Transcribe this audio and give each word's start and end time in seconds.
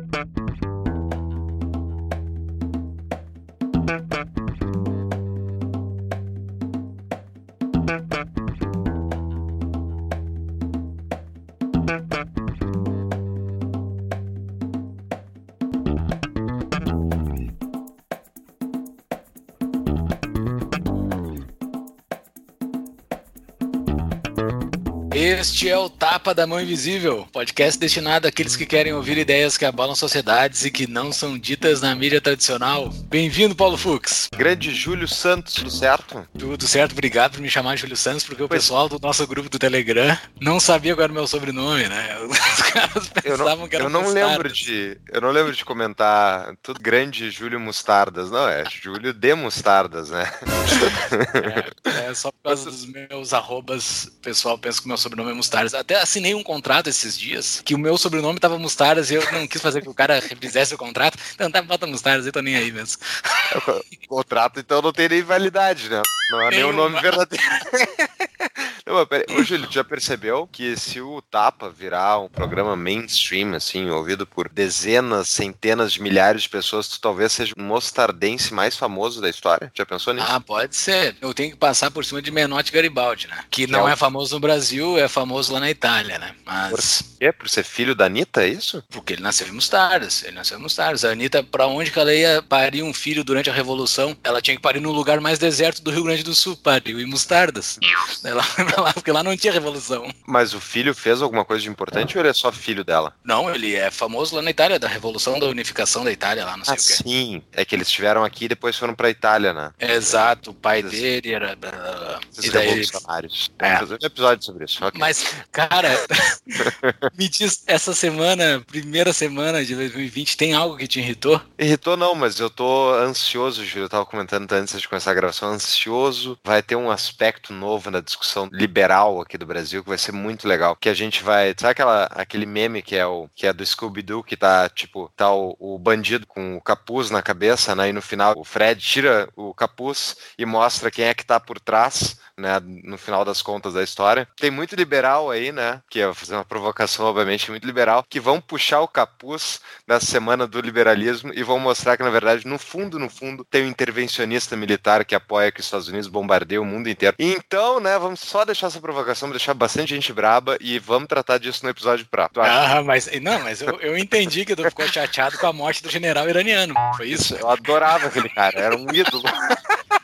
Música 0.00 0.41
Este 25.22 25.68
é 25.68 25.78
o 25.78 25.88
Tapa 25.88 26.34
da 26.34 26.48
Mão 26.48 26.60
Invisível, 26.60 27.28
podcast 27.30 27.78
destinado 27.78 28.26
àqueles 28.26 28.56
que 28.56 28.66
querem 28.66 28.92
ouvir 28.92 29.16
ideias 29.16 29.56
que 29.56 29.64
abalam 29.64 29.94
sociedades 29.94 30.64
e 30.64 30.70
que 30.70 30.84
não 30.84 31.12
são 31.12 31.38
ditas 31.38 31.80
na 31.80 31.94
mídia 31.94 32.20
tradicional. 32.20 32.88
Bem-vindo, 33.04 33.54
Paulo 33.54 33.76
Fux. 33.76 34.28
Grande 34.34 34.74
Júlio 34.74 35.06
Santos, 35.06 35.54
tudo 35.54 35.70
certo? 35.70 36.26
Tudo 36.36 36.66
certo, 36.66 36.90
obrigado 36.90 37.34
por 37.34 37.40
me 37.40 37.48
chamar 37.48 37.76
de 37.76 37.82
Júlio 37.82 37.96
Santos, 37.96 38.24
porque 38.24 38.42
o 38.42 38.48
pessoal 38.48 38.88
do 38.88 38.98
nosso 38.98 39.24
grupo 39.24 39.48
do 39.48 39.60
Telegram 39.60 40.18
não 40.40 40.58
sabia 40.58 40.92
qual 40.92 41.04
era 41.04 41.12
o 41.12 41.14
meu 41.14 41.28
sobrenome, 41.28 41.86
né? 41.86 42.18
Os 42.26 42.62
caras 42.72 43.08
pensavam 43.08 43.58
não, 43.58 43.68
que 43.68 43.76
era 43.76 43.84
Eu 43.84 43.90
não 43.90 44.08
lembro 44.08 44.52
de. 44.52 44.98
Eu 45.12 45.20
não 45.20 45.30
lembro 45.30 45.54
de 45.54 45.64
comentar 45.64 46.52
tudo 46.60 46.80
grande 46.80 47.30
Júlio 47.30 47.60
Mostardas, 47.60 48.28
não, 48.28 48.48
é 48.48 48.64
Júlio 48.68 49.12
de 49.12 49.34
Mostardas, 49.36 50.10
né? 50.10 50.28
É, 51.84 52.10
é 52.10 52.14
só 52.14 52.32
por 52.32 52.42
causa 52.42 52.68
dos 52.68 52.86
meus 52.86 53.32
arrobas, 53.32 54.06
o 54.06 54.20
pessoal 54.20 54.58
pensa 54.58 54.80
que 54.80 54.86
o 54.86 54.88
meu 54.88 54.96
sobrenome 54.96 55.11
sobrenome 55.12 55.30
é 55.30 55.34
Mustaras. 55.34 55.74
Até 55.74 56.00
assinei 56.00 56.34
um 56.34 56.42
contrato 56.42 56.88
esses 56.88 57.16
dias 57.18 57.62
que 57.64 57.74
o 57.74 57.78
meu 57.78 57.96
sobrenome 57.98 58.40
tava 58.40 58.58
Mustaras 58.58 59.10
e 59.10 59.14
eu 59.14 59.32
não 59.32 59.46
quis 59.46 59.60
fazer 59.60 59.82
que 59.82 59.88
o 59.88 59.94
cara 59.94 60.20
fizesse 60.20 60.74
o 60.74 60.78
contrato. 60.78 61.18
Então 61.34 61.50
tá, 61.50 61.62
bota 61.62 61.86
Mustaras, 61.86 62.26
eu 62.26 62.32
tô 62.32 62.40
nem 62.40 62.56
aí 62.56 62.72
mesmo. 62.72 63.00
O 64.02 64.08
contrato 64.08 64.60
então 64.60 64.82
não 64.82 64.92
tem 64.92 65.08
nem 65.08 65.22
validade, 65.22 65.88
né? 65.88 66.02
Não 66.32 66.40
é 66.40 66.50
nem 66.50 66.64
o 66.64 66.72
nome 66.72 66.98
verdadeiro. 67.00 67.44
Não, 68.86 68.94
mas 68.94 69.06
peraí. 69.06 69.26
Ô, 69.38 69.42
Júlio, 69.44 69.68
já 69.70 69.84
percebeu 69.84 70.48
que 70.50 70.76
se 70.76 71.00
o 71.00 71.22
Tapa 71.22 71.70
virar 71.70 72.18
um 72.18 72.28
programa 72.28 72.74
mainstream, 72.74 73.54
assim, 73.54 73.88
ouvido 73.90 74.26
por 74.26 74.48
dezenas, 74.48 75.28
centenas 75.28 75.92
de 75.92 76.02
milhares 76.02 76.42
de 76.42 76.48
pessoas, 76.48 76.88
tu 76.88 77.00
talvez 77.00 77.32
seja 77.32 77.54
o 77.56 77.62
mostardense 77.62 78.52
mais 78.52 78.76
famoso 78.76 79.20
da 79.20 79.30
história? 79.30 79.70
Já 79.74 79.86
pensou 79.86 80.12
nisso? 80.12 80.26
Ah, 80.28 80.40
pode 80.40 80.74
ser. 80.74 81.16
Eu 81.20 81.32
tenho 81.32 81.50
que 81.50 81.56
passar 81.56 81.90
por 81.90 82.04
cima 82.04 82.20
de 82.20 82.30
Menotti 82.30 82.72
Garibaldi, 82.72 83.28
né? 83.28 83.44
Que 83.50 83.66
não 83.66 83.88
é, 83.88 83.92
é 83.92 83.96
famoso 83.96 84.34
no 84.34 84.40
Brasil, 84.40 84.98
é 84.98 85.06
famoso 85.06 85.52
lá 85.52 85.60
na 85.60 85.70
Itália, 85.70 86.18
né? 86.18 86.34
Mas... 86.44 86.70
Por 86.70 86.82
quê? 87.22 87.32
Por 87.32 87.48
ser 87.48 87.62
filho 87.62 87.94
da 87.94 88.06
Anitta, 88.06 88.42
é 88.42 88.48
isso? 88.48 88.82
Porque 88.90 89.12
ele 89.12 89.22
nasceu 89.22 89.46
em 89.46 89.52
Mostardas. 89.52 90.24
Ele 90.24 90.32
nasceu 90.32 90.58
em 90.58 90.62
Mostardas. 90.62 91.04
A 91.04 91.10
Anitta, 91.10 91.42
pra 91.42 91.68
onde 91.68 91.92
que 91.92 91.98
ela 91.98 92.12
ia 92.12 92.42
parir 92.42 92.82
um 92.82 92.92
filho 92.92 93.22
durante 93.22 93.48
a 93.48 93.52
Revolução, 93.52 94.16
ela 94.24 94.42
tinha 94.42 94.56
que 94.56 94.62
parir 94.62 94.80
no 94.80 94.90
lugar 94.90 95.20
mais 95.20 95.38
deserto 95.38 95.82
do 95.82 95.90
Rio 95.90 96.02
Grande 96.02 96.24
do 96.24 96.34
Sul, 96.34 96.56
pariu 96.56 97.00
em 97.00 97.06
Mostardas. 97.06 97.78
ela 98.24 98.42
lá, 98.78 98.92
porque 98.92 99.12
lá 99.12 99.22
não 99.22 99.36
tinha 99.36 99.52
revolução. 99.52 100.10
Mas 100.26 100.52
o 100.54 100.60
filho 100.60 100.94
fez 100.94 101.22
alguma 101.22 101.44
coisa 101.44 101.62
de 101.62 101.68
importante 101.68 102.16
ou 102.16 102.22
ele 102.22 102.30
é 102.30 102.32
só 102.32 102.50
filho 102.50 102.82
dela? 102.82 103.14
Não, 103.22 103.54
ele 103.54 103.74
é 103.74 103.90
famoso 103.90 104.34
lá 104.34 104.42
na 104.42 104.50
Itália, 104.50 104.78
da 104.78 104.88
revolução 104.88 105.38
da 105.38 105.46
unificação 105.46 106.04
da 106.04 106.10
Itália, 106.10 106.44
lá 106.44 106.56
não 106.56 106.64
sei 106.64 106.74
ah, 106.74 106.76
o 106.76 106.86
quê. 106.86 106.94
Sim, 107.08 107.42
é 107.52 107.64
que 107.64 107.74
eles 107.74 107.86
estiveram 107.86 108.24
aqui 108.24 108.46
e 108.46 108.48
depois 108.48 108.76
foram 108.76 108.94
pra 108.94 109.10
Itália, 109.10 109.52
né? 109.52 109.72
Exato, 109.78 110.50
o 110.50 110.54
pai 110.54 110.82
dele 110.82 111.32
era. 111.32 111.56
Esses 112.32 112.46
e 112.46 112.50
daí... 112.50 112.68
revolucionários. 112.68 113.50
É. 113.58 113.76
fazer 113.76 113.94
um 113.94 114.06
episódio 114.06 114.44
sobre 114.44 114.64
isso. 114.64 114.84
Okay. 114.84 114.98
Mas, 114.98 115.24
cara, 115.52 115.90
me 117.16 117.28
diz, 117.28 117.62
essa 117.66 117.94
semana, 117.94 118.62
primeira 118.66 119.12
semana 119.12 119.64
de 119.64 119.74
2020, 119.74 120.36
tem 120.36 120.54
algo 120.54 120.76
que 120.76 120.86
te 120.86 121.00
irritou? 121.00 121.40
Irritou 121.58 121.96
não, 121.96 122.14
mas 122.14 122.38
eu 122.40 122.48
tô 122.48 122.92
ansioso, 122.94 123.64
Júlio. 123.64 123.84
Eu 123.84 123.88
tava 123.88 124.06
comentando 124.06 124.50
antes 124.52 124.80
de 124.80 124.88
começar 124.88 125.10
a 125.10 125.14
gravação, 125.14 125.50
ansioso. 125.50 126.38
Vai 126.44 126.62
ter 126.62 126.76
um 126.76 126.90
aspecto 126.90 127.52
novo 127.52 127.90
na 127.90 128.00
discussão 128.00 128.48
liberal 128.52 129.20
aqui 129.20 129.36
do 129.36 129.46
Brasil 129.46 129.82
que 129.82 129.88
vai 129.88 129.98
ser 129.98 130.12
muito 130.12 130.48
legal. 130.48 130.76
Que 130.76 130.88
a 130.88 130.94
gente 130.94 131.22
vai. 131.22 131.54
Sabe 131.58 131.72
aquela, 131.72 132.04
aquele 132.04 132.46
meme 132.46 132.82
que 132.82 132.96
é 132.96 133.06
o 133.06 133.28
que 133.34 133.46
é 133.46 133.52
do 133.52 133.64
Scooby-Doo, 133.64 134.24
que 134.24 134.36
tá, 134.36 134.68
tipo, 134.68 135.10
tá 135.16 135.32
o, 135.32 135.56
o, 135.58 135.78
bandido 135.78 136.26
com 136.26 136.56
o 136.56 136.60
capuz 136.60 137.10
na 137.10 137.22
cabeça, 137.22 137.74
né? 137.74 137.88
E 137.88 137.92
no 137.92 138.02
final 138.02 138.34
o 138.36 138.44
Fred 138.44 138.80
tira 138.80 139.28
o 139.36 139.54
capuz 139.54 140.16
e 140.38 140.44
mostra 140.44 140.90
quem 140.90 141.06
é 141.06 141.14
que 141.14 141.24
tá 141.24 141.38
por 141.38 141.60
trás 141.60 142.16
né, 142.36 142.60
no 142.60 142.98
final 142.98 143.24
das 143.24 143.42
contas 143.42 143.74
da 143.74 143.82
história. 143.82 144.26
Tem 144.36 144.50
muito 144.50 144.74
liberal 144.74 145.30
aí, 145.30 145.52
né, 145.52 145.80
que 145.88 146.00
é 146.00 146.12
fazer 146.14 146.34
uma 146.34 146.44
provocação, 146.44 147.01
obviamente, 147.06 147.50
muito 147.50 147.66
liberal, 147.66 148.04
que 148.08 148.20
vão 148.20 148.40
puxar 148.40 148.80
o 148.80 148.88
capuz 148.88 149.60
da 149.86 150.00
semana 150.00 150.46
do 150.46 150.60
liberalismo 150.60 151.32
e 151.34 151.42
vão 151.42 151.58
mostrar 151.58 151.96
que, 151.96 152.02
na 152.02 152.10
verdade, 152.10 152.46
no 152.46 152.58
fundo, 152.58 152.98
no 152.98 153.08
fundo, 153.08 153.44
tem 153.44 153.64
um 153.64 153.68
intervencionista 153.68 154.56
militar 154.56 155.04
que 155.04 155.14
apoia 155.14 155.52
que 155.52 155.60
os 155.60 155.66
Estados 155.66 155.88
Unidos 155.88 156.08
bombardeiem 156.08 156.60
o 156.60 156.64
mundo 156.64 156.88
inteiro. 156.88 157.16
Então, 157.18 157.80
né, 157.80 157.98
vamos 157.98 158.20
só 158.20 158.44
deixar 158.44 158.68
essa 158.68 158.80
provocação, 158.80 159.30
deixar 159.30 159.54
bastante 159.54 159.94
gente 159.94 160.12
braba 160.12 160.56
e 160.60 160.78
vamos 160.78 161.08
tratar 161.08 161.38
disso 161.38 161.64
no 161.64 161.70
episódio 161.70 162.06
pra. 162.10 162.30
Ah, 162.36 162.82
mas 162.82 163.08
não, 163.20 163.40
mas 163.40 163.60
eu, 163.60 163.78
eu 163.80 163.96
entendi 163.96 164.44
que 164.44 164.56
tu 164.56 164.62
ficou 164.64 164.86
chateado 164.86 165.38
com 165.38 165.46
a 165.46 165.52
morte 165.52 165.82
do 165.82 165.90
general 165.90 166.28
iraniano. 166.28 166.74
Foi 166.96 167.08
isso? 167.08 167.34
Eu 167.34 167.50
adorava 167.50 168.06
aquele 168.06 168.28
cara, 168.28 168.58
era 168.58 168.76
um 168.76 168.86
ídolo. 168.92 169.22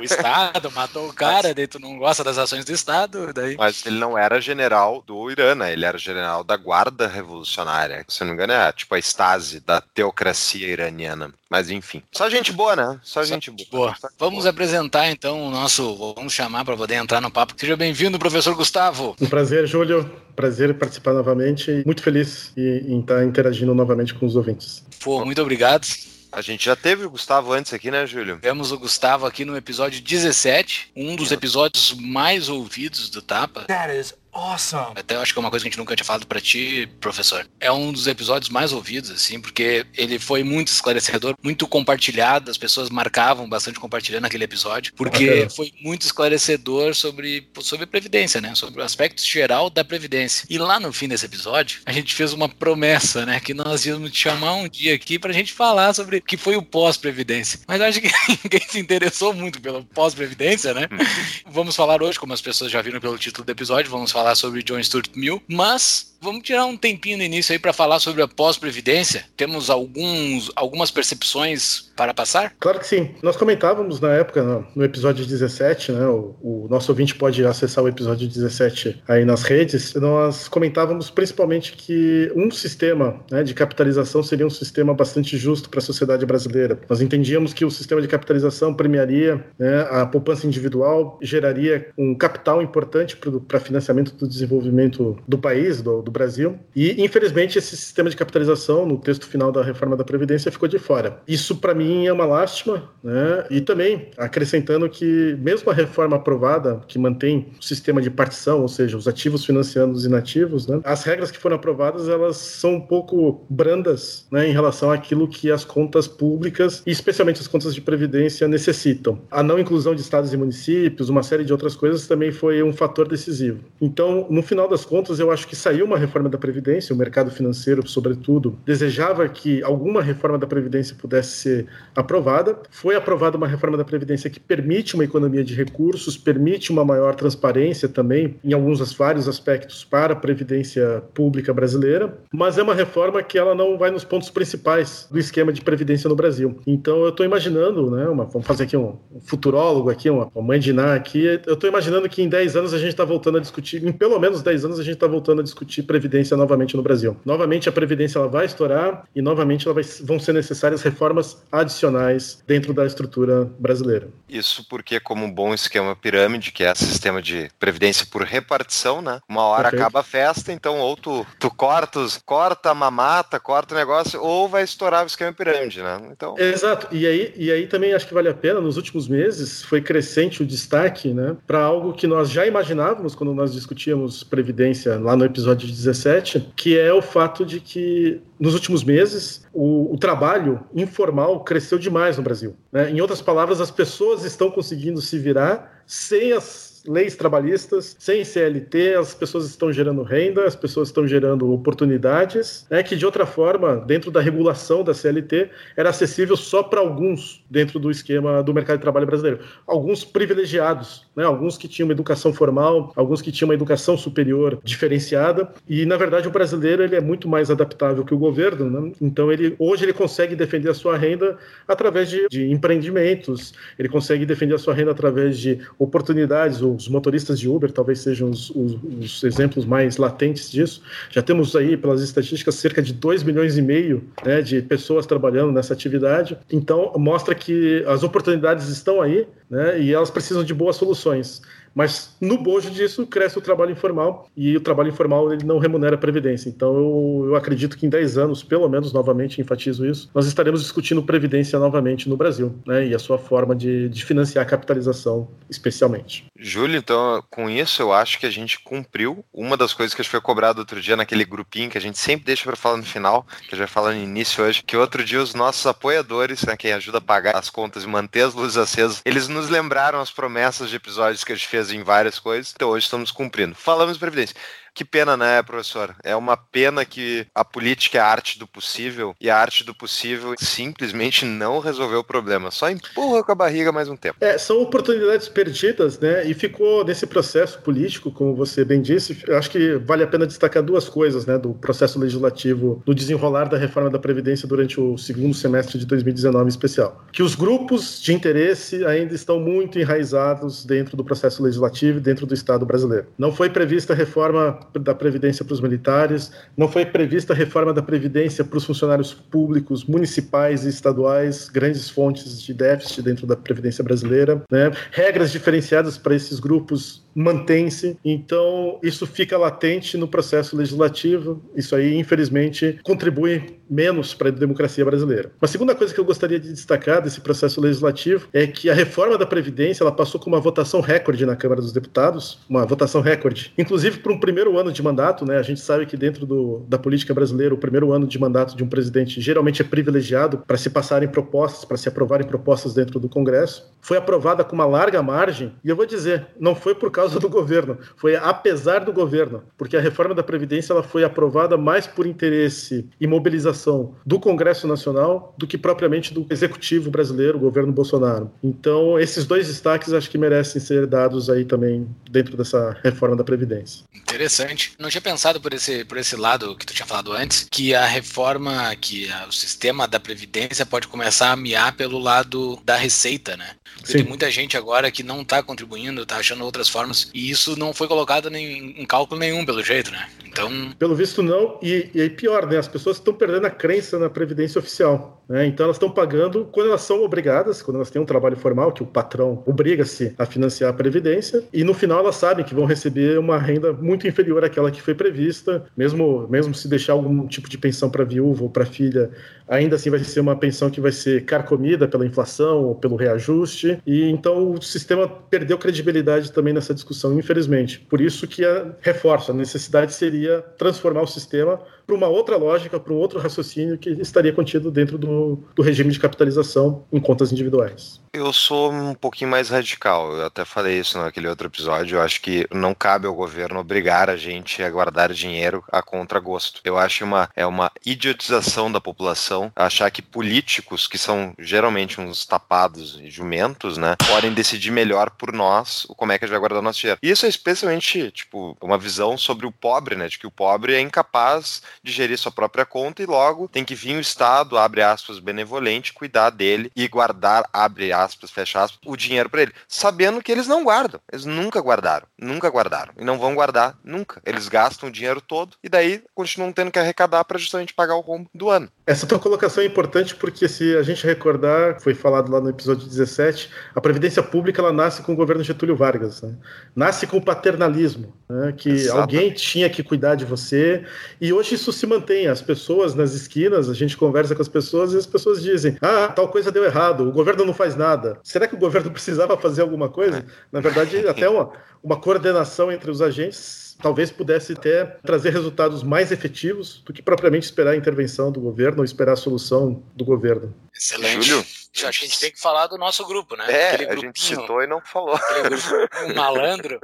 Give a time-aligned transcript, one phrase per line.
[0.00, 3.56] o Estado matou o cara, daí tu não gosta das ações do Estado, daí...
[3.56, 5.72] Mas ele não era general do Irã, né?
[5.72, 8.04] Ele era general da Guarda Revolucionária.
[8.08, 11.32] Se não me engano, é tipo a estase da teocracia iraniana.
[11.50, 12.00] Mas enfim.
[12.12, 13.00] Só gente boa, né?
[13.02, 13.66] Só, Só gente boa.
[13.70, 13.96] boa.
[14.00, 14.50] Só vamos boa.
[14.50, 16.14] apresentar então o nosso.
[16.14, 17.54] Vamos chamar para poder entrar no papo.
[17.56, 19.16] Seja bem-vindo, professor Gustavo.
[19.20, 20.08] Um prazer, Júlio.
[20.36, 21.82] Prazer participar novamente.
[21.84, 24.84] Muito feliz em estar interagindo novamente com os ouvintes.
[25.02, 25.88] Pô, muito obrigado.
[26.32, 28.38] A gente já teve o Gustavo antes aqui, né, Júlio?
[28.38, 33.62] Temos o Gustavo aqui no episódio 17, um dos episódios mais ouvidos do Tapa.
[33.62, 34.92] That is Awesome.
[34.96, 36.88] Até eu acho que é uma coisa que a gente nunca tinha falado para ti,
[37.00, 37.46] professor.
[37.58, 42.58] É um dos episódios mais ouvidos, assim, porque ele foi muito esclarecedor, muito compartilhado, as
[42.58, 48.54] pessoas marcavam bastante compartilhando aquele episódio, porque foi muito esclarecedor sobre, sobre previdência, né?
[48.54, 50.46] Sobre o aspecto geral da previdência.
[50.48, 53.40] E lá no fim desse episódio, a gente fez uma promessa, né?
[53.40, 56.56] Que nós íamos te chamar um dia aqui pra gente falar sobre o que foi
[56.56, 57.60] o pós-previdência.
[57.66, 58.10] Mas acho que
[58.44, 60.88] ninguém se interessou muito pelo pós-previdência, né?
[60.90, 61.42] Hum.
[61.46, 64.34] vamos falar hoje, como as pessoas já viram pelo título do episódio, vamos falar falar
[64.34, 68.20] sobre John Stuart Mill, mas Vamos tirar um tempinho no início aí para falar sobre
[68.22, 69.24] a pós-previdência.
[69.38, 72.54] Temos alguns, algumas percepções para passar?
[72.60, 73.14] Claro que sim.
[73.22, 76.06] Nós comentávamos na época, no, episódio 17, né?
[76.06, 79.94] O, o, nosso ouvinte pode acessar o episódio 17 aí nas redes.
[79.94, 85.78] Nós comentávamos principalmente que um sistema né, de capitalização seria um sistema bastante justo para
[85.78, 86.78] a sociedade brasileira.
[86.88, 92.60] Nós entendíamos que o sistema de capitalização premiaria né, a poupança individual, geraria um capital
[92.60, 93.16] importante
[93.48, 96.58] para financiamento do desenvolvimento do país, do, do do Brasil.
[96.74, 100.78] E, infelizmente, esse sistema de capitalização, no texto final da reforma da Previdência, ficou de
[100.78, 101.20] fora.
[101.26, 103.44] Isso, para mim, é uma lástima, né?
[103.50, 108.68] E também acrescentando que, mesmo a reforma aprovada, que mantém o sistema de partição, ou
[108.68, 110.80] seja, os ativos financiando os inativos, né?
[110.84, 115.50] as regras que foram aprovadas elas são um pouco brandas né, em relação àquilo que
[115.50, 119.20] as contas públicas, e especialmente as contas de Previdência, necessitam.
[119.30, 122.72] A não inclusão de estados e municípios, uma série de outras coisas também foi um
[122.72, 123.60] fator decisivo.
[123.80, 127.30] Então, no final das contas, eu acho que saiu uma reforma da Previdência, o mercado
[127.30, 132.58] financeiro, sobretudo, desejava que alguma reforma da Previdência pudesse ser aprovada.
[132.70, 137.14] Foi aprovada uma reforma da Previdência que permite uma economia de recursos, permite uma maior
[137.14, 143.22] transparência também, em alguns vários aspectos, para a Previdência Pública brasileira, mas é uma reforma
[143.22, 146.58] que ela não vai nos pontos principais do esquema de Previdência no Brasil.
[146.66, 150.54] Então, eu estou imaginando, né, uma, vamos fazer aqui um, um futurólogo aqui, uma, uma
[150.72, 153.86] Ná aqui, eu estou imaginando que em 10 anos a gente está voltando a discutir,
[153.86, 157.16] em pelo menos 10 anos a gente está voltando a discutir Previdência novamente no Brasil.
[157.24, 162.72] Novamente a Previdência ela vai estourar e novamente vai, vão ser necessárias reformas adicionais dentro
[162.72, 164.08] da estrutura brasileira.
[164.28, 169.18] Isso porque, como um bom esquema pirâmide, que é sistema de Previdência por repartição, né?
[169.28, 169.82] Uma hora Perfeito.
[169.82, 174.48] acaba a festa, então ou tu, tu cortas, corta a mamata, corta o negócio, ou
[174.48, 176.00] vai estourar o esquema pirâmide, né?
[176.12, 176.36] Então...
[176.38, 176.86] Exato.
[176.92, 180.40] E aí, e aí também acho que vale a pena, nos últimos meses, foi crescente
[180.40, 185.24] o destaque né, para algo que nós já imaginávamos quando nós discutíamos Previdência lá no
[185.24, 191.42] episódio 17, que é o fato de que nos últimos meses o, o trabalho informal
[191.44, 192.56] cresceu demais no Brasil.
[192.70, 192.90] Né?
[192.90, 198.94] Em outras palavras, as pessoas estão conseguindo se virar sem as leis trabalhistas, sem CLT,
[198.94, 203.76] as pessoas estão gerando renda, as pessoas estão gerando oportunidades, né, que de outra forma,
[203.76, 208.76] dentro da regulação da CLT, era acessível só para alguns dentro do esquema do mercado
[208.76, 209.40] de trabalho brasileiro.
[209.66, 214.58] Alguns privilegiados, né, alguns que tinham uma educação formal, alguns que tinham uma educação superior
[214.62, 218.92] diferenciada, e na verdade o brasileiro ele é muito mais adaptável que o governo, né?
[219.00, 221.36] então ele hoje ele consegue defender a sua renda
[221.66, 227.38] através de, de empreendimentos, ele consegue defender a sua renda através de oportunidades os motoristas
[227.38, 230.82] de Uber talvez sejam os, os, os, exemplos mais latentes disso.
[231.10, 235.52] Já temos aí, pelas estatísticas, cerca de 2 milhões e meio né, de pessoas trabalhando
[235.52, 236.36] nessa atividade.
[236.50, 241.42] Então, mostra que as oportunidades estão aí né, e elas precisam de boas soluções.
[241.74, 245.94] Mas no bojo disso cresce o trabalho informal e o trabalho informal ele não remunera
[245.94, 246.48] a previdência.
[246.48, 250.62] Então eu, eu acredito que em 10 anos, pelo menos novamente enfatizo isso, nós estaremos
[250.62, 252.86] discutindo previdência novamente no Brasil, né?
[252.86, 256.26] E a sua forma de, de financiar a capitalização, especialmente.
[256.38, 260.02] Júlio, então com isso eu acho que a gente cumpriu uma das coisas que a
[260.02, 262.82] gente foi cobrado outro dia naquele grupinho que a gente sempre deixa para falar no
[262.82, 266.72] final, que vai falar no início hoje, que outro dia os nossos apoiadores, né, quem
[266.72, 270.70] ajuda a pagar as contas e manter as luzes acesas, eles nos lembraram as promessas
[270.70, 273.54] de episódios que a gente fez em várias coisas, então hoje estamos cumprindo.
[273.54, 274.36] Falamos de Previdência.
[274.80, 275.94] Que pena, né, professor?
[276.02, 279.74] É uma pena que a política é a arte do possível e a arte do
[279.74, 284.16] possível simplesmente não resolveu o problema, só empurra com a barriga mais um tempo.
[284.22, 286.24] É, são oportunidades perdidas, né?
[286.24, 290.26] E ficou nesse processo político, como você bem disse, eu acho que vale a pena
[290.26, 294.96] destacar duas coisas, né, do processo legislativo no desenrolar da reforma da Previdência durante o
[294.96, 297.04] segundo semestre de 2019 em especial.
[297.12, 302.24] Que os grupos de interesse ainda estão muito enraizados dentro do processo legislativo e dentro
[302.24, 303.08] do Estado brasileiro.
[303.18, 307.82] Não foi prevista reforma da Previdência para os militares, não foi prevista a reforma da
[307.82, 313.82] Previdência para os funcionários públicos, municipais e estaduais, grandes fontes de déficit dentro da Previdência
[313.82, 314.70] brasileira, né?
[314.90, 321.96] regras diferenciadas para esses grupos mantém-se, então isso fica latente no processo legislativo, isso aí
[321.96, 325.30] infelizmente contribui menos para a democracia brasileira.
[325.40, 329.16] Uma segunda coisa que eu gostaria de destacar desse processo legislativo é que a reforma
[329.16, 333.52] da Previdência ela passou com uma votação recorde na Câmara dos Deputados, uma votação recorde,
[333.56, 335.38] inclusive para um primeiro ano de mandato, né?
[335.38, 338.64] A gente sabe que dentro do, da política brasileira, o primeiro ano de mandato de
[338.64, 343.08] um presidente geralmente é privilegiado para se passarem propostas, para se aprovarem propostas dentro do
[343.08, 343.72] Congresso.
[343.80, 347.28] Foi aprovada com uma larga margem, e eu vou dizer, não foi por causa do
[347.28, 352.06] governo, foi apesar do governo, porque a reforma da Previdência ela foi aprovada mais por
[352.06, 358.30] interesse e mobilização do Congresso Nacional do que propriamente do executivo brasileiro, o governo Bolsonaro.
[358.42, 363.24] Então, esses dois destaques acho que merecem ser dados aí também dentro dessa reforma da
[363.24, 363.84] Previdência.
[363.94, 364.72] Interessante.
[364.78, 367.86] Não tinha pensado por esse, por esse lado que tu tinha falado antes, que a
[367.86, 373.36] reforma, que a, o sistema da Previdência pode começar a miar pelo lado da receita,
[373.36, 373.50] né?
[373.84, 377.72] Tem muita gente agora que não está contribuindo, está achando outras formas, e isso não
[377.72, 380.08] foi colocado nem, em cálculo nenhum, pelo jeito, né?
[380.24, 380.72] Então.
[380.78, 381.58] Pelo visto, não.
[381.62, 382.58] E, e aí, pior, né?
[382.58, 385.19] As pessoas estão perdendo a crença na Previdência Oficial.
[385.30, 385.46] Né?
[385.46, 388.82] Então, elas estão pagando quando elas são obrigadas, quando elas têm um trabalho formal, que
[388.82, 393.16] o patrão obriga-se a financiar a Previdência, e no final elas sabem que vão receber
[393.16, 397.56] uma renda muito inferior àquela que foi prevista, mesmo, mesmo se deixar algum tipo de
[397.56, 399.10] pensão para viúva ou para filha,
[399.46, 403.80] ainda assim vai ser uma pensão que vai ser carcomida pela inflação ou pelo reajuste.
[403.86, 407.78] E então o sistema perdeu credibilidade também nessa discussão, infelizmente.
[407.88, 411.60] Por isso que a, reforço, a necessidade seria transformar o sistema
[411.90, 415.90] para uma outra lógica, para um outro raciocínio que estaria contido dentro do, do regime
[415.90, 418.00] de capitalização em contas individuais.
[418.12, 420.12] Eu sou um pouquinho mais radical.
[420.12, 421.96] Eu até falei isso naquele outro episódio.
[421.96, 426.60] Eu acho que não cabe ao governo obrigar a gente a guardar dinheiro a contragosto.
[426.64, 432.26] Eu acho uma é uma idiotização da população achar que políticos, que são geralmente uns
[432.26, 436.40] tapados e jumentos, né, podem decidir melhor por nós como é que a gente vai
[436.40, 436.98] guardar nosso dinheiro.
[437.00, 440.74] E isso é especialmente, tipo, uma visão sobre o pobre, né, de que o pobre
[440.74, 444.82] é incapaz de gerir sua própria conta e logo tem que vir o Estado, abre
[444.82, 450.22] aspas, benevolente, cuidar dele e guardar, abre aspas, fecha aspas, o dinheiro para ele, sabendo
[450.22, 451.00] que eles não guardam.
[451.10, 454.20] Eles nunca guardaram, nunca guardaram e não vão guardar nunca.
[454.24, 458.00] Eles gastam o dinheiro todo e daí continuam tendo que arrecadar para justamente pagar o
[458.00, 458.70] rombo do ano.
[458.86, 462.88] Essa tua colocação é importante porque se a gente recordar, foi falado lá no episódio
[462.88, 466.34] 17, a previdência pública ela nasce com o governo Getúlio Vargas, né?
[466.74, 468.54] nasce com o paternalismo, né?
[468.56, 469.00] que Exato.
[469.00, 470.84] alguém tinha que cuidar de você
[471.20, 472.28] e hoje isso se mantém.
[472.28, 476.08] As pessoas nas esquinas, a gente conversa com as pessoas e as pessoas dizem: ah,
[476.08, 478.20] tal coisa deu errado, o governo não faz nada nada.
[478.22, 480.18] Será que o governo precisava fazer alguma coisa?
[480.18, 480.24] É.
[480.52, 481.50] Na verdade, até uma,
[481.82, 487.44] uma coordenação entre os agentes talvez pudesse até trazer resultados mais efetivos do que propriamente
[487.44, 490.54] esperar a intervenção do governo ou esperar a solução do governo.
[490.74, 491.26] Excelente.
[491.26, 491.59] Júlio?
[491.84, 493.46] A gente tem que falar do nosso grupo, né?
[493.48, 495.18] É, Aquele a gente citou e não falou.
[495.18, 496.80] Grupo malandro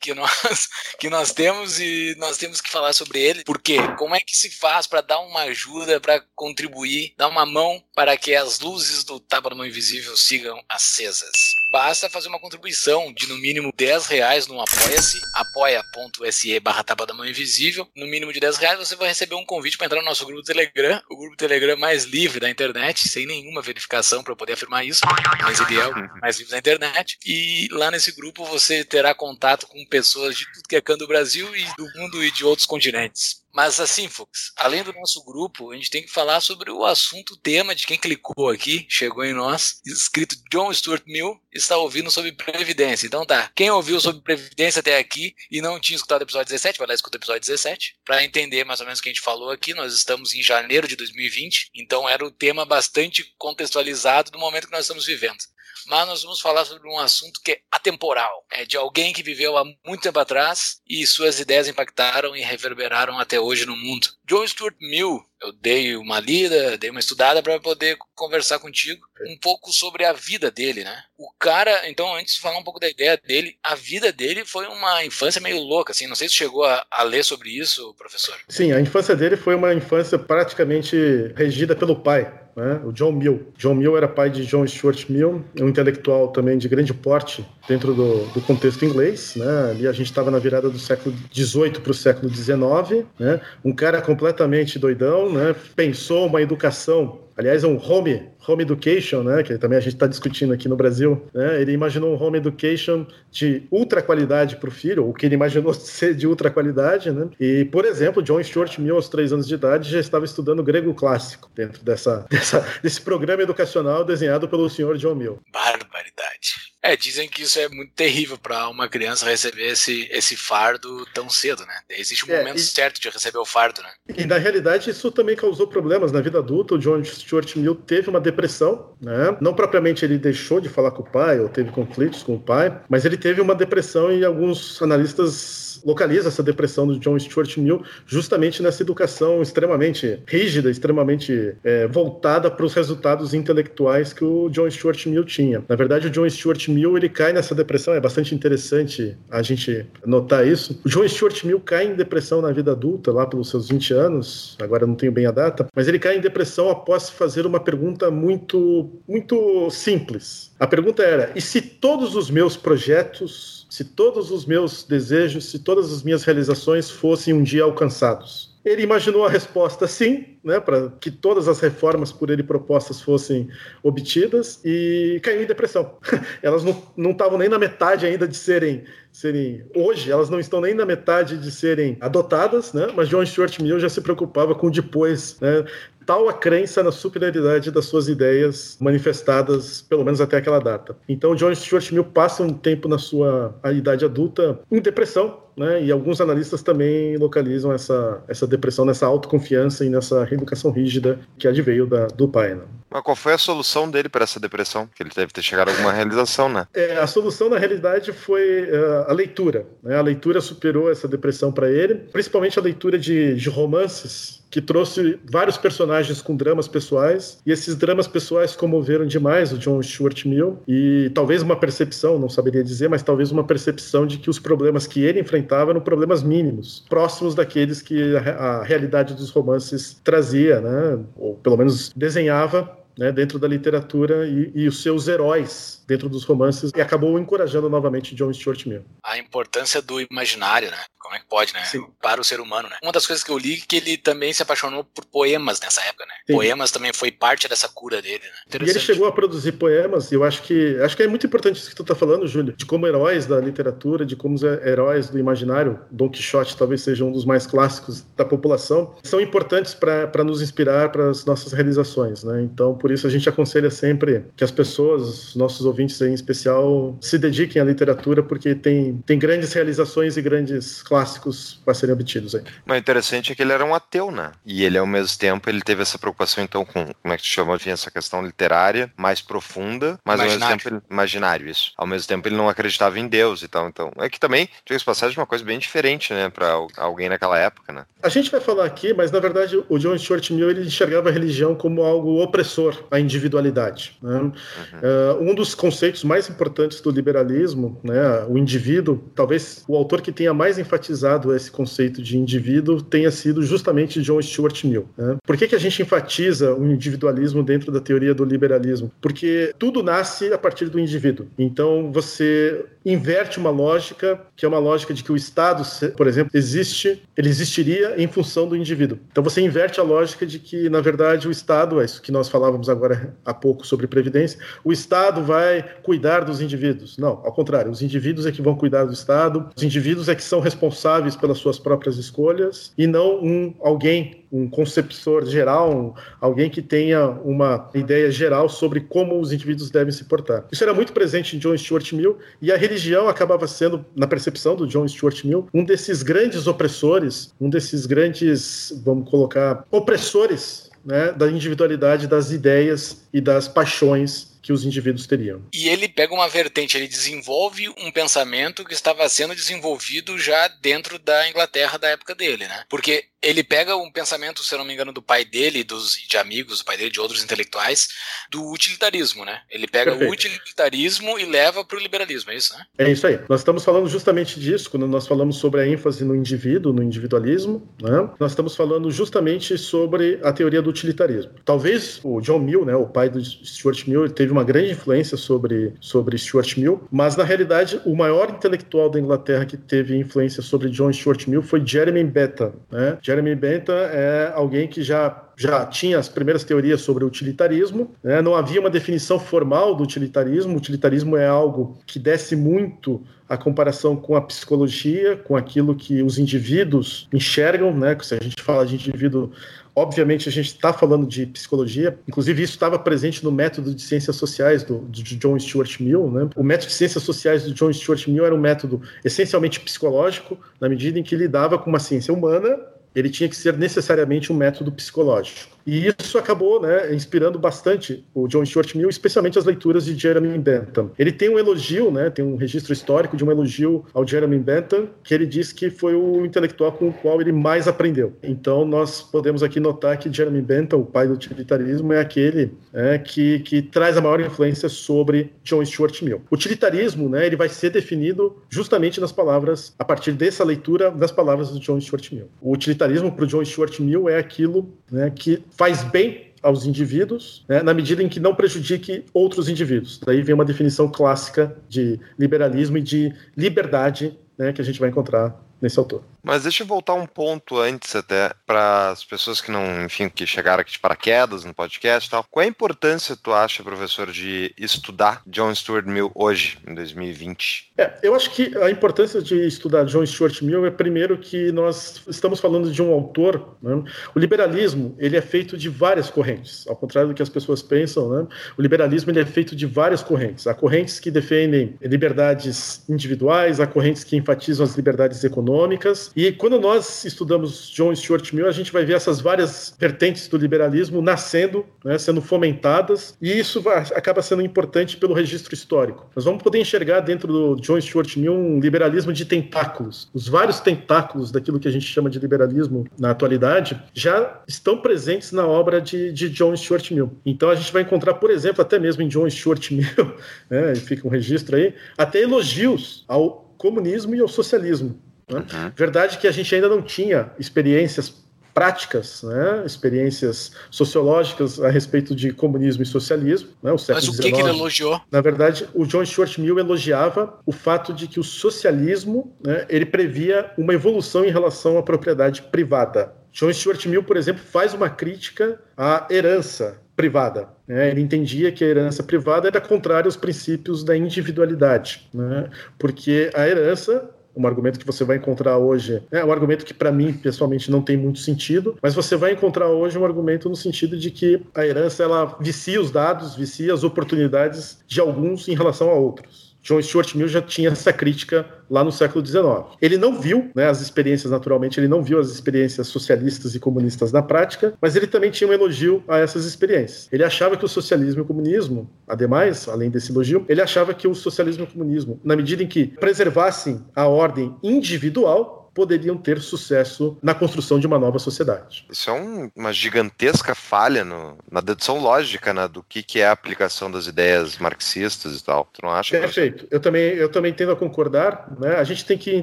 [0.00, 3.44] que nós, que nós temos e nós temos que falar sobre ele.
[3.44, 3.76] Por quê?
[3.98, 8.16] Como é que se faz para dar uma ajuda, para contribuir, dar uma mão para
[8.16, 11.30] que as luzes do do Mão Invisível sigam acesas?
[11.72, 17.26] Basta fazer uma contribuição de no mínimo 10 reais no Apoia-se, apoia.se barra da Mão
[17.26, 17.88] Invisível.
[17.96, 20.42] No mínimo de 10 reais você vai receber um convite para entrar no nosso grupo
[20.42, 24.84] Telegram, o grupo Telegram mais livre da internet, sem nenhuma verificação para eu poder afirmar
[24.84, 25.00] isso,
[25.40, 27.18] mas ele é o mais livre da internet.
[27.24, 31.06] E lá nesse grupo você terá contato com pessoas de tudo que é canto do
[31.06, 33.45] Brasil e do mundo e de outros continentes.
[33.56, 37.32] Mas assim, Fux, além do nosso grupo, a gente tem que falar sobre o assunto,
[37.32, 42.10] o tema de quem clicou aqui, chegou em nós, escrito John Stuart Mill, está ouvindo
[42.10, 43.06] sobre Previdência.
[43.06, 46.78] Então tá, quem ouviu sobre Previdência até aqui e não tinha escutado o episódio 17,
[46.78, 49.24] vai lá escutar o episódio 17, para entender mais ou menos o que a gente
[49.24, 49.72] falou aqui.
[49.72, 54.72] Nós estamos em janeiro de 2020, então era o tema bastante contextualizado do momento que
[54.72, 55.38] nós estamos vivendo
[55.86, 59.56] mas nós vamos falar sobre um assunto que é atemporal, é de alguém que viveu
[59.56, 64.08] há muito tempo atrás e suas ideias impactaram e reverberaram até hoje no mundo.
[64.24, 69.38] John Stuart Mill, eu dei uma lida, dei uma estudada para poder conversar contigo um
[69.38, 71.04] pouco sobre a vida dele, né?
[71.16, 74.66] O cara, então, antes de falar um pouco da ideia dele, a vida dele foi
[74.66, 76.06] uma infância meio louca, assim.
[76.06, 78.36] Não sei se chegou a, a ler sobre isso, professor.
[78.48, 80.96] Sim, a infância dele foi uma infância praticamente
[81.36, 82.80] regida pelo pai né?
[82.84, 83.48] o John Mill.
[83.58, 87.94] John Mill era pai de John Stuart Mill, um intelectual também de grande porte dentro
[87.94, 89.34] do, do contexto inglês.
[89.36, 89.70] Né?
[89.70, 93.04] Ali a gente estava na virada do século XVIII para o século XIX.
[93.18, 93.40] Né?
[93.62, 95.54] Um cara completamente doidão, né?
[95.74, 100.52] pensou uma educação Aliás, um home, home education, né, que também a gente está discutindo
[100.52, 105.04] aqui no Brasil, né, ele imaginou um home education de ultra qualidade para o filho,
[105.04, 108.96] ou que ele imaginou ser de ultra qualidade, né, e, por exemplo, John Stuart Mill,
[108.96, 113.42] aos três anos de idade, já estava estudando grego clássico dentro dessa, dessa desse programa
[113.42, 115.40] educacional desenhado pelo senhor John Mill.
[115.52, 116.76] Barbaridade.
[116.86, 121.28] É, dizem que isso é muito terrível para uma criança receber esse, esse fardo tão
[121.28, 121.80] cedo, né?
[121.90, 123.90] Existe um é, momento e, certo de receber o fardo, né?
[124.16, 126.76] E na realidade isso também causou problemas na vida adulta.
[126.76, 129.36] O John Stuart Mill teve uma depressão, né?
[129.40, 132.80] Não propriamente ele deixou de falar com o pai ou teve conflitos com o pai,
[132.88, 137.82] mas ele teve uma depressão e alguns analistas localiza essa depressão do John Stuart Mill
[138.06, 144.70] justamente nessa educação extremamente rígida, extremamente é, voltada para os resultados intelectuais que o John
[144.70, 145.64] Stuart Mill tinha.
[145.68, 149.86] Na verdade, o John Stuart Mill ele cai nessa depressão, é bastante interessante a gente
[150.04, 150.80] notar isso.
[150.84, 154.56] O John Stuart Mill cai em depressão na vida adulta, lá pelos seus 20 anos,
[154.60, 158.10] agora não tenho bem a data, mas ele cai em depressão após fazer uma pergunta
[158.10, 160.54] muito, muito simples.
[160.60, 165.58] A pergunta era: e se todos os meus projetos se todos os meus desejos, se
[165.58, 168.56] todas as minhas realizações fossem um dia alcançados?
[168.64, 173.48] Ele imaginou a resposta sim, né, para que todas as reformas por ele propostas fossem
[173.82, 175.98] obtidas e caiu em depressão.
[176.42, 176.64] Elas
[176.96, 178.84] não estavam nem na metade ainda de serem,
[179.16, 179.64] serem.
[179.74, 183.80] Hoje, elas não estão nem na metade de serem adotadas, né, mas John Stuart Mill
[183.80, 185.38] já se preocupava com depois.
[185.40, 185.64] Né,
[186.04, 190.96] tal a crença na superioridade das suas ideias manifestadas, pelo menos até aquela data.
[191.08, 195.82] Então, John Stuart Mill passa um tempo na sua idade adulta em depressão, né?
[195.82, 201.48] E alguns analistas também localizam essa, essa depressão nessa autoconfiança e nessa reeducação rígida que
[201.48, 202.54] adveio da, do pai.
[202.54, 202.62] Né?
[202.96, 204.88] Mas qual foi a solução dele para essa depressão?
[204.94, 206.66] Que ele deve ter chegado a alguma realização, né?
[206.72, 209.66] É, a solução, na realidade, foi uh, a leitura.
[209.82, 209.94] Né?
[209.94, 215.18] A leitura superou essa depressão para ele, principalmente a leitura de, de romances que trouxe
[215.30, 220.58] vários personagens com dramas pessoais, e esses dramas pessoais comoveram demais o John Stuart Mill,
[220.66, 224.86] e talvez uma percepção, não saberia dizer, mas talvez uma percepção de que os problemas
[224.86, 230.60] que ele enfrentava eram problemas mínimos, próximos daqueles que a, a realidade dos romances trazia,
[230.62, 231.04] né?
[231.16, 236.24] ou pelo menos desenhava né, dentro da literatura e, e, os seus heróis dentro dos
[236.24, 238.84] romances e acabou encorajando novamente John Stuart Mill.
[239.02, 240.78] A importância do imaginário, né?
[240.98, 241.62] Como é que pode, né?
[241.64, 241.86] Sim.
[242.02, 242.76] Para o ser humano, né?
[242.82, 245.80] Uma das coisas que eu li é que ele também se apaixonou por poemas nessa
[245.82, 246.14] época, né?
[246.26, 246.32] Sim.
[246.32, 248.58] Poemas também foi parte dessa cura dele, né?
[248.66, 251.60] E ele chegou a produzir poemas, e eu acho que acho que é muito importante
[251.60, 255.08] isso que tu está falando, Júlio, de como heróis da literatura, de como os heróis
[255.08, 260.24] do imaginário, Don Quixote talvez seja um dos mais clássicos da população, são importantes para
[260.24, 262.42] nos inspirar para as nossas realizações, né?
[262.42, 267.18] Então, por isso a gente aconselha sempre que as pessoas, nossos ouvintes em especial, se
[267.18, 272.42] dediquem à literatura, porque tem, tem grandes realizações e grandes clássicos para serem obtidos aí.
[272.64, 274.32] Mas interessante é que ele era um ateu, né?
[274.44, 277.28] E ele, ao mesmo tempo, ele teve essa preocupação, então, com, como é que tu
[277.28, 280.44] chama, enfim, essa questão literária mais profunda, mas imaginário.
[280.44, 281.72] ao mesmo tempo, ele, imaginário, isso.
[281.76, 283.68] Ao mesmo tempo, ele não acreditava em Deus e tal.
[283.68, 287.72] Então, é que também, diga passagem, uma coisa bem diferente, né, para alguém naquela época,
[287.72, 287.84] né?
[288.02, 291.12] A gente vai falar aqui, mas na verdade, o John Stuart Mill, ele enxergava a
[291.12, 293.96] religião como algo opressor à individualidade.
[294.00, 294.20] Né?
[294.20, 294.32] Uhum.
[294.32, 300.12] Uh, um dos conceitos mais importantes do liberalismo, né, o indivíduo, talvez o autor que
[300.12, 304.88] tenha mais enfatizado esse conceito de indivíduo tenha sido justamente John Stuart Mill.
[304.96, 305.16] Né?
[305.26, 308.92] Por que, que a gente enfatiza o individualismo dentro da teoria do liberalismo?
[309.00, 311.26] Porque tudo nasce a partir do indivíduo.
[311.36, 315.64] Então você inverte uma lógica que é uma lógica de que o Estado,
[315.96, 318.98] por exemplo, existe, ele existiria em função do indivíduo.
[319.10, 322.28] Então você inverte a lógica de que, na verdade, o Estado, é isso que nós
[322.28, 326.98] falávamos agora há pouco sobre previdência, o Estado vai cuidar dos indivíduos.
[326.98, 330.22] Não, ao contrário, os indivíduos é que vão cuidar do Estado, os indivíduos é que
[330.22, 336.50] são responsáveis pelas suas próprias escolhas e não um alguém um conceptor geral, um, alguém
[336.50, 340.44] que tenha uma ideia geral sobre como os indivíduos devem se portar.
[340.50, 344.56] Isso era muito presente em John Stuart Mill e a religião acabava sendo, na percepção
[344.56, 351.12] do John Stuart Mill, um desses grandes opressores, um desses grandes, vamos colocar, opressores né,
[351.12, 355.44] da individualidade, das ideias e das paixões que os indivíduos teriam.
[355.52, 361.00] E ele pega uma vertente, ele desenvolve um pensamento que estava sendo desenvolvido já dentro
[361.00, 362.64] da Inglaterra da época dele, né?
[362.68, 366.16] Porque ele pega um pensamento, se eu não me engano, do pai dele, dos, de
[366.16, 367.88] amigos, do pai dele, de outros intelectuais,
[368.30, 369.40] do utilitarismo, né?
[369.50, 370.10] Ele pega Perfeito.
[370.10, 372.64] o utilitarismo e leva para o liberalismo, é isso, né?
[372.78, 373.18] É isso aí.
[373.28, 377.66] Nós estamos falando justamente disso, quando nós falamos sobre a ênfase no indivíduo, no individualismo,
[377.80, 378.08] né?
[378.18, 381.32] Nós estamos falando justamente sobre a teoria do utilitarismo.
[381.44, 385.74] Talvez o John Mill, né, o pai do Stuart Mill, teve uma grande influência sobre,
[385.80, 390.68] sobre Stuart Mill, mas na realidade o maior intelectual da Inglaterra que teve influência sobre
[390.70, 392.98] John Stuart Mill foi Jeremy Bentham, né?
[393.06, 398.22] Jeremy Bentham é alguém que já já tinha as primeiras teorias sobre o utilitarismo, né?
[398.22, 400.54] não havia uma definição formal do utilitarismo.
[400.54, 406.02] O utilitarismo é algo que desce muito a comparação com a psicologia, com aquilo que
[406.02, 407.94] os indivíduos enxergam, né?
[408.00, 409.30] Se a gente fala de indivíduo
[409.78, 414.16] Obviamente, a gente está falando de psicologia, inclusive isso estava presente no método de ciências
[414.16, 416.10] sociais do, de John Stuart Mill.
[416.10, 416.30] Né?
[416.34, 420.66] O método de ciências sociais do John Stuart Mill era um método essencialmente psicológico, na
[420.66, 422.58] medida em que lidava com uma ciência humana,
[422.96, 425.55] ele tinha que ser necessariamente um método psicológico.
[425.66, 430.38] E isso acabou né, inspirando bastante o John Stuart Mill, especialmente as leituras de Jeremy
[430.38, 430.92] Bentham.
[430.96, 434.88] Ele tem um elogio, né, tem um registro histórico de um elogio ao Jeremy Bentham,
[435.02, 438.12] que ele diz que foi o intelectual com o qual ele mais aprendeu.
[438.22, 442.96] Então nós podemos aqui notar que Jeremy Bentham, o pai do utilitarismo, é aquele é,
[442.98, 446.22] que, que traz a maior influência sobre John Stuart Mill.
[446.30, 451.10] O utilitarismo né, ele vai ser definido justamente nas palavras, a partir dessa leitura das
[451.10, 452.28] palavras do John Stuart Mill.
[452.40, 457.44] O utilitarismo para o John Stuart Mill é aquilo né, que faz bem aos indivíduos,
[457.48, 459.98] né, na medida em que não prejudique outros indivíduos.
[460.04, 464.88] Daí vem uma definição clássica de liberalismo e de liberdade né, que a gente vai
[464.88, 466.02] encontrar nesse autor.
[466.26, 470.26] Mas deixa eu voltar um ponto antes até para as pessoas que não, enfim, que
[470.26, 472.26] chegaram aqui de paraquedas no podcast tal.
[472.28, 477.70] Qual é a importância tu acha, professor, de estudar John Stuart Mill hoje, em 2020?
[477.78, 482.02] É, eu acho que a importância de estudar John Stuart Mill é primeiro que nós
[482.08, 483.56] estamos falando de um autor.
[483.62, 483.84] Né?
[484.12, 488.10] O liberalismo ele é feito de várias correntes, ao contrário do que as pessoas pensam.
[488.10, 488.26] Né?
[488.58, 490.48] O liberalismo ele é feito de várias correntes.
[490.48, 496.58] Há correntes que defendem liberdades individuais, há correntes que enfatizam as liberdades econômicas E quando
[496.58, 501.66] nós estudamos John Stuart Mill, a gente vai ver essas várias vertentes do liberalismo nascendo,
[501.84, 506.08] né, sendo fomentadas, e isso vai, acaba sendo importante pelo registro histórico.
[506.16, 510.08] Nós vamos poder enxergar dentro do John Stuart Mill um liberalismo de tentáculos.
[510.14, 515.32] Os vários tentáculos daquilo que a gente chama de liberalismo na atualidade já estão presentes
[515.32, 517.12] na obra de, de John Stuart Mill.
[517.26, 520.14] Então a gente vai encontrar, por exemplo, até mesmo em John Stuart Mill,
[520.48, 524.98] né, fica um registro aí, até elogios ao comunismo e ao socialismo.
[525.28, 525.38] Né?
[525.38, 525.72] Uhum.
[525.74, 528.24] Verdade que a gente ainda não tinha experiências
[528.56, 533.50] práticas, né, experiências sociológicas a respeito de comunismo e socialismo.
[533.62, 534.98] Né, o Mas o que, que, ele elogiou?
[535.10, 539.84] Na verdade, o John Stuart Mill elogiava o fato de que o socialismo né, ele
[539.84, 543.12] previa uma evolução em relação à propriedade privada.
[543.30, 547.50] John Stuart Mill, por exemplo, faz uma crítica à herança privada.
[547.68, 547.90] Né?
[547.90, 552.48] Ele entendia que a herança privada era contrária aos princípios da individualidade, né?
[552.78, 556.02] porque a herança um argumento que você vai encontrar hoje.
[556.10, 559.68] É um argumento que, para mim, pessoalmente, não tem muito sentido, mas você vai encontrar
[559.68, 563.82] hoje um argumento no sentido de que a herança ela vicia os dados, vicia as
[563.82, 566.45] oportunidades de alguns em relação a outros.
[566.66, 569.76] John Stuart Mill já tinha essa crítica lá no século XIX.
[569.80, 574.10] Ele não viu né, as experiências, naturalmente, ele não viu as experiências socialistas e comunistas
[574.10, 577.08] na prática, mas ele também tinha um elogio a essas experiências.
[577.12, 581.06] Ele achava que o socialismo e o comunismo, ademais, além desse elogio, ele achava que
[581.06, 586.40] o socialismo e o comunismo, na medida em que preservassem a ordem individual, poderiam ter
[586.40, 588.86] sucesso na construção de uma nova sociedade.
[588.90, 593.26] Isso é um, uma gigantesca falha no, na dedução lógica né, do que, que é
[593.26, 595.68] a aplicação das ideias marxistas e tal.
[595.70, 596.18] Tu não acha?
[596.18, 596.66] Perfeito.
[596.70, 598.50] Eu também, eu também tendo a concordar.
[598.58, 598.76] Né?
[598.76, 599.42] A gente tem que,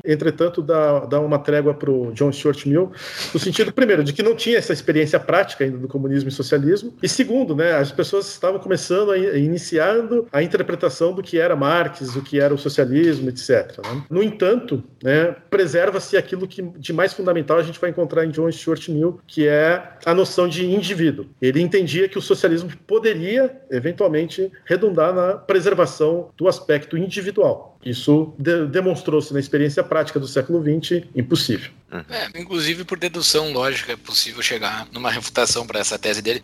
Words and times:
entretanto, 0.03 0.63
dar, 0.63 1.05
dar 1.05 1.19
uma 1.19 1.37
trégua 1.37 1.75
para 1.75 1.91
o 1.91 2.11
John 2.13 2.31
Stuart 2.31 2.65
Mill, 2.65 2.91
no 3.31 3.39
sentido, 3.39 3.71
primeiro, 3.71 4.03
de 4.03 4.11
que 4.11 4.23
não 4.23 4.35
tinha 4.35 4.57
essa 4.57 4.73
experiência 4.73 5.19
prática 5.19 5.63
ainda 5.63 5.77
do 5.77 5.87
comunismo 5.87 6.29
e 6.29 6.31
socialismo, 6.31 6.95
e 7.03 7.07
segundo, 7.07 7.55
né, 7.55 7.73
as 7.73 7.91
pessoas 7.91 8.27
estavam 8.27 8.59
começando 8.59 9.11
a 9.11 9.17
iniciando 9.37 10.27
a 10.31 10.41
interpretação 10.41 11.13
do 11.13 11.21
que 11.21 11.37
era 11.37 11.55
Marx, 11.55 12.13
do 12.13 12.23
que 12.23 12.39
era 12.39 12.53
o 12.53 12.57
socialismo, 12.57 13.29
etc. 13.29 13.77
Né? 13.85 14.03
No 14.09 14.23
entanto, 14.23 14.83
né, 15.03 15.35
preserva-se 15.49 16.17
a 16.17 16.22
aquilo 16.23 16.47
que 16.47 16.61
de 16.61 16.93
mais 16.93 17.13
fundamental 17.13 17.57
a 17.57 17.63
gente 17.63 17.79
vai 17.79 17.89
encontrar 17.89 18.25
em 18.25 18.29
John 18.29 18.51
Stuart 18.51 18.89
Mill, 18.89 19.19
que 19.27 19.47
é 19.47 19.97
a 20.05 20.13
noção 20.13 20.47
de 20.47 20.65
indivíduo. 20.65 21.25
Ele 21.41 21.61
entendia 21.61 22.09
que 22.09 22.17
o 22.17 22.21
socialismo 22.21 22.69
poderia, 22.87 23.61
eventualmente, 23.69 24.51
redundar 24.65 25.13
na 25.13 25.33
preservação 25.33 26.29
do 26.37 26.47
aspecto 26.47 26.97
individual. 26.97 27.77
Isso 27.85 28.33
de 28.37 28.65
demonstrou-se 28.67 29.33
na 29.33 29.39
experiência 29.39 29.83
prática 29.83 30.19
do 30.19 30.27
século 30.27 30.63
XX 30.63 31.03
impossível. 31.15 31.71
É, 32.09 32.39
inclusive, 32.39 32.83
por 32.83 32.97
dedução 32.97 33.51
lógica, 33.51 33.93
é 33.93 33.95
possível 33.95 34.41
chegar 34.41 34.87
numa 34.91 35.11
refutação 35.11 35.67
para 35.67 35.79
essa 35.79 35.99
tese 35.99 36.21
dele. 36.21 36.43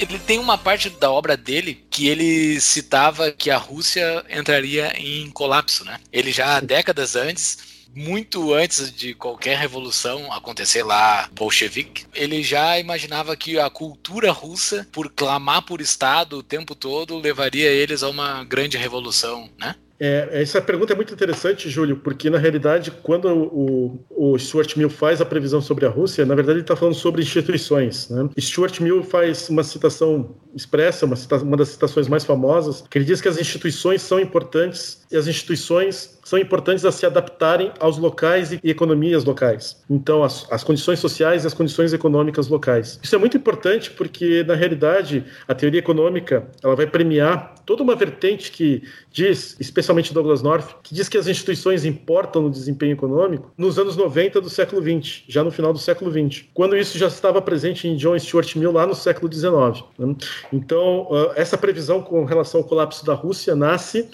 Ele 0.00 0.18
tem 0.18 0.38
uma 0.38 0.56
parte 0.56 0.88
da 0.88 1.10
obra 1.10 1.36
dele 1.36 1.84
que 1.90 2.08
ele 2.08 2.58
citava 2.60 3.30
que 3.30 3.50
a 3.50 3.58
Rússia 3.58 4.24
entraria 4.30 4.92
em 4.96 5.30
colapso, 5.30 5.84
né? 5.84 6.00
Ele 6.10 6.32
já 6.32 6.58
décadas 6.58 7.16
antes 7.16 7.70
muito 7.94 8.54
antes 8.54 8.94
de 8.94 9.14
qualquer 9.14 9.58
revolução 9.58 10.32
acontecer 10.32 10.84
lá, 10.84 11.28
bolchevique, 11.32 12.06
ele 12.14 12.40
já 12.40 12.78
imaginava 12.78 13.36
que 13.36 13.58
a 13.58 13.68
cultura 13.68 14.30
russa, 14.30 14.86
por 14.92 15.10
clamar 15.10 15.62
por 15.62 15.80
Estado 15.80 16.38
o 16.38 16.42
tempo 16.42 16.74
todo, 16.74 17.18
levaria 17.18 17.68
eles 17.68 18.04
a 18.04 18.08
uma 18.08 18.44
grande 18.44 18.76
revolução, 18.78 19.50
né? 19.58 19.74
É, 20.00 20.40
essa 20.40 20.62
pergunta 20.62 20.94
é 20.94 20.96
muito 20.96 21.12
interessante, 21.12 21.68
Júlio, 21.68 21.96
porque 21.96 22.30
na 22.30 22.38
realidade, 22.38 22.90
quando 22.90 23.28
o, 23.28 24.00
o 24.08 24.38
Stuart 24.38 24.74
Mill 24.76 24.88
faz 24.88 25.20
a 25.20 25.26
previsão 25.26 25.60
sobre 25.60 25.84
a 25.84 25.90
Rússia, 25.90 26.24
na 26.24 26.34
verdade 26.34 26.56
ele 26.56 26.62
está 26.62 26.74
falando 26.74 26.94
sobre 26.94 27.20
instituições. 27.20 28.08
Né? 28.08 28.30
Stuart 28.38 28.80
Mill 28.80 29.02
faz 29.02 29.50
uma 29.50 29.62
citação 29.62 30.34
expressa, 30.54 31.04
uma, 31.04 31.16
cita 31.16 31.36
uma 31.36 31.56
das 31.56 31.68
citações 31.68 32.08
mais 32.08 32.24
famosas, 32.24 32.82
que 32.88 32.96
ele 32.96 33.04
diz 33.04 33.20
que 33.20 33.28
as 33.28 33.38
instituições 33.38 34.00
são 34.00 34.18
importantes 34.18 35.02
e 35.12 35.16
as 35.18 35.26
instituições 35.26 36.18
são 36.30 36.38
importantes 36.38 36.84
a 36.84 36.92
se 36.92 37.04
adaptarem 37.04 37.72
aos 37.80 37.98
locais 37.98 38.52
e 38.52 38.60
economias 38.62 39.24
locais. 39.24 39.82
Então, 39.90 40.22
as, 40.22 40.46
as 40.48 40.62
condições 40.62 41.00
sociais 41.00 41.42
e 41.42 41.46
as 41.48 41.52
condições 41.52 41.92
econômicas 41.92 42.46
locais. 42.46 43.00
Isso 43.02 43.16
é 43.16 43.18
muito 43.18 43.36
importante 43.36 43.90
porque, 43.90 44.44
na 44.44 44.54
realidade, 44.54 45.24
a 45.48 45.56
teoria 45.56 45.80
econômica 45.80 46.46
ela 46.62 46.76
vai 46.76 46.86
premiar 46.86 47.56
toda 47.66 47.82
uma 47.82 47.96
vertente 47.96 48.52
que 48.52 48.80
diz, 49.10 49.56
especialmente 49.58 50.14
Douglas 50.14 50.40
North, 50.40 50.76
que 50.84 50.94
diz 50.94 51.08
que 51.08 51.18
as 51.18 51.26
instituições 51.26 51.84
importam 51.84 52.42
no 52.42 52.50
desempenho 52.50 52.92
econômico 52.92 53.50
nos 53.58 53.76
anos 53.76 53.96
90 53.96 54.40
do 54.40 54.48
século 54.48 54.80
20, 54.80 55.24
já 55.26 55.42
no 55.42 55.50
final 55.50 55.72
do 55.72 55.80
século 55.80 56.12
20, 56.12 56.50
quando 56.54 56.76
isso 56.76 56.96
já 56.96 57.08
estava 57.08 57.42
presente 57.42 57.88
em 57.88 57.96
John 57.96 58.16
Stuart 58.16 58.54
Mill 58.54 58.70
lá 58.70 58.86
no 58.86 58.94
século 58.94 59.28
19. 59.28 59.82
Né? 59.98 60.14
Então, 60.52 61.08
essa 61.34 61.58
previsão 61.58 62.00
com 62.00 62.24
relação 62.24 62.60
ao 62.60 62.66
colapso 62.66 63.04
da 63.04 63.14
Rússia 63.14 63.56
nasce 63.56 64.08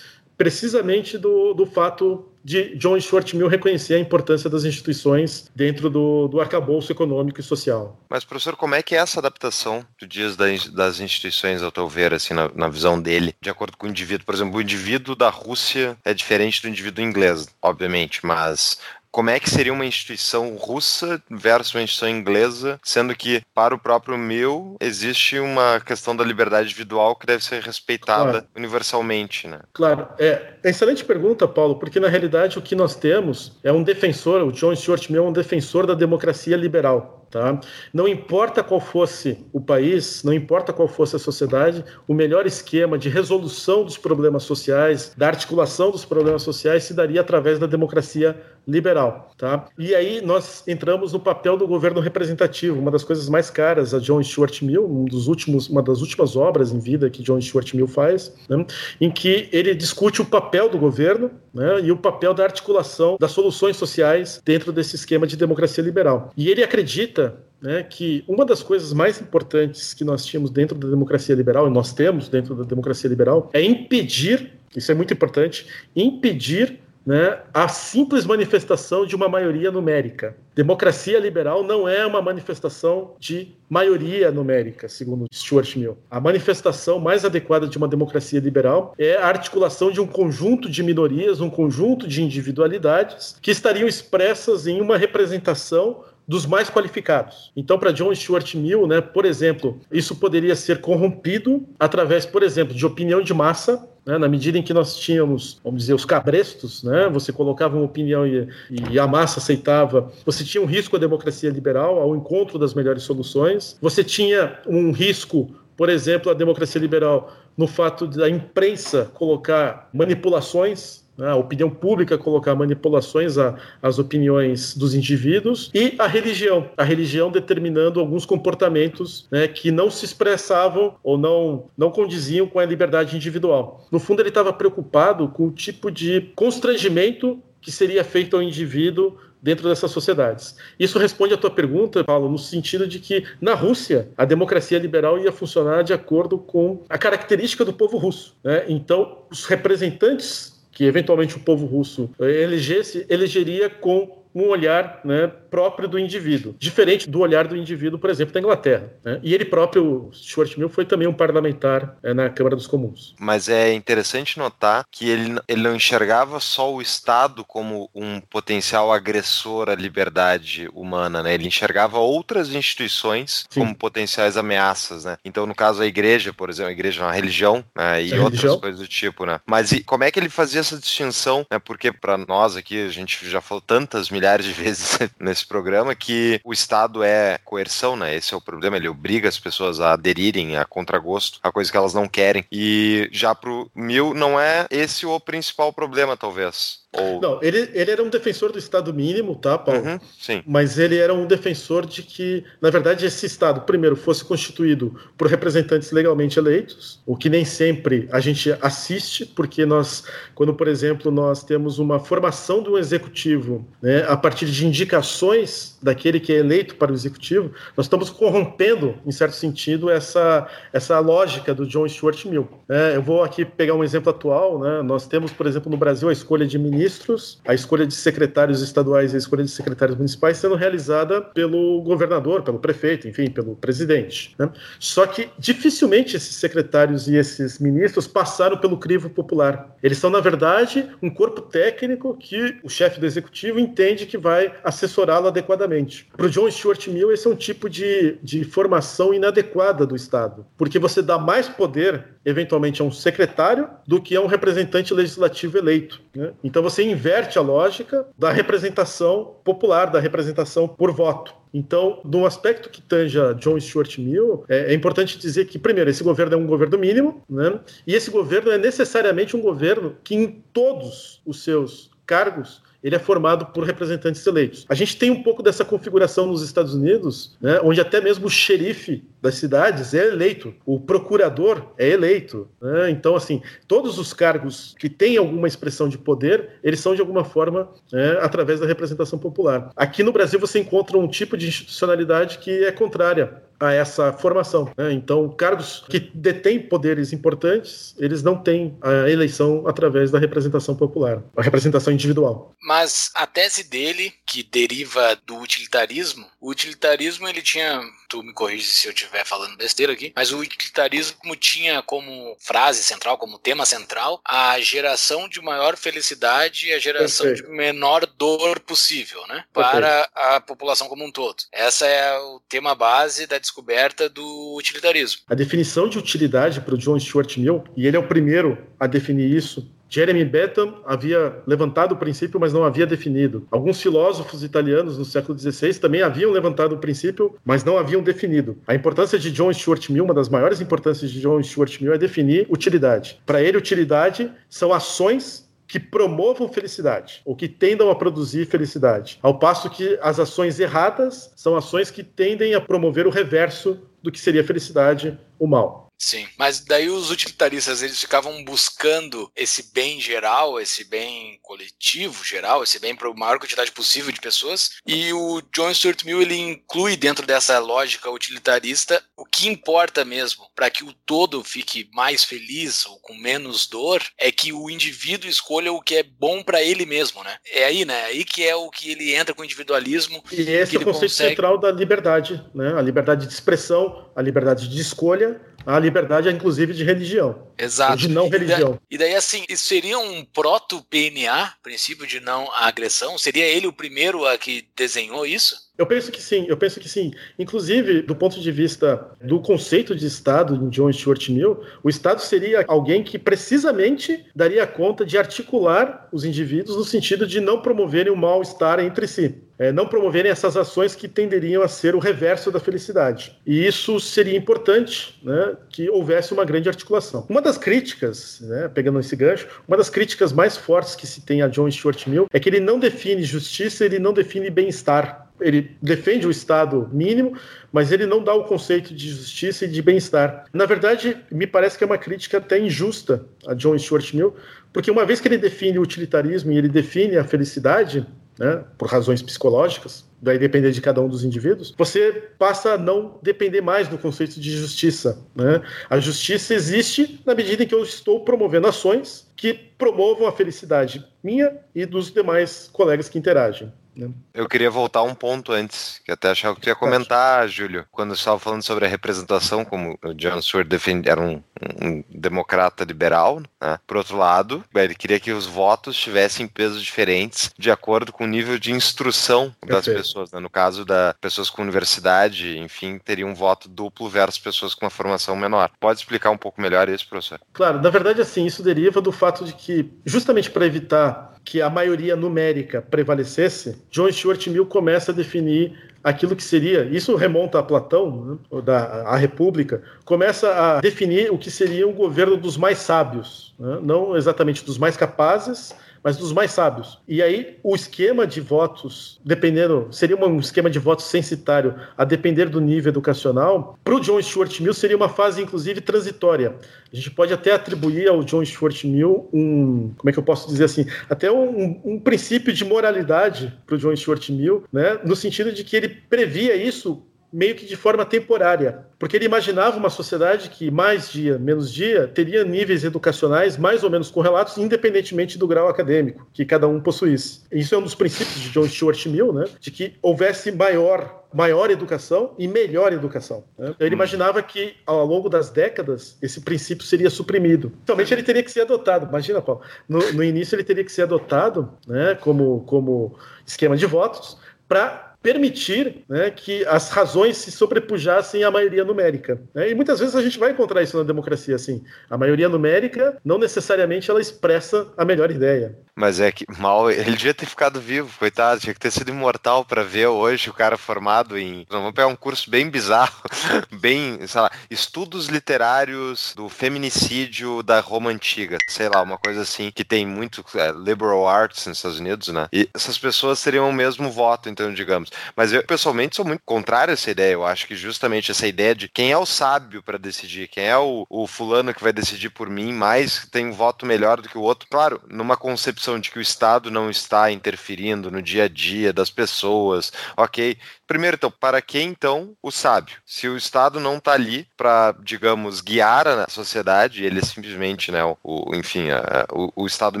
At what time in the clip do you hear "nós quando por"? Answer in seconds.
209.66-210.66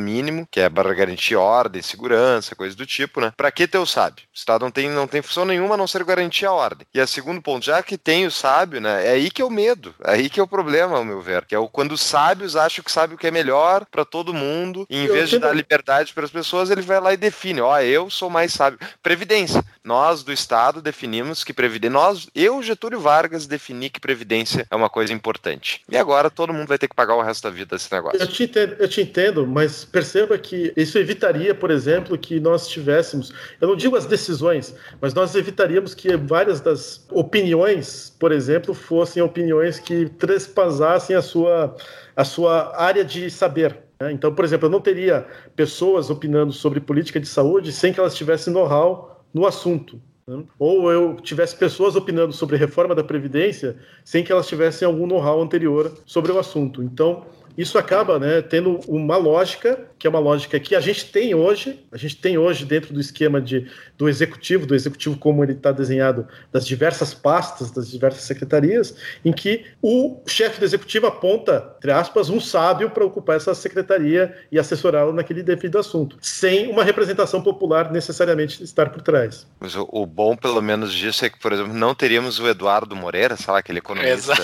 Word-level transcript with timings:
mínimo, 0.00 0.48
que 0.50 0.60
é 0.60 0.70
para 0.70 0.94
garantir 0.94 1.36
ordem, 1.36 1.82
segurança, 1.82 2.56
coisa 2.56 2.74
do 2.74 2.86
tipo, 2.86 3.20
né? 3.20 3.34
Para 3.36 3.52
que 3.52 3.68
ter 3.68 3.76
o 3.76 3.84
sábio? 3.84 4.24
O 4.34 4.36
Estado 4.36 4.62
não 4.62 4.70
tem, 4.70 4.88
não 4.88 5.06
tem 5.06 5.20
função 5.20 5.44
nenhuma 5.44 5.74
a 5.74 5.76
não 5.76 5.86
ser 5.86 6.02
garantir 6.04 6.46
a 6.46 6.52
ordem. 6.52 6.86
E 6.94 6.98
a 6.98 7.06
segundo 7.06 7.42
ponto, 7.42 7.66
já 7.66 7.82
que 7.82 7.98
tem 7.98 8.26
o 8.26 8.30
sábio, 8.30 8.80
né, 8.80 9.06
é 9.06 9.10
aí 9.10 9.30
que 9.30 9.42
é 9.42 9.44
o 9.44 9.50
medo, 9.50 9.94
é 10.02 10.12
aí 10.12 10.30
que 10.30 10.40
é 10.40 10.42
o 10.42 10.48
problema, 10.48 10.96
ao 10.96 11.04
meu 11.04 11.20
ver, 11.20 11.44
que 11.44 11.54
é 11.54 11.58
o, 11.58 11.68
quando 11.68 11.92
os 11.92 12.00
sábios 12.00 12.56
acham 12.56 12.82
que 12.82 12.90
sabe 12.90 13.12
o 13.12 13.18
que 13.18 13.26
é 13.26 13.30
melhor 13.30 13.84
para 13.90 14.06
todo 14.06 14.32
mundo, 14.32 14.86
e 14.88 15.00
em 15.00 15.04
eu 15.04 15.12
vez 15.12 15.28
de 15.28 15.38
dar 15.38 15.52
liberdade 15.52 16.14
para 16.14 16.24
as 16.24 16.30
pessoas, 16.30 16.70
ele 16.70 16.80
vai 16.80 16.98
lá 16.98 17.12
e 17.12 17.18
define, 17.18 17.60
ó, 17.60 17.78
eu 17.78 18.08
sou 18.08 18.30
mais 18.30 18.54
sábio. 18.54 18.78
Previdência. 19.02 19.62
Nós 19.84 20.22
do 20.22 20.32
Estado 20.32 20.77
Estado 20.78 20.82
definimos 20.82 21.44
que 21.44 21.52
previdência. 21.52 21.92
Nós, 21.92 22.28
eu, 22.34 22.62
Getúlio 22.62 23.00
Vargas, 23.00 23.46
defini 23.46 23.90
que 23.90 24.00
previdência 24.00 24.66
é 24.70 24.76
uma 24.76 24.88
coisa 24.88 25.12
importante. 25.12 25.82
E 25.88 25.96
agora 25.96 26.30
todo 26.30 26.52
mundo 26.52 26.68
vai 26.68 26.78
ter 26.78 26.88
que 26.88 26.94
pagar 26.94 27.14
o 27.16 27.22
resto 27.22 27.42
da 27.42 27.50
vida 27.50 27.76
desse 27.76 27.92
negócio. 27.92 28.20
Eu 28.20 28.26
te 28.26 28.44
entendo, 28.44 28.76
eu 28.78 28.88
te 28.88 29.00
entendo 29.00 29.46
mas 29.46 29.84
perceba 29.84 30.38
que 30.38 30.72
isso 30.76 30.98
evitaria, 30.98 31.54
por 31.54 31.70
exemplo, 31.70 32.16
que 32.16 32.40
nós 32.40 32.68
tivéssemos. 32.68 33.32
Eu 33.60 33.68
não 33.68 33.76
digo 33.76 33.96
as 33.96 34.06
decisões, 34.06 34.74
mas 35.00 35.14
nós 35.14 35.34
evitaríamos 35.34 35.94
que 35.94 36.16
várias 36.16 36.60
das 36.60 37.06
opiniões, 37.10 38.14
por 38.18 38.32
exemplo, 38.32 38.74
fossem 38.74 39.22
opiniões 39.22 39.78
que 39.78 40.08
trespassassem 40.10 41.14
a 41.14 41.22
sua, 41.22 41.76
a 42.16 42.24
sua 42.24 42.76
área 42.76 43.04
de 43.04 43.30
saber. 43.30 43.76
Né? 44.00 44.12
Então, 44.12 44.34
por 44.34 44.44
exemplo, 44.44 44.66
eu 44.66 44.70
não 44.70 44.80
teria 44.80 45.26
pessoas 45.56 46.10
opinando 46.10 46.52
sobre 46.52 46.80
política 46.80 47.20
de 47.20 47.26
saúde 47.26 47.72
sem 47.72 47.92
que 47.92 48.00
elas 48.00 48.14
tivessem 48.14 48.52
know-how 48.52 49.24
no 49.32 49.46
assunto. 49.46 50.00
Né? 50.28 50.44
ou 50.58 50.92
eu 50.92 51.16
tivesse 51.16 51.56
pessoas 51.56 51.96
opinando 51.96 52.32
sobre 52.32 52.56
reforma 52.56 52.94
da 52.94 53.02
Previdência 53.02 53.76
sem 54.04 54.22
que 54.22 54.30
elas 54.30 54.46
tivessem 54.46 54.86
algum 54.86 55.06
know-how 55.06 55.40
anterior 55.40 55.92
sobre 56.04 56.30
o 56.30 56.38
assunto. 56.38 56.82
Então, 56.82 57.24
isso 57.56 57.78
acaba 57.78 58.18
né, 58.20 58.40
tendo 58.42 58.78
uma 58.86 59.16
lógica, 59.16 59.88
que 59.98 60.06
é 60.06 60.10
uma 60.10 60.18
lógica 60.18 60.60
que 60.60 60.74
a 60.74 60.80
gente 60.80 61.06
tem 61.06 61.34
hoje, 61.34 61.84
a 61.90 61.96
gente 61.96 62.16
tem 62.16 62.38
hoje 62.38 62.64
dentro 62.64 62.94
do 62.94 63.00
esquema 63.00 63.40
de, 63.40 63.66
do 63.96 64.08
executivo, 64.08 64.66
do 64.66 64.74
executivo 64.74 65.16
como 65.16 65.42
ele 65.42 65.52
está 65.52 65.72
desenhado, 65.72 66.26
das 66.52 66.66
diversas 66.66 67.12
pastas, 67.12 67.70
das 67.70 67.90
diversas 67.90 68.22
secretarias, 68.22 68.94
em 69.24 69.32
que 69.32 69.66
o 69.82 70.22
chefe 70.26 70.60
do 70.60 70.64
executivo 70.64 71.06
aponta, 71.06 71.74
entre 71.76 71.90
aspas, 71.90 72.30
um 72.30 72.40
sábio 72.40 72.90
para 72.90 73.04
ocupar 73.04 73.36
essa 73.36 73.54
secretaria 73.54 74.36
e 74.52 74.58
assessorá-lo 74.58 75.12
naquele 75.12 75.42
devido 75.42 75.78
assunto, 75.78 76.16
sem 76.20 76.70
uma 76.70 76.84
representação 76.84 77.42
popular 77.42 77.90
necessariamente 77.90 78.62
estar 78.62 78.90
por 78.90 79.02
trás. 79.02 79.46
Mas 79.58 79.74
o, 79.74 79.88
o 79.90 80.06
bom, 80.06 80.36
pelo 80.36 80.62
menos, 80.62 80.92
disso 80.92 81.24
é 81.24 81.30
que, 81.30 81.38
por 81.38 81.52
exemplo, 81.52 81.74
não 81.74 81.94
teríamos 81.94 82.38
o 82.38 82.46
Eduardo 82.46 82.94
Moreira, 82.94 83.36
sei 83.36 83.52
lá, 83.52 83.58
aquele 83.58 83.78
economista, 83.78 84.34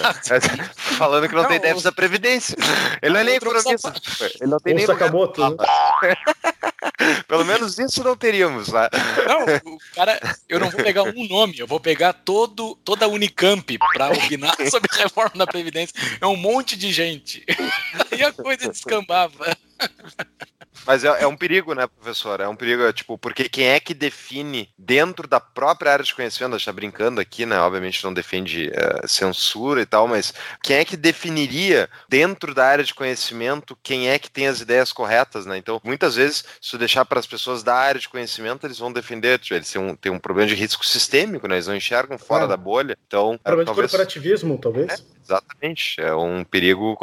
falando 0.74 1.28
que 1.28 1.34
não, 1.34 1.42
não 1.42 1.48
tem 1.48 1.60
déficit 1.60 1.84
da 1.84 1.92
Previdência. 1.92 2.56
Ele 3.00 3.12
não 3.12 3.20
é 3.20 3.24
nem 3.24 3.34
economista. 3.36 3.92
Ele 4.40 4.50
não 4.50 4.58
tem 4.58 4.74
nem. 4.74 4.86
Sakamoto? 4.86 5.43
Pelo 7.26 7.44
menos 7.44 7.78
isso 7.78 8.02
não 8.04 8.16
teríamos 8.16 8.68
lá. 8.68 8.88
Não, 9.26 9.74
o 9.74 9.78
cara, 9.94 10.18
eu 10.48 10.60
não 10.60 10.70
vou 10.70 10.82
pegar 10.82 11.02
um 11.02 11.26
nome, 11.28 11.58
eu 11.58 11.66
vou 11.66 11.80
pegar 11.80 12.12
todo, 12.12 12.76
toda 12.84 13.06
a 13.06 13.08
Unicamp 13.08 13.78
para 13.92 14.12
opinar 14.12 14.54
sobre 14.70 14.88
reforma 14.96 15.32
da 15.34 15.46
Previdência. 15.46 15.94
É 16.20 16.26
um 16.26 16.36
monte 16.36 16.76
de 16.76 16.92
gente. 16.92 17.44
E 18.16 18.22
a 18.22 18.32
coisa 18.32 18.68
descambava. 18.68 19.56
Mas 20.86 21.04
é, 21.04 21.22
é, 21.22 21.26
um 21.26 21.36
perigo, 21.36 21.74
né, 21.74 21.86
professor? 21.86 22.40
É 22.40 22.48
um 22.48 22.56
perigo, 22.56 22.82
é, 22.82 22.92
tipo, 22.92 23.16
porque 23.16 23.48
quem 23.48 23.68
é 23.68 23.80
que 23.80 23.94
define 23.94 24.68
dentro 24.78 25.26
da 25.26 25.40
própria 25.40 25.92
área 25.92 26.04
de 26.04 26.14
conhecimento, 26.14 26.54
a 26.54 26.58
gente 26.58 26.66
tá 26.66 26.72
brincando 26.72 27.20
aqui, 27.20 27.46
né? 27.46 27.58
Obviamente 27.60 28.04
não 28.04 28.12
defende 28.12 28.68
uh, 28.68 29.08
censura 29.08 29.80
e 29.80 29.86
tal, 29.86 30.06
mas 30.06 30.34
quem 30.62 30.76
é 30.76 30.84
que 30.84 30.96
definiria 30.96 31.88
dentro 32.08 32.54
da 32.54 32.66
área 32.66 32.84
de 32.84 32.94
conhecimento 32.94 33.76
quem 33.82 34.08
é 34.08 34.18
que 34.18 34.30
tem 34.30 34.46
as 34.46 34.60
ideias 34.60 34.92
corretas, 34.92 35.46
né? 35.46 35.56
Então, 35.56 35.80
muitas 35.82 36.16
vezes, 36.16 36.44
se 36.60 36.70
tu 36.70 36.78
deixar 36.78 37.04
para 37.04 37.20
as 37.20 37.26
pessoas 37.26 37.62
da 37.62 37.74
área 37.74 38.00
de 38.00 38.08
conhecimento, 38.08 38.66
eles 38.66 38.78
vão 38.78 38.92
defender, 38.92 39.38
tipo, 39.38 39.54
eles 39.54 39.70
têm 39.70 39.80
um, 39.80 39.96
têm 39.96 40.12
um 40.12 40.18
problema 40.18 40.48
de 40.48 40.54
risco 40.54 40.84
sistêmico, 40.84 41.48
né? 41.48 41.54
Eles 41.54 41.66
não 41.66 41.76
enxergam 41.76 42.18
fora 42.18 42.44
é. 42.44 42.48
da 42.48 42.56
bolha. 42.56 42.96
Então, 43.06 43.38
problema 43.42 43.64
talvez... 43.64 43.90
de 43.90 43.96
corporativismo, 43.96 44.58
talvez. 44.58 44.92
É, 44.92 45.23
exatamente. 45.24 46.00
É 46.00 46.14
um 46.14 46.44
perigo. 46.44 46.96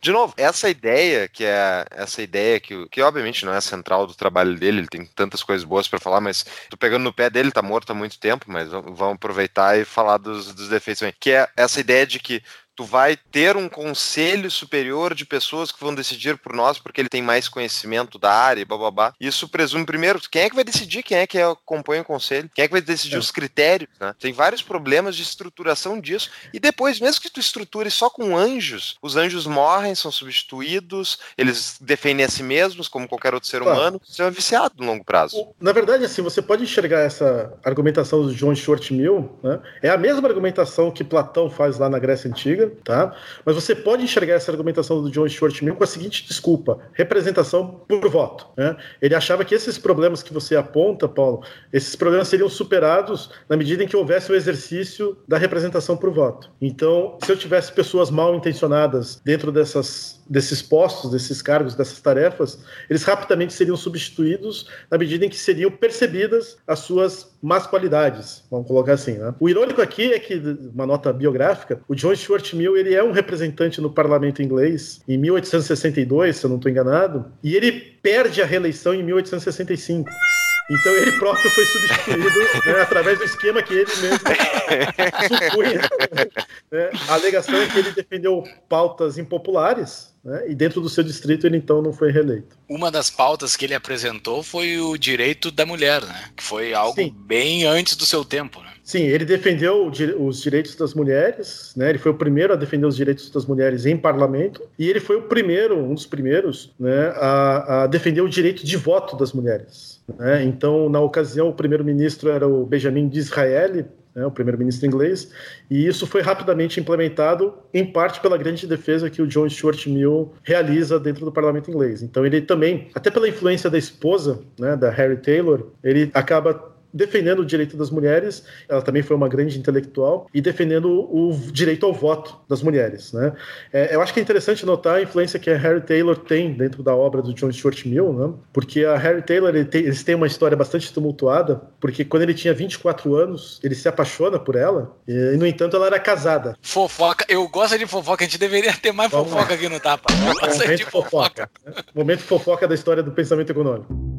De 0.00 0.12
novo, 0.12 0.34
essa 0.36 0.68
ideia 0.68 1.28
que 1.28 1.44
é 1.44 1.84
essa 1.90 2.22
ideia 2.22 2.60
que, 2.60 2.88
que 2.88 3.02
obviamente 3.02 3.44
não 3.44 3.54
é 3.54 3.60
central 3.60 4.06
do 4.06 4.14
trabalho 4.14 4.58
dele, 4.58 4.80
ele 4.80 4.88
tem 4.88 5.04
tantas 5.06 5.42
coisas 5.42 5.64
boas 5.64 5.88
para 5.88 5.98
falar, 5.98 6.20
mas 6.20 6.44
tô 6.68 6.76
pegando 6.76 7.02
no 7.02 7.12
pé 7.12 7.30
dele, 7.30 7.50
tá 7.50 7.62
morto 7.62 7.90
há 7.90 7.94
muito 7.94 8.18
tempo, 8.18 8.46
mas 8.48 8.68
vamos 8.68 9.14
aproveitar 9.14 9.78
e 9.78 9.84
falar 9.84 10.18
dos, 10.18 10.54
dos 10.54 10.68
defeitos 10.68 11.00
também. 11.00 11.14
Que 11.18 11.32
é 11.32 11.48
essa 11.56 11.80
ideia 11.80 12.06
de 12.06 12.18
que 12.18 12.42
tu 12.74 12.84
vai 12.84 13.16
ter 13.16 13.56
um 13.56 13.68
conselho 13.68 14.50
superior 14.50 15.14
de 15.14 15.24
pessoas 15.24 15.70
que 15.70 15.80
vão 15.80 15.94
decidir 15.94 16.38
por 16.38 16.54
nós 16.54 16.78
porque 16.78 17.00
ele 17.00 17.08
tem 17.08 17.22
mais 17.22 17.48
conhecimento 17.48 18.18
da 18.18 18.32
área 18.32 18.60
e 18.60 18.64
bababá. 18.64 19.12
Isso 19.20 19.48
presume, 19.48 19.84
primeiro, 19.84 20.20
quem 20.30 20.42
é 20.42 20.48
que 20.48 20.54
vai 20.54 20.64
decidir 20.64 21.02
quem 21.02 21.18
é 21.18 21.26
que 21.26 21.38
compõe 21.64 22.00
o 22.00 22.04
conselho, 22.04 22.50
quem 22.54 22.64
é 22.64 22.68
que 22.68 22.72
vai 22.72 22.80
decidir 22.80 23.16
é. 23.16 23.18
os 23.18 23.30
critérios, 23.30 23.90
né? 24.00 24.14
Tem 24.18 24.32
vários 24.32 24.62
problemas 24.62 25.16
de 25.16 25.22
estruturação 25.22 26.00
disso. 26.00 26.30
E 26.52 26.58
depois, 26.58 27.00
mesmo 27.00 27.20
que 27.20 27.30
tu 27.30 27.40
estruture 27.40 27.90
só 27.90 28.08
com 28.08 28.36
anjos, 28.36 28.96
os 29.02 29.16
anjos 29.16 29.46
morrem, 29.46 29.94
são 29.94 30.10
substituídos, 30.10 31.18
eles 31.36 31.76
defendem 31.80 32.24
a 32.24 32.28
si 32.28 32.42
mesmos, 32.42 32.88
como 32.88 33.08
qualquer 33.08 33.34
outro 33.34 33.48
ser 33.48 33.62
humano. 33.62 34.00
Você 34.06 34.22
é 34.22 34.30
viciado 34.30 34.74
no 34.78 34.86
longo 34.86 35.04
prazo. 35.04 35.48
Na 35.60 35.72
verdade, 35.72 36.04
assim, 36.04 36.22
você 36.22 36.40
pode 36.40 36.62
enxergar 36.62 37.00
essa 37.00 37.52
argumentação 37.64 38.22
do 38.22 38.34
John 38.34 38.54
Stuart 38.54 38.90
Mill, 38.90 39.38
né? 39.42 39.60
É 39.82 39.90
a 39.90 39.96
mesma 39.96 40.28
argumentação 40.28 40.90
que 40.90 41.04
Platão 41.04 41.50
faz 41.50 41.78
lá 41.78 41.88
na 41.88 41.98
Grécia 41.98 42.30
Antiga 42.30 42.61
tá? 42.68 43.14
Mas 43.44 43.54
você 43.54 43.74
pode 43.74 44.02
enxergar 44.02 44.34
essa 44.34 44.50
argumentação 44.50 45.02
do 45.02 45.10
John 45.10 45.28
Stuart 45.28 45.60
Mill 45.62 45.76
com 45.76 45.84
a 45.84 45.86
seguinte 45.86 46.26
desculpa: 46.26 46.78
representação 46.92 47.82
por 47.88 48.08
voto. 48.08 48.46
Né? 48.56 48.76
Ele 49.00 49.14
achava 49.14 49.44
que 49.44 49.54
esses 49.54 49.78
problemas 49.78 50.22
que 50.22 50.32
você 50.32 50.56
aponta, 50.56 51.08
Paulo, 51.08 51.42
esses 51.72 51.96
problemas 51.96 52.28
seriam 52.28 52.48
superados 52.48 53.30
na 53.48 53.56
medida 53.56 53.82
em 53.84 53.86
que 53.86 53.96
houvesse 53.96 54.30
o 54.30 54.34
exercício 54.34 55.16
da 55.26 55.38
representação 55.38 55.96
por 55.96 56.10
voto. 56.10 56.50
Então, 56.60 57.18
se 57.22 57.30
eu 57.30 57.36
tivesse 57.36 57.72
pessoas 57.72 58.10
mal 58.10 58.34
intencionadas 58.34 59.20
dentro 59.24 59.52
dessas 59.52 60.22
desses 60.32 60.62
postos, 60.62 61.10
desses 61.10 61.42
cargos, 61.42 61.74
dessas 61.74 62.00
tarefas, 62.00 62.58
eles 62.88 63.02
rapidamente 63.02 63.52
seriam 63.52 63.76
substituídos 63.76 64.66
na 64.90 64.96
medida 64.96 65.26
em 65.26 65.28
que 65.28 65.38
seriam 65.38 65.70
percebidas 65.70 66.56
as 66.66 66.78
suas 66.78 67.32
más 67.42 67.66
qualidades, 67.66 68.44
vamos 68.50 68.66
colocar 68.66 68.94
assim. 68.94 69.18
Né? 69.18 69.34
O 69.38 69.48
irônico 69.48 69.82
aqui 69.82 70.12
é 70.12 70.18
que, 70.18 70.40
uma 70.74 70.86
nota 70.86 71.12
biográfica, 71.12 71.80
o 71.86 71.94
John 71.94 72.14
Stuart 72.14 72.51
Mill 72.56 72.76
ele 72.76 72.94
é 72.94 73.02
um 73.02 73.12
representante 73.12 73.80
no 73.80 73.90
parlamento 73.90 74.42
inglês 74.42 75.00
em 75.08 75.18
1862, 75.18 76.36
se 76.36 76.44
eu 76.44 76.50
não 76.50 76.56
estou 76.56 76.70
enganado, 76.70 77.26
e 77.42 77.54
ele 77.54 77.72
perde 77.72 78.42
a 78.42 78.46
reeleição 78.46 78.94
em 78.94 79.02
1865. 79.02 80.10
Então 80.70 80.92
ele 80.96 81.12
próprio 81.18 81.50
foi 81.50 81.64
substituído 81.66 82.38
né, 82.66 82.80
através 82.80 83.18
do 83.18 83.24
esquema 83.24 83.62
que 83.62 83.74
ele 83.74 83.90
mesmo 84.00 84.18
supunha. 85.28 85.80
Né? 86.70 86.90
A 87.08 87.14
alegação 87.14 87.60
é 87.60 87.66
que 87.68 87.78
ele 87.78 87.90
defendeu 87.90 88.44
pautas 88.68 89.18
impopulares, 89.18 90.14
né, 90.24 90.44
e 90.48 90.54
dentro 90.54 90.80
do 90.80 90.88
seu 90.88 91.04
distrito 91.04 91.46
ele 91.46 91.56
então 91.56 91.82
não 91.82 91.92
foi 91.92 92.10
reeleito. 92.10 92.56
Uma 92.68 92.90
das 92.90 93.10
pautas 93.10 93.56
que 93.56 93.64
ele 93.64 93.74
apresentou 93.74 94.42
foi 94.42 94.78
o 94.78 94.96
direito 94.96 95.50
da 95.50 95.66
mulher, 95.66 96.00
né, 96.02 96.30
que 96.36 96.42
foi 96.42 96.72
algo 96.72 96.94
Sim. 96.94 97.14
bem 97.14 97.64
antes 97.66 97.96
do 97.96 98.06
seu 98.06 98.24
tempo. 98.24 98.60
Né? 98.60 98.71
Sim, 98.82 99.02
ele 99.02 99.24
defendeu 99.24 99.90
os 100.18 100.42
direitos 100.42 100.74
das 100.74 100.92
mulheres, 100.92 101.72
né? 101.76 101.90
Ele 101.90 101.98
foi 101.98 102.10
o 102.10 102.14
primeiro 102.14 102.52
a 102.52 102.56
defender 102.56 102.84
os 102.84 102.96
direitos 102.96 103.30
das 103.30 103.46
mulheres 103.46 103.86
em 103.86 103.96
parlamento 103.96 104.62
e 104.76 104.90
ele 104.90 104.98
foi 104.98 105.16
o 105.16 105.22
primeiro, 105.22 105.78
um 105.78 105.94
dos 105.94 106.04
primeiros, 106.04 106.74
né, 106.78 107.12
a, 107.14 107.84
a 107.84 107.86
defender 107.86 108.22
o 108.22 108.28
direito 108.28 108.66
de 108.66 108.76
voto 108.76 109.16
das 109.16 109.32
mulheres. 109.32 110.02
Né? 110.18 110.42
Então, 110.44 110.88
na 110.88 111.00
ocasião, 111.00 111.48
o 111.48 111.52
primeiro-ministro 111.52 112.28
era 112.28 112.46
o 112.46 112.66
Benjamin 112.66 113.08
Disraeli, 113.08 113.86
né, 114.14 114.26
o 114.26 114.30
primeiro-ministro 114.30 114.86
inglês, 114.86 115.30
e 115.70 115.86
isso 115.86 116.06
foi 116.06 116.20
rapidamente 116.20 116.80
implementado, 116.80 117.54
em 117.72 117.84
parte 117.84 118.20
pela 118.20 118.36
grande 118.36 118.66
defesa 118.66 119.08
que 119.08 119.22
o 119.22 119.26
John 119.26 119.48
Stuart 119.48 119.86
Mill 119.86 120.32
realiza 120.42 120.98
dentro 120.98 121.24
do 121.24 121.32
parlamento 121.32 121.70
inglês. 121.70 122.02
Então, 122.02 122.26
ele 122.26 122.40
também, 122.40 122.88
até 122.94 123.10
pela 123.10 123.28
influência 123.28 123.70
da 123.70 123.78
esposa, 123.78 124.40
né, 124.58 124.76
da 124.76 124.90
Harry 124.90 125.16
Taylor, 125.16 125.68
ele 125.82 126.10
acaba 126.12 126.71
defendendo 126.92 127.40
o 127.40 127.46
direito 127.46 127.76
das 127.76 127.90
mulheres, 127.90 128.44
ela 128.68 128.82
também 128.82 129.02
foi 129.02 129.16
uma 129.16 129.28
grande 129.28 129.58
intelectual, 129.58 130.28
e 130.32 130.40
defendendo 130.40 130.88
o 130.90 131.32
direito 131.50 131.86
ao 131.86 131.92
voto 131.92 132.38
das 132.48 132.62
mulheres. 132.62 133.12
Né? 133.12 133.32
É, 133.72 133.94
eu 133.94 134.00
acho 134.00 134.12
que 134.12 134.20
é 134.20 134.22
interessante 134.22 134.66
notar 134.66 134.96
a 134.96 135.02
influência 135.02 135.38
que 135.38 135.50
a 135.50 135.56
Harry 135.56 135.80
Taylor 135.80 136.16
tem 136.16 136.52
dentro 136.52 136.82
da 136.82 136.94
obra 136.94 137.22
do 137.22 137.32
John 137.32 137.50
Stuart 137.52 137.84
Mill, 137.86 138.12
né? 138.12 138.32
porque 138.52 138.84
a 138.84 138.96
Harry 138.96 139.22
Taylor 139.22 139.54
ele 139.54 139.64
tem, 139.64 139.82
eles 139.82 140.02
têm 140.02 140.14
uma 140.14 140.26
história 140.26 140.56
bastante 140.56 140.92
tumultuada, 140.92 141.62
porque 141.80 142.04
quando 142.04 142.22
ele 142.22 142.34
tinha 142.34 142.52
24 142.52 143.14
anos, 143.14 143.60
ele 143.62 143.74
se 143.74 143.88
apaixona 143.88 144.38
por 144.38 144.56
ela, 144.56 144.96
e, 145.06 145.36
no 145.36 145.46
entanto 145.46 145.76
ela 145.76 145.86
era 145.86 145.98
casada. 145.98 146.56
Fofoca, 146.60 147.24
eu 147.28 147.48
gosto 147.48 147.78
de 147.78 147.86
fofoca, 147.86 148.24
a 148.24 148.26
gente 148.26 148.38
deveria 148.38 148.72
ter 148.74 148.92
mais 148.92 149.10
Vamos 149.10 149.30
fofoca 149.30 149.50
lá. 149.50 149.54
aqui 149.54 149.68
no 149.68 149.80
Tapa. 149.80 150.12
Momento 150.12 150.84
fofoca. 150.90 150.90
fofoca. 150.90 151.50
Né? 151.64 151.72
Momento 151.94 152.22
fofoca 152.22 152.68
da 152.68 152.74
história 152.74 153.02
do 153.02 153.12
pensamento 153.12 153.50
econômico. 153.50 154.11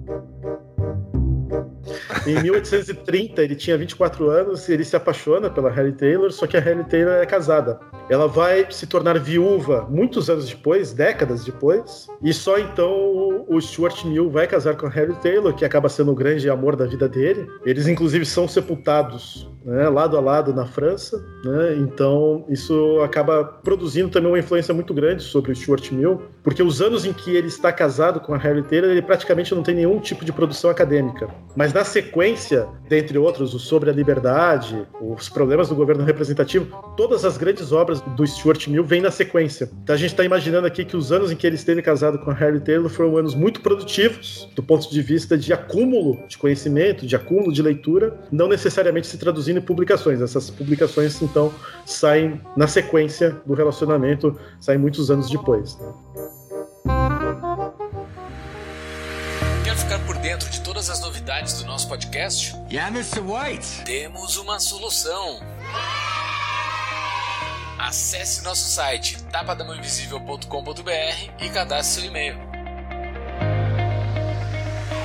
Em 2.25 2.41
1830, 2.41 3.41
ele 3.41 3.55
tinha 3.55 3.77
24 3.77 4.29
anos 4.29 4.67
e 4.67 4.73
ele 4.73 4.83
se 4.83 4.95
apaixona 4.95 5.49
pela 5.49 5.69
Harry 5.69 5.93
Taylor, 5.93 6.31
só 6.31 6.47
que 6.47 6.57
a 6.57 6.59
Harry 6.59 6.83
Taylor 6.85 7.15
é 7.15 7.25
casada. 7.25 7.79
Ela 8.09 8.27
vai 8.27 8.67
se 8.69 8.85
tornar 8.85 9.19
viúva 9.19 9.87
muitos 9.89 10.29
anos 10.29 10.47
depois, 10.47 10.93
décadas 10.93 11.43
depois, 11.43 12.07
e 12.21 12.33
só 12.33 12.57
então 12.57 13.45
o 13.47 13.59
Stuart 13.61 14.05
Mill 14.05 14.29
vai 14.29 14.47
casar 14.47 14.75
com 14.75 14.85
a 14.85 14.89
Harry 14.89 15.15
Taylor, 15.15 15.53
que 15.53 15.65
acaba 15.65 15.89
sendo 15.89 16.11
o 16.11 16.15
grande 16.15 16.49
amor 16.49 16.75
da 16.75 16.85
vida 16.85 17.07
dele. 17.07 17.47
Eles, 17.65 17.87
inclusive, 17.87 18.25
são 18.25 18.47
sepultados 18.47 19.53
né, 19.66 19.88
lado 19.89 20.18
a 20.18 20.20
lado 20.20 20.53
na 20.53 20.66
França, 20.66 21.24
né, 21.43 21.76
então 21.78 22.45
isso 22.49 22.99
acaba 23.03 23.43
produzindo 23.43 24.09
também 24.09 24.32
uma 24.32 24.39
influência 24.39 24.74
muito 24.74 24.93
grande 24.93 25.24
sobre 25.24 25.51
o 25.51 25.55
Stuart 25.55 25.91
Mill, 25.91 26.22
porque 26.43 26.61
os 26.61 26.82
anos 26.82 27.05
em 27.05 27.14
que 27.14 27.36
ele 27.36 27.47
está 27.47 27.72
casado 27.72 28.20
com 28.20 28.34
a 28.34 28.38
Harry 28.38 28.64
Taylor, 28.64 28.91
ele 28.91 29.01
praticamente 29.01 29.53
não 29.55 29.64
tem 29.64 29.76
nenhum 29.76 29.99
tipo 29.99 30.26
de 30.26 30.34
produção 30.34 30.70
acadêmica. 30.70 31.28
Mas 31.55 31.74
na 31.74 31.84
sequência, 31.84 32.68
dentre 32.89 33.18
outros, 33.18 33.53
o 33.53 33.59
Sobre 33.59 33.89
a 33.89 33.93
Liberdade, 33.93 34.86
os 35.01 35.30
problemas 35.30 35.70
do 35.70 35.76
governo 35.76 36.03
representativo, 36.03 36.66
todas 36.97 37.24
as 37.24 37.38
grandes 37.38 37.72
obras 37.72 38.01
do 38.01 38.28
Stuart 38.28 38.68
Mill 38.68 38.84
vêm 38.84 39.01
na 39.01 39.11
sequência. 39.11 39.70
Então 39.84 39.95
a 39.95 39.97
gente 39.97 40.11
está 40.11 40.24
imaginando 40.24 40.68
aqui 40.68 40.84
que 40.84 40.97
os 40.97 41.11
anos 41.11 41.32
em 41.32 41.36
que 41.36 41.47
ele 41.47 41.55
esteve 41.55 41.82
casado 41.82 42.20
com 42.20 42.32
a 42.32 42.34
Harry 42.34 42.59
Taylor 42.59 42.89
foram 42.89 43.18
anos 43.18 43.34
muito 43.34 43.61
produtivos 43.61 44.49
do 44.55 44.61
ponto 44.61 44.89
de 44.89 45.01
vista 45.01 45.38
de 45.38 45.53
acúmulo 45.53 46.20
de 46.28 46.38
conhecimento, 46.38 47.05
de 47.05 47.16
acúmulo 47.16 47.51
de 47.51 47.61
leitura, 47.61 48.20
não 48.32 48.47
necessariamente 48.47 49.07
se 49.07 49.18
traduzindo 49.18 49.53
produzindo 49.54 49.62
publicações. 49.62 50.22
Essas 50.22 50.49
publicações, 50.49 51.22
então, 51.22 51.54
saem 51.86 52.41
na 52.56 52.68
sequência 52.68 53.32
do 53.45 53.54
relacionamento, 53.54 54.39
saem 54.60 54.80
muitos 54.80 55.12
anos 55.12 55.30
depois. 55.30 55.78
ficar 59.76 59.99
por 60.06 60.18
dentro 60.20 60.49
de 60.49 60.62
todas 60.62 60.89
as 60.89 61.01
novidades 61.01 61.62
do 61.62 61.66
nosso 61.66 61.89
podcast? 61.89 62.56
Yeah, 62.72 62.89
Mr. 62.89 63.20
White. 63.20 63.84
Temos 63.84 64.38
uma 64.38 64.60
solução. 64.60 65.41
Acesse 67.80 68.43
nosso 68.43 68.70
site 68.70 69.22
tapadamãoinvisível.com.br 69.26 71.41
e 71.41 71.49
cadastre 71.49 72.01
seu 72.01 72.10
e-mail. 72.10 72.53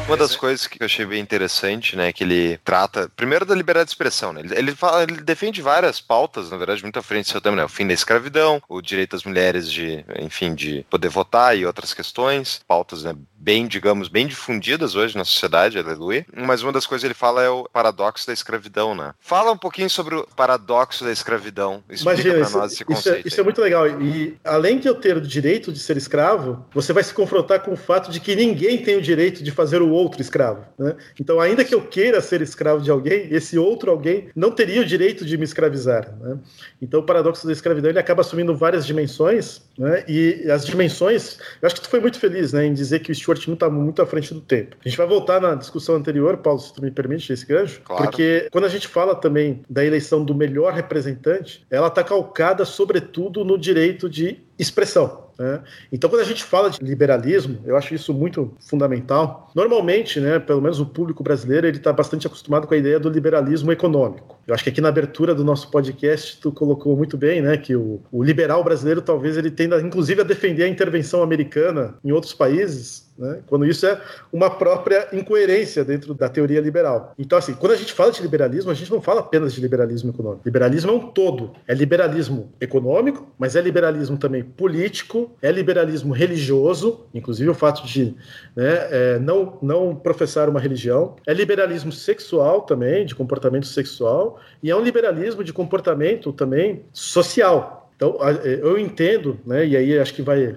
Uma 0.08 0.16
das 0.16 0.34
coisas 0.34 0.66
que 0.66 0.82
eu 0.82 0.86
achei 0.86 1.04
bem 1.04 1.20
interessante, 1.20 1.94
né, 1.94 2.14
que 2.14 2.24
ele 2.24 2.58
trata, 2.64 3.10
primeiro 3.14 3.44
da 3.44 3.54
liberdade 3.54 3.88
de 3.88 3.90
expressão, 3.90 4.32
né, 4.32 4.40
ele, 4.42 4.54
ele, 4.54 4.74
fala, 4.74 5.02
ele 5.02 5.20
defende 5.20 5.60
várias 5.60 6.00
pautas, 6.00 6.50
na 6.50 6.56
verdade, 6.56 6.82
muito 6.82 6.98
à 6.98 7.02
frente 7.02 7.26
do 7.26 7.32
seu 7.32 7.42
tempo, 7.42 7.56
né, 7.56 7.62
o 7.62 7.68
fim 7.68 7.86
da 7.86 7.92
escravidão, 7.92 8.62
o 8.70 8.80
direito 8.80 9.10
das 9.10 9.24
mulheres 9.24 9.70
de, 9.70 10.02
enfim, 10.18 10.54
de 10.54 10.86
poder 10.88 11.10
votar 11.10 11.58
e 11.58 11.66
outras 11.66 11.92
questões, 11.92 12.62
pautas, 12.66 13.02
né, 13.02 13.14
bem, 13.38 13.66
digamos, 13.66 14.08
bem 14.08 14.26
difundidas 14.26 14.96
hoje 14.96 15.16
na 15.16 15.24
sociedade, 15.24 15.78
aleluia. 15.78 16.26
Mas 16.34 16.62
uma 16.62 16.72
das 16.72 16.86
coisas 16.86 17.02
que 17.02 17.06
ele 17.06 17.14
fala 17.14 17.42
é 17.42 17.48
o 17.48 17.68
paradoxo 17.72 18.26
da 18.26 18.32
escravidão, 18.32 18.94
né? 18.94 19.14
Fala 19.20 19.52
um 19.52 19.56
pouquinho 19.56 19.88
sobre 19.88 20.16
o 20.16 20.26
paradoxo 20.36 21.04
da 21.04 21.12
escravidão. 21.12 21.82
Explica 21.88 22.20
Imagina, 22.20 22.50
nós 22.50 22.72
esse 22.72 22.84
conceito. 22.84 23.18
Isso, 23.18 23.26
é, 23.26 23.28
isso 23.28 23.40
é, 23.40 23.44
muito 23.44 23.60
legal. 23.60 23.86
E 23.88 24.36
além 24.44 24.78
de 24.78 24.88
eu 24.88 24.94
ter 24.94 25.16
o 25.16 25.20
direito 25.20 25.72
de 25.72 25.78
ser 25.78 25.96
escravo, 25.96 26.64
você 26.74 26.92
vai 26.92 27.04
se 27.04 27.14
confrontar 27.14 27.60
com 27.60 27.72
o 27.72 27.76
fato 27.76 28.10
de 28.10 28.20
que 28.20 28.34
ninguém 28.34 28.78
tem 28.78 28.96
o 28.96 29.02
direito 29.02 29.42
de 29.42 29.50
fazer 29.50 29.80
o 29.80 29.88
outro 29.98 30.20
escravo. 30.20 30.64
Né? 30.78 30.96
Então, 31.20 31.40
ainda 31.40 31.64
que 31.64 31.74
eu 31.74 31.82
queira 31.82 32.20
ser 32.20 32.40
escravo 32.40 32.82
de 32.82 32.90
alguém, 32.90 33.28
esse 33.30 33.58
outro 33.58 33.90
alguém 33.90 34.28
não 34.34 34.50
teria 34.50 34.80
o 34.80 34.84
direito 34.84 35.24
de 35.24 35.36
me 35.36 35.44
escravizar. 35.44 36.16
Né? 36.20 36.38
Então, 36.80 37.00
o 37.00 37.02
paradoxo 37.02 37.46
da 37.46 37.52
escravidão 37.52 37.90
ele 37.90 37.98
acaba 37.98 38.20
assumindo 38.20 38.56
várias 38.56 38.86
dimensões, 38.86 39.62
né? 39.78 40.04
e 40.08 40.50
as 40.50 40.64
dimensões. 40.64 41.38
Eu 41.60 41.66
acho 41.66 41.74
que 41.74 41.82
tu 41.82 41.88
foi 41.88 42.00
muito 42.00 42.18
feliz 42.18 42.52
né, 42.52 42.66
em 42.66 42.72
dizer 42.72 43.00
que 43.00 43.10
o 43.10 43.14
Stuart 43.14 43.46
Mill 43.46 43.54
está 43.54 43.68
muito 43.68 44.00
à 44.00 44.06
frente 44.06 44.32
do 44.32 44.40
tempo. 44.40 44.76
A 44.84 44.88
gente 44.88 44.96
vai 44.96 45.06
voltar 45.06 45.40
na 45.40 45.54
discussão 45.54 45.96
anterior, 45.96 46.38
Paulo, 46.38 46.60
se 46.60 46.72
tu 46.72 46.82
me 46.82 46.90
permite 46.90 47.32
esse 47.32 47.46
gancho, 47.46 47.80
claro. 47.84 48.04
porque 48.04 48.48
quando 48.50 48.64
a 48.64 48.68
gente 48.68 48.88
fala 48.88 49.14
também 49.14 49.62
da 49.68 49.84
eleição 49.84 50.24
do 50.24 50.34
melhor 50.34 50.72
representante, 50.72 51.66
ela 51.70 51.88
está 51.88 52.02
calcada 52.04 52.64
sobretudo 52.64 53.44
no 53.44 53.58
direito 53.58 54.08
de 54.08 54.38
expressão. 54.58 55.27
Né? 55.38 55.60
Então, 55.92 56.10
quando 56.10 56.22
a 56.22 56.24
gente 56.24 56.42
fala 56.42 56.68
de 56.68 56.82
liberalismo, 56.82 57.60
eu 57.64 57.76
acho 57.76 57.94
isso 57.94 58.12
muito 58.12 58.52
fundamental. 58.58 59.50
Normalmente, 59.54 60.18
né, 60.18 60.38
pelo 60.40 60.60
menos 60.60 60.80
o 60.80 60.86
público 60.86 61.22
brasileiro, 61.22 61.66
ele 61.66 61.76
está 61.76 61.92
bastante 61.92 62.26
acostumado 62.26 62.66
com 62.66 62.74
a 62.74 62.76
ideia 62.76 62.98
do 62.98 63.08
liberalismo 63.08 63.70
econômico. 63.70 64.36
Eu 64.46 64.54
acho 64.54 64.64
que 64.64 64.70
aqui 64.70 64.80
na 64.80 64.88
abertura 64.88 65.34
do 65.34 65.44
nosso 65.44 65.70
podcast 65.70 66.38
tu 66.40 66.50
colocou 66.50 66.96
muito 66.96 67.16
bem, 67.16 67.40
né, 67.40 67.56
que 67.56 67.76
o, 67.76 68.00
o 68.10 68.24
liberal 68.24 68.64
brasileiro 68.64 69.00
talvez 69.00 69.36
ele 69.36 69.50
tenda, 69.50 69.80
inclusive, 69.80 70.22
a 70.22 70.24
defender 70.24 70.64
a 70.64 70.68
intervenção 70.68 71.22
americana 71.22 71.94
em 72.04 72.10
outros 72.10 72.34
países 72.34 73.07
né? 73.18 73.40
quando 73.46 73.66
isso 73.66 73.84
é 73.86 74.00
uma 74.32 74.48
própria 74.48 75.08
incoerência 75.12 75.84
dentro 75.84 76.14
da 76.14 76.28
teoria 76.28 76.60
liberal. 76.60 77.14
Então, 77.18 77.36
assim, 77.36 77.54
quando 77.54 77.72
a 77.72 77.76
gente 77.76 77.92
fala 77.92 78.12
de 78.12 78.22
liberalismo, 78.22 78.70
a 78.70 78.74
gente 78.74 78.90
não 78.90 79.00
fala 79.00 79.20
apenas 79.20 79.52
de 79.52 79.60
liberalismo 79.60 80.10
econômico. 80.10 80.42
Liberalismo 80.44 80.90
é 80.90 80.94
um 80.94 81.08
todo. 81.08 81.52
É 81.66 81.74
liberalismo 81.74 82.52
econômico, 82.60 83.26
mas 83.38 83.56
é 83.56 83.60
liberalismo 83.60 84.16
também 84.16 84.42
político, 84.42 85.32
é 85.42 85.50
liberalismo 85.50 86.14
religioso, 86.14 87.06
inclusive 87.12 87.50
o 87.50 87.54
fato 87.54 87.84
de 87.86 88.14
né, 88.54 88.88
é, 88.90 89.18
não, 89.18 89.58
não 89.60 89.94
professar 89.94 90.48
uma 90.48 90.60
religião, 90.60 91.16
é 91.26 91.34
liberalismo 91.34 91.90
sexual 91.90 92.62
também, 92.62 93.04
de 93.04 93.14
comportamento 93.14 93.66
sexual, 93.66 94.38
e 94.62 94.70
é 94.70 94.76
um 94.76 94.82
liberalismo 94.82 95.42
de 95.42 95.52
comportamento 95.52 96.32
também 96.32 96.82
social. 96.92 97.90
Então, 97.96 98.16
eu 98.44 98.78
entendo, 98.78 99.40
né, 99.44 99.66
e 99.66 99.76
aí 99.76 99.98
acho 99.98 100.14
que 100.14 100.22
vai 100.22 100.56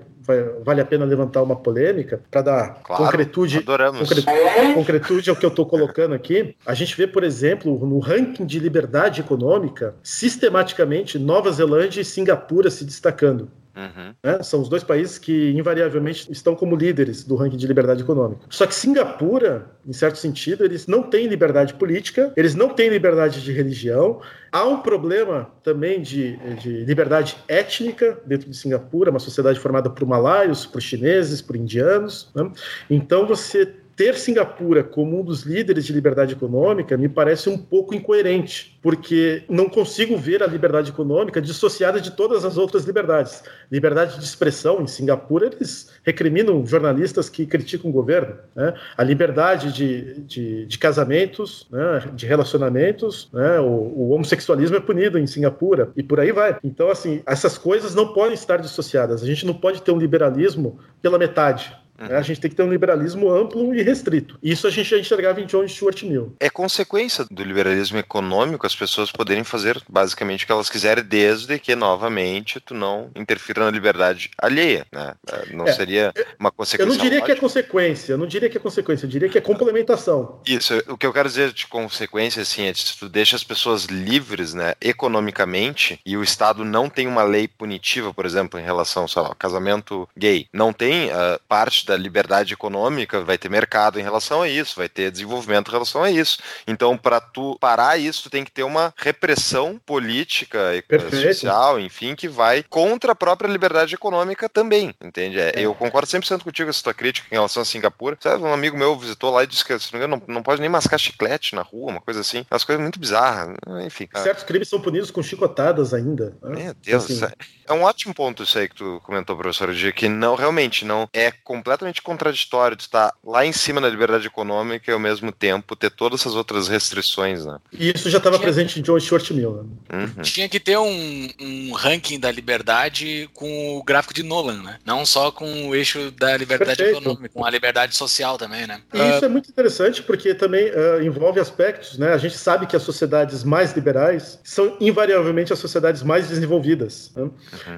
vale 0.63 0.81
a 0.81 0.85
pena 0.85 1.05
levantar 1.05 1.41
uma 1.41 1.55
polêmica 1.55 2.21
para 2.29 2.41
dar 2.41 2.81
claro, 2.83 3.03
concretude, 3.03 3.61
concretude, 3.61 4.73
concretude 4.73 5.29
ao 5.29 5.35
que 5.35 5.45
eu 5.45 5.49
estou 5.49 5.65
colocando 5.65 6.13
aqui. 6.13 6.55
A 6.65 6.73
gente 6.73 6.95
vê, 6.95 7.07
por 7.07 7.23
exemplo, 7.23 7.85
no 7.85 7.99
ranking 7.99 8.45
de 8.45 8.59
liberdade 8.59 9.21
econômica, 9.21 9.95
sistematicamente 10.03 11.17
Nova 11.17 11.51
Zelândia 11.51 12.01
e 12.01 12.05
Singapura 12.05 12.69
se 12.69 12.85
destacando. 12.85 13.49
Uhum. 13.75 14.13
Né? 14.23 14.43
São 14.43 14.61
os 14.61 14.69
dois 14.69 14.83
países 14.83 15.17
que 15.17 15.51
invariavelmente 15.51 16.31
estão 16.31 16.55
como 16.55 16.75
líderes 16.75 17.23
do 17.23 17.35
ranking 17.35 17.57
de 17.57 17.67
liberdade 17.67 18.03
econômica. 18.03 18.41
Só 18.49 18.65
que 18.65 18.75
Singapura, 18.75 19.71
em 19.85 19.93
certo 19.93 20.17
sentido, 20.17 20.63
eles 20.65 20.87
não 20.87 21.03
têm 21.03 21.27
liberdade 21.27 21.73
política, 21.73 22.33
eles 22.35 22.55
não 22.55 22.69
têm 22.69 22.89
liberdade 22.89 23.41
de 23.41 23.51
religião. 23.51 24.21
Há 24.51 24.65
um 24.65 24.81
problema 24.81 25.49
também 25.63 26.01
de, 26.01 26.37
de 26.57 26.83
liberdade 26.83 27.37
étnica 27.47 28.19
dentro 28.25 28.49
de 28.49 28.57
Singapura, 28.57 29.09
uma 29.09 29.19
sociedade 29.19 29.59
formada 29.59 29.89
por 29.89 30.05
malaios, 30.05 30.65
por 30.65 30.81
chineses, 30.81 31.41
por 31.41 31.55
indianos. 31.55 32.29
Né? 32.35 32.51
Então 32.89 33.25
você 33.25 33.73
ter 34.01 34.15
Singapura 34.15 34.83
como 34.83 35.19
um 35.19 35.23
dos 35.23 35.43
líderes 35.43 35.85
de 35.85 35.93
liberdade 35.93 36.33
econômica 36.33 36.97
me 36.97 37.07
parece 37.07 37.47
um 37.49 37.55
pouco 37.55 37.93
incoerente, 37.93 38.79
porque 38.81 39.43
não 39.47 39.69
consigo 39.69 40.17
ver 40.17 40.41
a 40.41 40.47
liberdade 40.47 40.89
econômica 40.89 41.39
dissociada 41.39 42.01
de 42.01 42.09
todas 42.09 42.43
as 42.43 42.57
outras 42.57 42.83
liberdades. 42.83 43.43
Liberdade 43.71 44.17
de 44.17 44.25
expressão, 44.25 44.81
em 44.81 44.87
Singapura, 44.87 45.51
eles 45.53 45.91
recriminam 46.03 46.65
jornalistas 46.65 47.29
que 47.29 47.45
criticam 47.45 47.91
o 47.91 47.93
governo. 47.93 48.37
Né? 48.55 48.73
A 48.97 49.03
liberdade 49.03 49.71
de, 49.71 50.19
de, 50.21 50.65
de 50.65 50.79
casamentos, 50.79 51.67
né? 51.71 52.03
de 52.15 52.25
relacionamentos, 52.25 53.29
né? 53.31 53.59
o, 53.59 53.65
o 53.65 54.09
homossexualismo 54.13 54.77
é 54.77 54.79
punido 54.79 55.19
em 55.19 55.27
Singapura, 55.27 55.91
e 55.95 56.01
por 56.01 56.19
aí 56.19 56.31
vai. 56.31 56.57
Então, 56.63 56.89
assim, 56.89 57.21
essas 57.27 57.55
coisas 57.55 57.93
não 57.93 58.13
podem 58.13 58.33
estar 58.33 58.57
dissociadas. 58.57 59.21
A 59.21 59.27
gente 59.27 59.45
não 59.45 59.53
pode 59.53 59.79
ter 59.83 59.91
um 59.91 59.99
liberalismo 59.99 60.79
pela 61.03 61.19
metade. 61.19 61.71
Uhum. 62.01 62.17
A 62.17 62.21
gente 62.21 62.39
tem 62.39 62.49
que 62.49 62.55
ter 62.55 62.63
um 62.63 62.69
liberalismo 62.69 63.31
amplo 63.31 63.73
e 63.75 63.81
restrito. 63.81 64.37
Isso 64.41 64.67
a 64.67 64.69
gente 64.69 64.89
já 64.89 64.97
enxergava 64.97 65.39
em 65.39 65.45
John 65.45 65.67
Stuart 65.67 66.03
Mill. 66.03 66.35
É 66.39 66.49
consequência 66.49 67.25
do 67.29 67.43
liberalismo 67.43 67.97
econômico 67.97 68.65
as 68.65 68.75
pessoas 68.75 69.11
poderem 69.11 69.43
fazer 69.43 69.81
basicamente 69.89 70.43
o 70.43 70.47
que 70.47 70.51
elas 70.51 70.69
quiserem, 70.69 71.03
desde 71.03 71.59
que, 71.59 71.75
novamente, 71.75 72.59
tu 72.59 72.73
não 72.73 73.11
interfira 73.15 73.65
na 73.65 73.71
liberdade 73.71 74.31
alheia. 74.37 74.85
Né? 74.91 75.13
É, 75.31 75.53
não 75.53 75.67
é, 75.67 75.73
seria 75.73 76.13
uma 76.39 76.51
consequência. 76.51 76.83
Eu 76.83 76.87
não 76.87 76.95
diria 76.95 77.19
lógica. 77.19 77.25
que 77.25 77.31
é 77.31 77.35
consequência, 77.35 78.13
eu 78.13 78.17
não 78.17 78.27
diria 78.27 78.49
que 78.49 78.57
é 78.57 78.59
consequência, 78.59 79.05
eu 79.05 79.09
diria 79.09 79.29
que 79.29 79.37
é 79.37 79.41
complementação. 79.41 80.39
Isso, 80.45 80.73
o 80.87 80.97
que 80.97 81.05
eu 81.05 81.13
quero 81.13 81.27
dizer 81.27 81.51
de 81.51 81.67
consequência, 81.67 82.41
assim, 82.41 82.65
é 82.65 82.73
que 82.73 82.97
tu 82.97 83.09
deixa 83.09 83.35
as 83.35 83.43
pessoas 83.43 83.85
livres, 83.85 84.53
né, 84.53 84.73
economicamente, 84.81 85.99
e 86.05 86.17
o 86.17 86.23
Estado 86.23 86.63
não 86.63 86.89
tem 86.89 87.07
uma 87.07 87.23
lei 87.23 87.47
punitiva, 87.47 88.13
por 88.13 88.25
exemplo, 88.25 88.59
em 88.59 88.63
relação, 88.63 89.07
sei 89.07 89.21
lá, 89.21 89.29
ao 89.29 89.35
casamento 89.35 90.07
gay. 90.17 90.47
Não 90.53 90.73
tem 90.73 91.09
uh, 91.09 91.39
parte 91.47 91.85
da 91.85 91.90
liberdade 91.95 92.53
econômica, 92.53 93.21
vai 93.21 93.37
ter 93.37 93.49
mercado 93.49 93.99
em 93.99 94.03
relação 94.03 94.41
a 94.41 94.49
isso, 94.49 94.75
vai 94.77 94.89
ter 94.89 95.11
desenvolvimento 95.11 95.69
em 95.69 95.71
relação 95.71 96.03
a 96.03 96.11
isso. 96.11 96.39
Então, 96.67 96.97
para 96.97 97.19
tu 97.19 97.57
parar 97.59 97.97
isso, 97.97 98.23
tu 98.23 98.29
tem 98.29 98.43
que 98.43 98.51
ter 98.51 98.63
uma 98.63 98.93
repressão 98.97 99.79
política, 99.85 100.75
e 100.75 100.83
social, 101.09 101.79
enfim, 101.79 102.15
que 102.15 102.27
vai 102.27 102.63
contra 102.63 103.11
a 103.11 103.15
própria 103.15 103.47
liberdade 103.47 103.95
econômica 103.95 104.47
também, 104.47 104.93
entende? 105.01 105.39
É, 105.39 105.53
eu 105.55 105.73
concordo 105.73 106.07
100% 106.07 106.43
contigo 106.43 106.69
essa 106.69 106.83
tua 106.83 106.93
crítica 106.93 107.27
em 107.31 107.35
relação 107.35 107.61
a 107.61 107.65
Singapura. 107.65 108.17
Sabe, 108.19 108.43
um 108.43 108.53
amigo 108.53 108.77
meu 108.77 108.97
visitou 108.97 109.31
lá 109.31 109.43
e 109.43 109.47
disse 109.47 109.65
que, 109.65 109.77
se 109.79 109.91
não 109.91 109.99
me 109.99 110.05
engano, 110.05 110.23
não, 110.27 110.35
não 110.35 110.43
pode 110.43 110.61
nem 110.61 110.69
mascar 110.69 110.97
chiclete 110.97 111.55
na 111.55 111.61
rua, 111.61 111.91
uma 111.91 112.01
coisa 112.01 112.21
assim. 112.21 112.45
Umas 112.49 112.63
coisas 112.63 112.81
muito 112.81 112.99
bizarras, 112.99 113.55
enfim. 113.85 114.07
Certos 114.15 114.43
crimes 114.43 114.69
são 114.69 114.81
punidos 114.81 115.11
com 115.11 115.21
chicotadas 115.21 115.93
ainda. 115.93 116.37
Né? 116.41 116.63
Meu 116.63 116.73
Deus, 116.73 117.05
assim. 117.05 117.33
é 117.67 117.73
um 117.73 117.83
ótimo 117.83 118.13
ponto 118.13 118.43
isso 118.43 118.57
aí 118.57 118.67
que 118.67 118.75
tu 118.75 119.01
comentou, 119.03 119.35
professor, 119.35 119.73
de 119.73 119.91
que 119.91 120.07
não, 120.07 120.35
realmente, 120.35 120.85
não 120.85 121.09
é 121.13 121.31
completamente 121.31 121.80
completamente 121.81 122.01
contraditório 122.01 122.77
de 122.77 122.83
estar 122.83 123.13
lá 123.23 123.45
em 123.45 123.51
cima 123.51 123.81
da 123.81 123.89
liberdade 123.89 124.27
econômica 124.27 124.89
e 124.89 124.93
ao 124.93 124.99
mesmo 124.99 125.31
tempo 125.31 125.75
ter 125.75 125.89
todas 125.89 126.21
essas 126.21 126.35
outras 126.35 126.67
restrições, 126.67 127.45
né? 127.45 127.57
E 127.71 127.91
isso 127.91 128.09
já 128.09 128.19
estava 128.19 128.37
presente 128.37 128.79
em 128.79 128.83
John 128.83 128.99
Stuart 128.99 129.31
Mill. 129.31 129.63
Né? 129.89 130.03
Uhum. 130.17 130.21
Tinha 130.21 130.47
que 130.47 130.59
ter 130.59 130.77
um, 130.77 131.29
um, 131.39 131.73
ranking 131.73 132.19
da 132.19 132.31
liberdade 132.31 133.29
com 133.33 133.77
o 133.77 133.83
gráfico 133.83 134.13
de 134.13 134.23
Nolan, 134.23 134.61
né? 134.61 134.77
Não 134.85 135.05
só 135.05 135.31
com 135.31 135.69
o 135.69 135.75
eixo 135.75 136.11
da 136.11 136.37
liberdade 136.37 136.77
Perfeito. 136.77 136.99
econômica, 136.99 137.29
com 137.33 137.45
a 137.45 137.49
liberdade 137.49 137.95
social 137.95 138.37
também, 138.37 138.67
né? 138.67 138.81
E 138.93 138.99
uh... 138.99 139.15
isso 139.15 139.25
é 139.25 139.27
muito 139.27 139.49
interessante 139.49 140.03
porque 140.03 140.35
também 140.35 140.69
uh, 140.69 141.01
envolve 141.01 141.39
aspectos, 141.39 141.97
né? 141.97 142.13
A 142.13 142.17
gente 142.17 142.37
sabe 142.37 142.67
que 142.67 142.75
as 142.75 142.83
sociedades 142.83 143.43
mais 143.43 143.73
liberais 143.73 144.39
são 144.43 144.77
invariavelmente 144.79 145.51
as 145.51 145.59
sociedades 145.59 146.03
mais 146.03 146.27
desenvolvidas. 146.27 147.11
Né? 147.15 147.23
Uhum. 147.23 147.31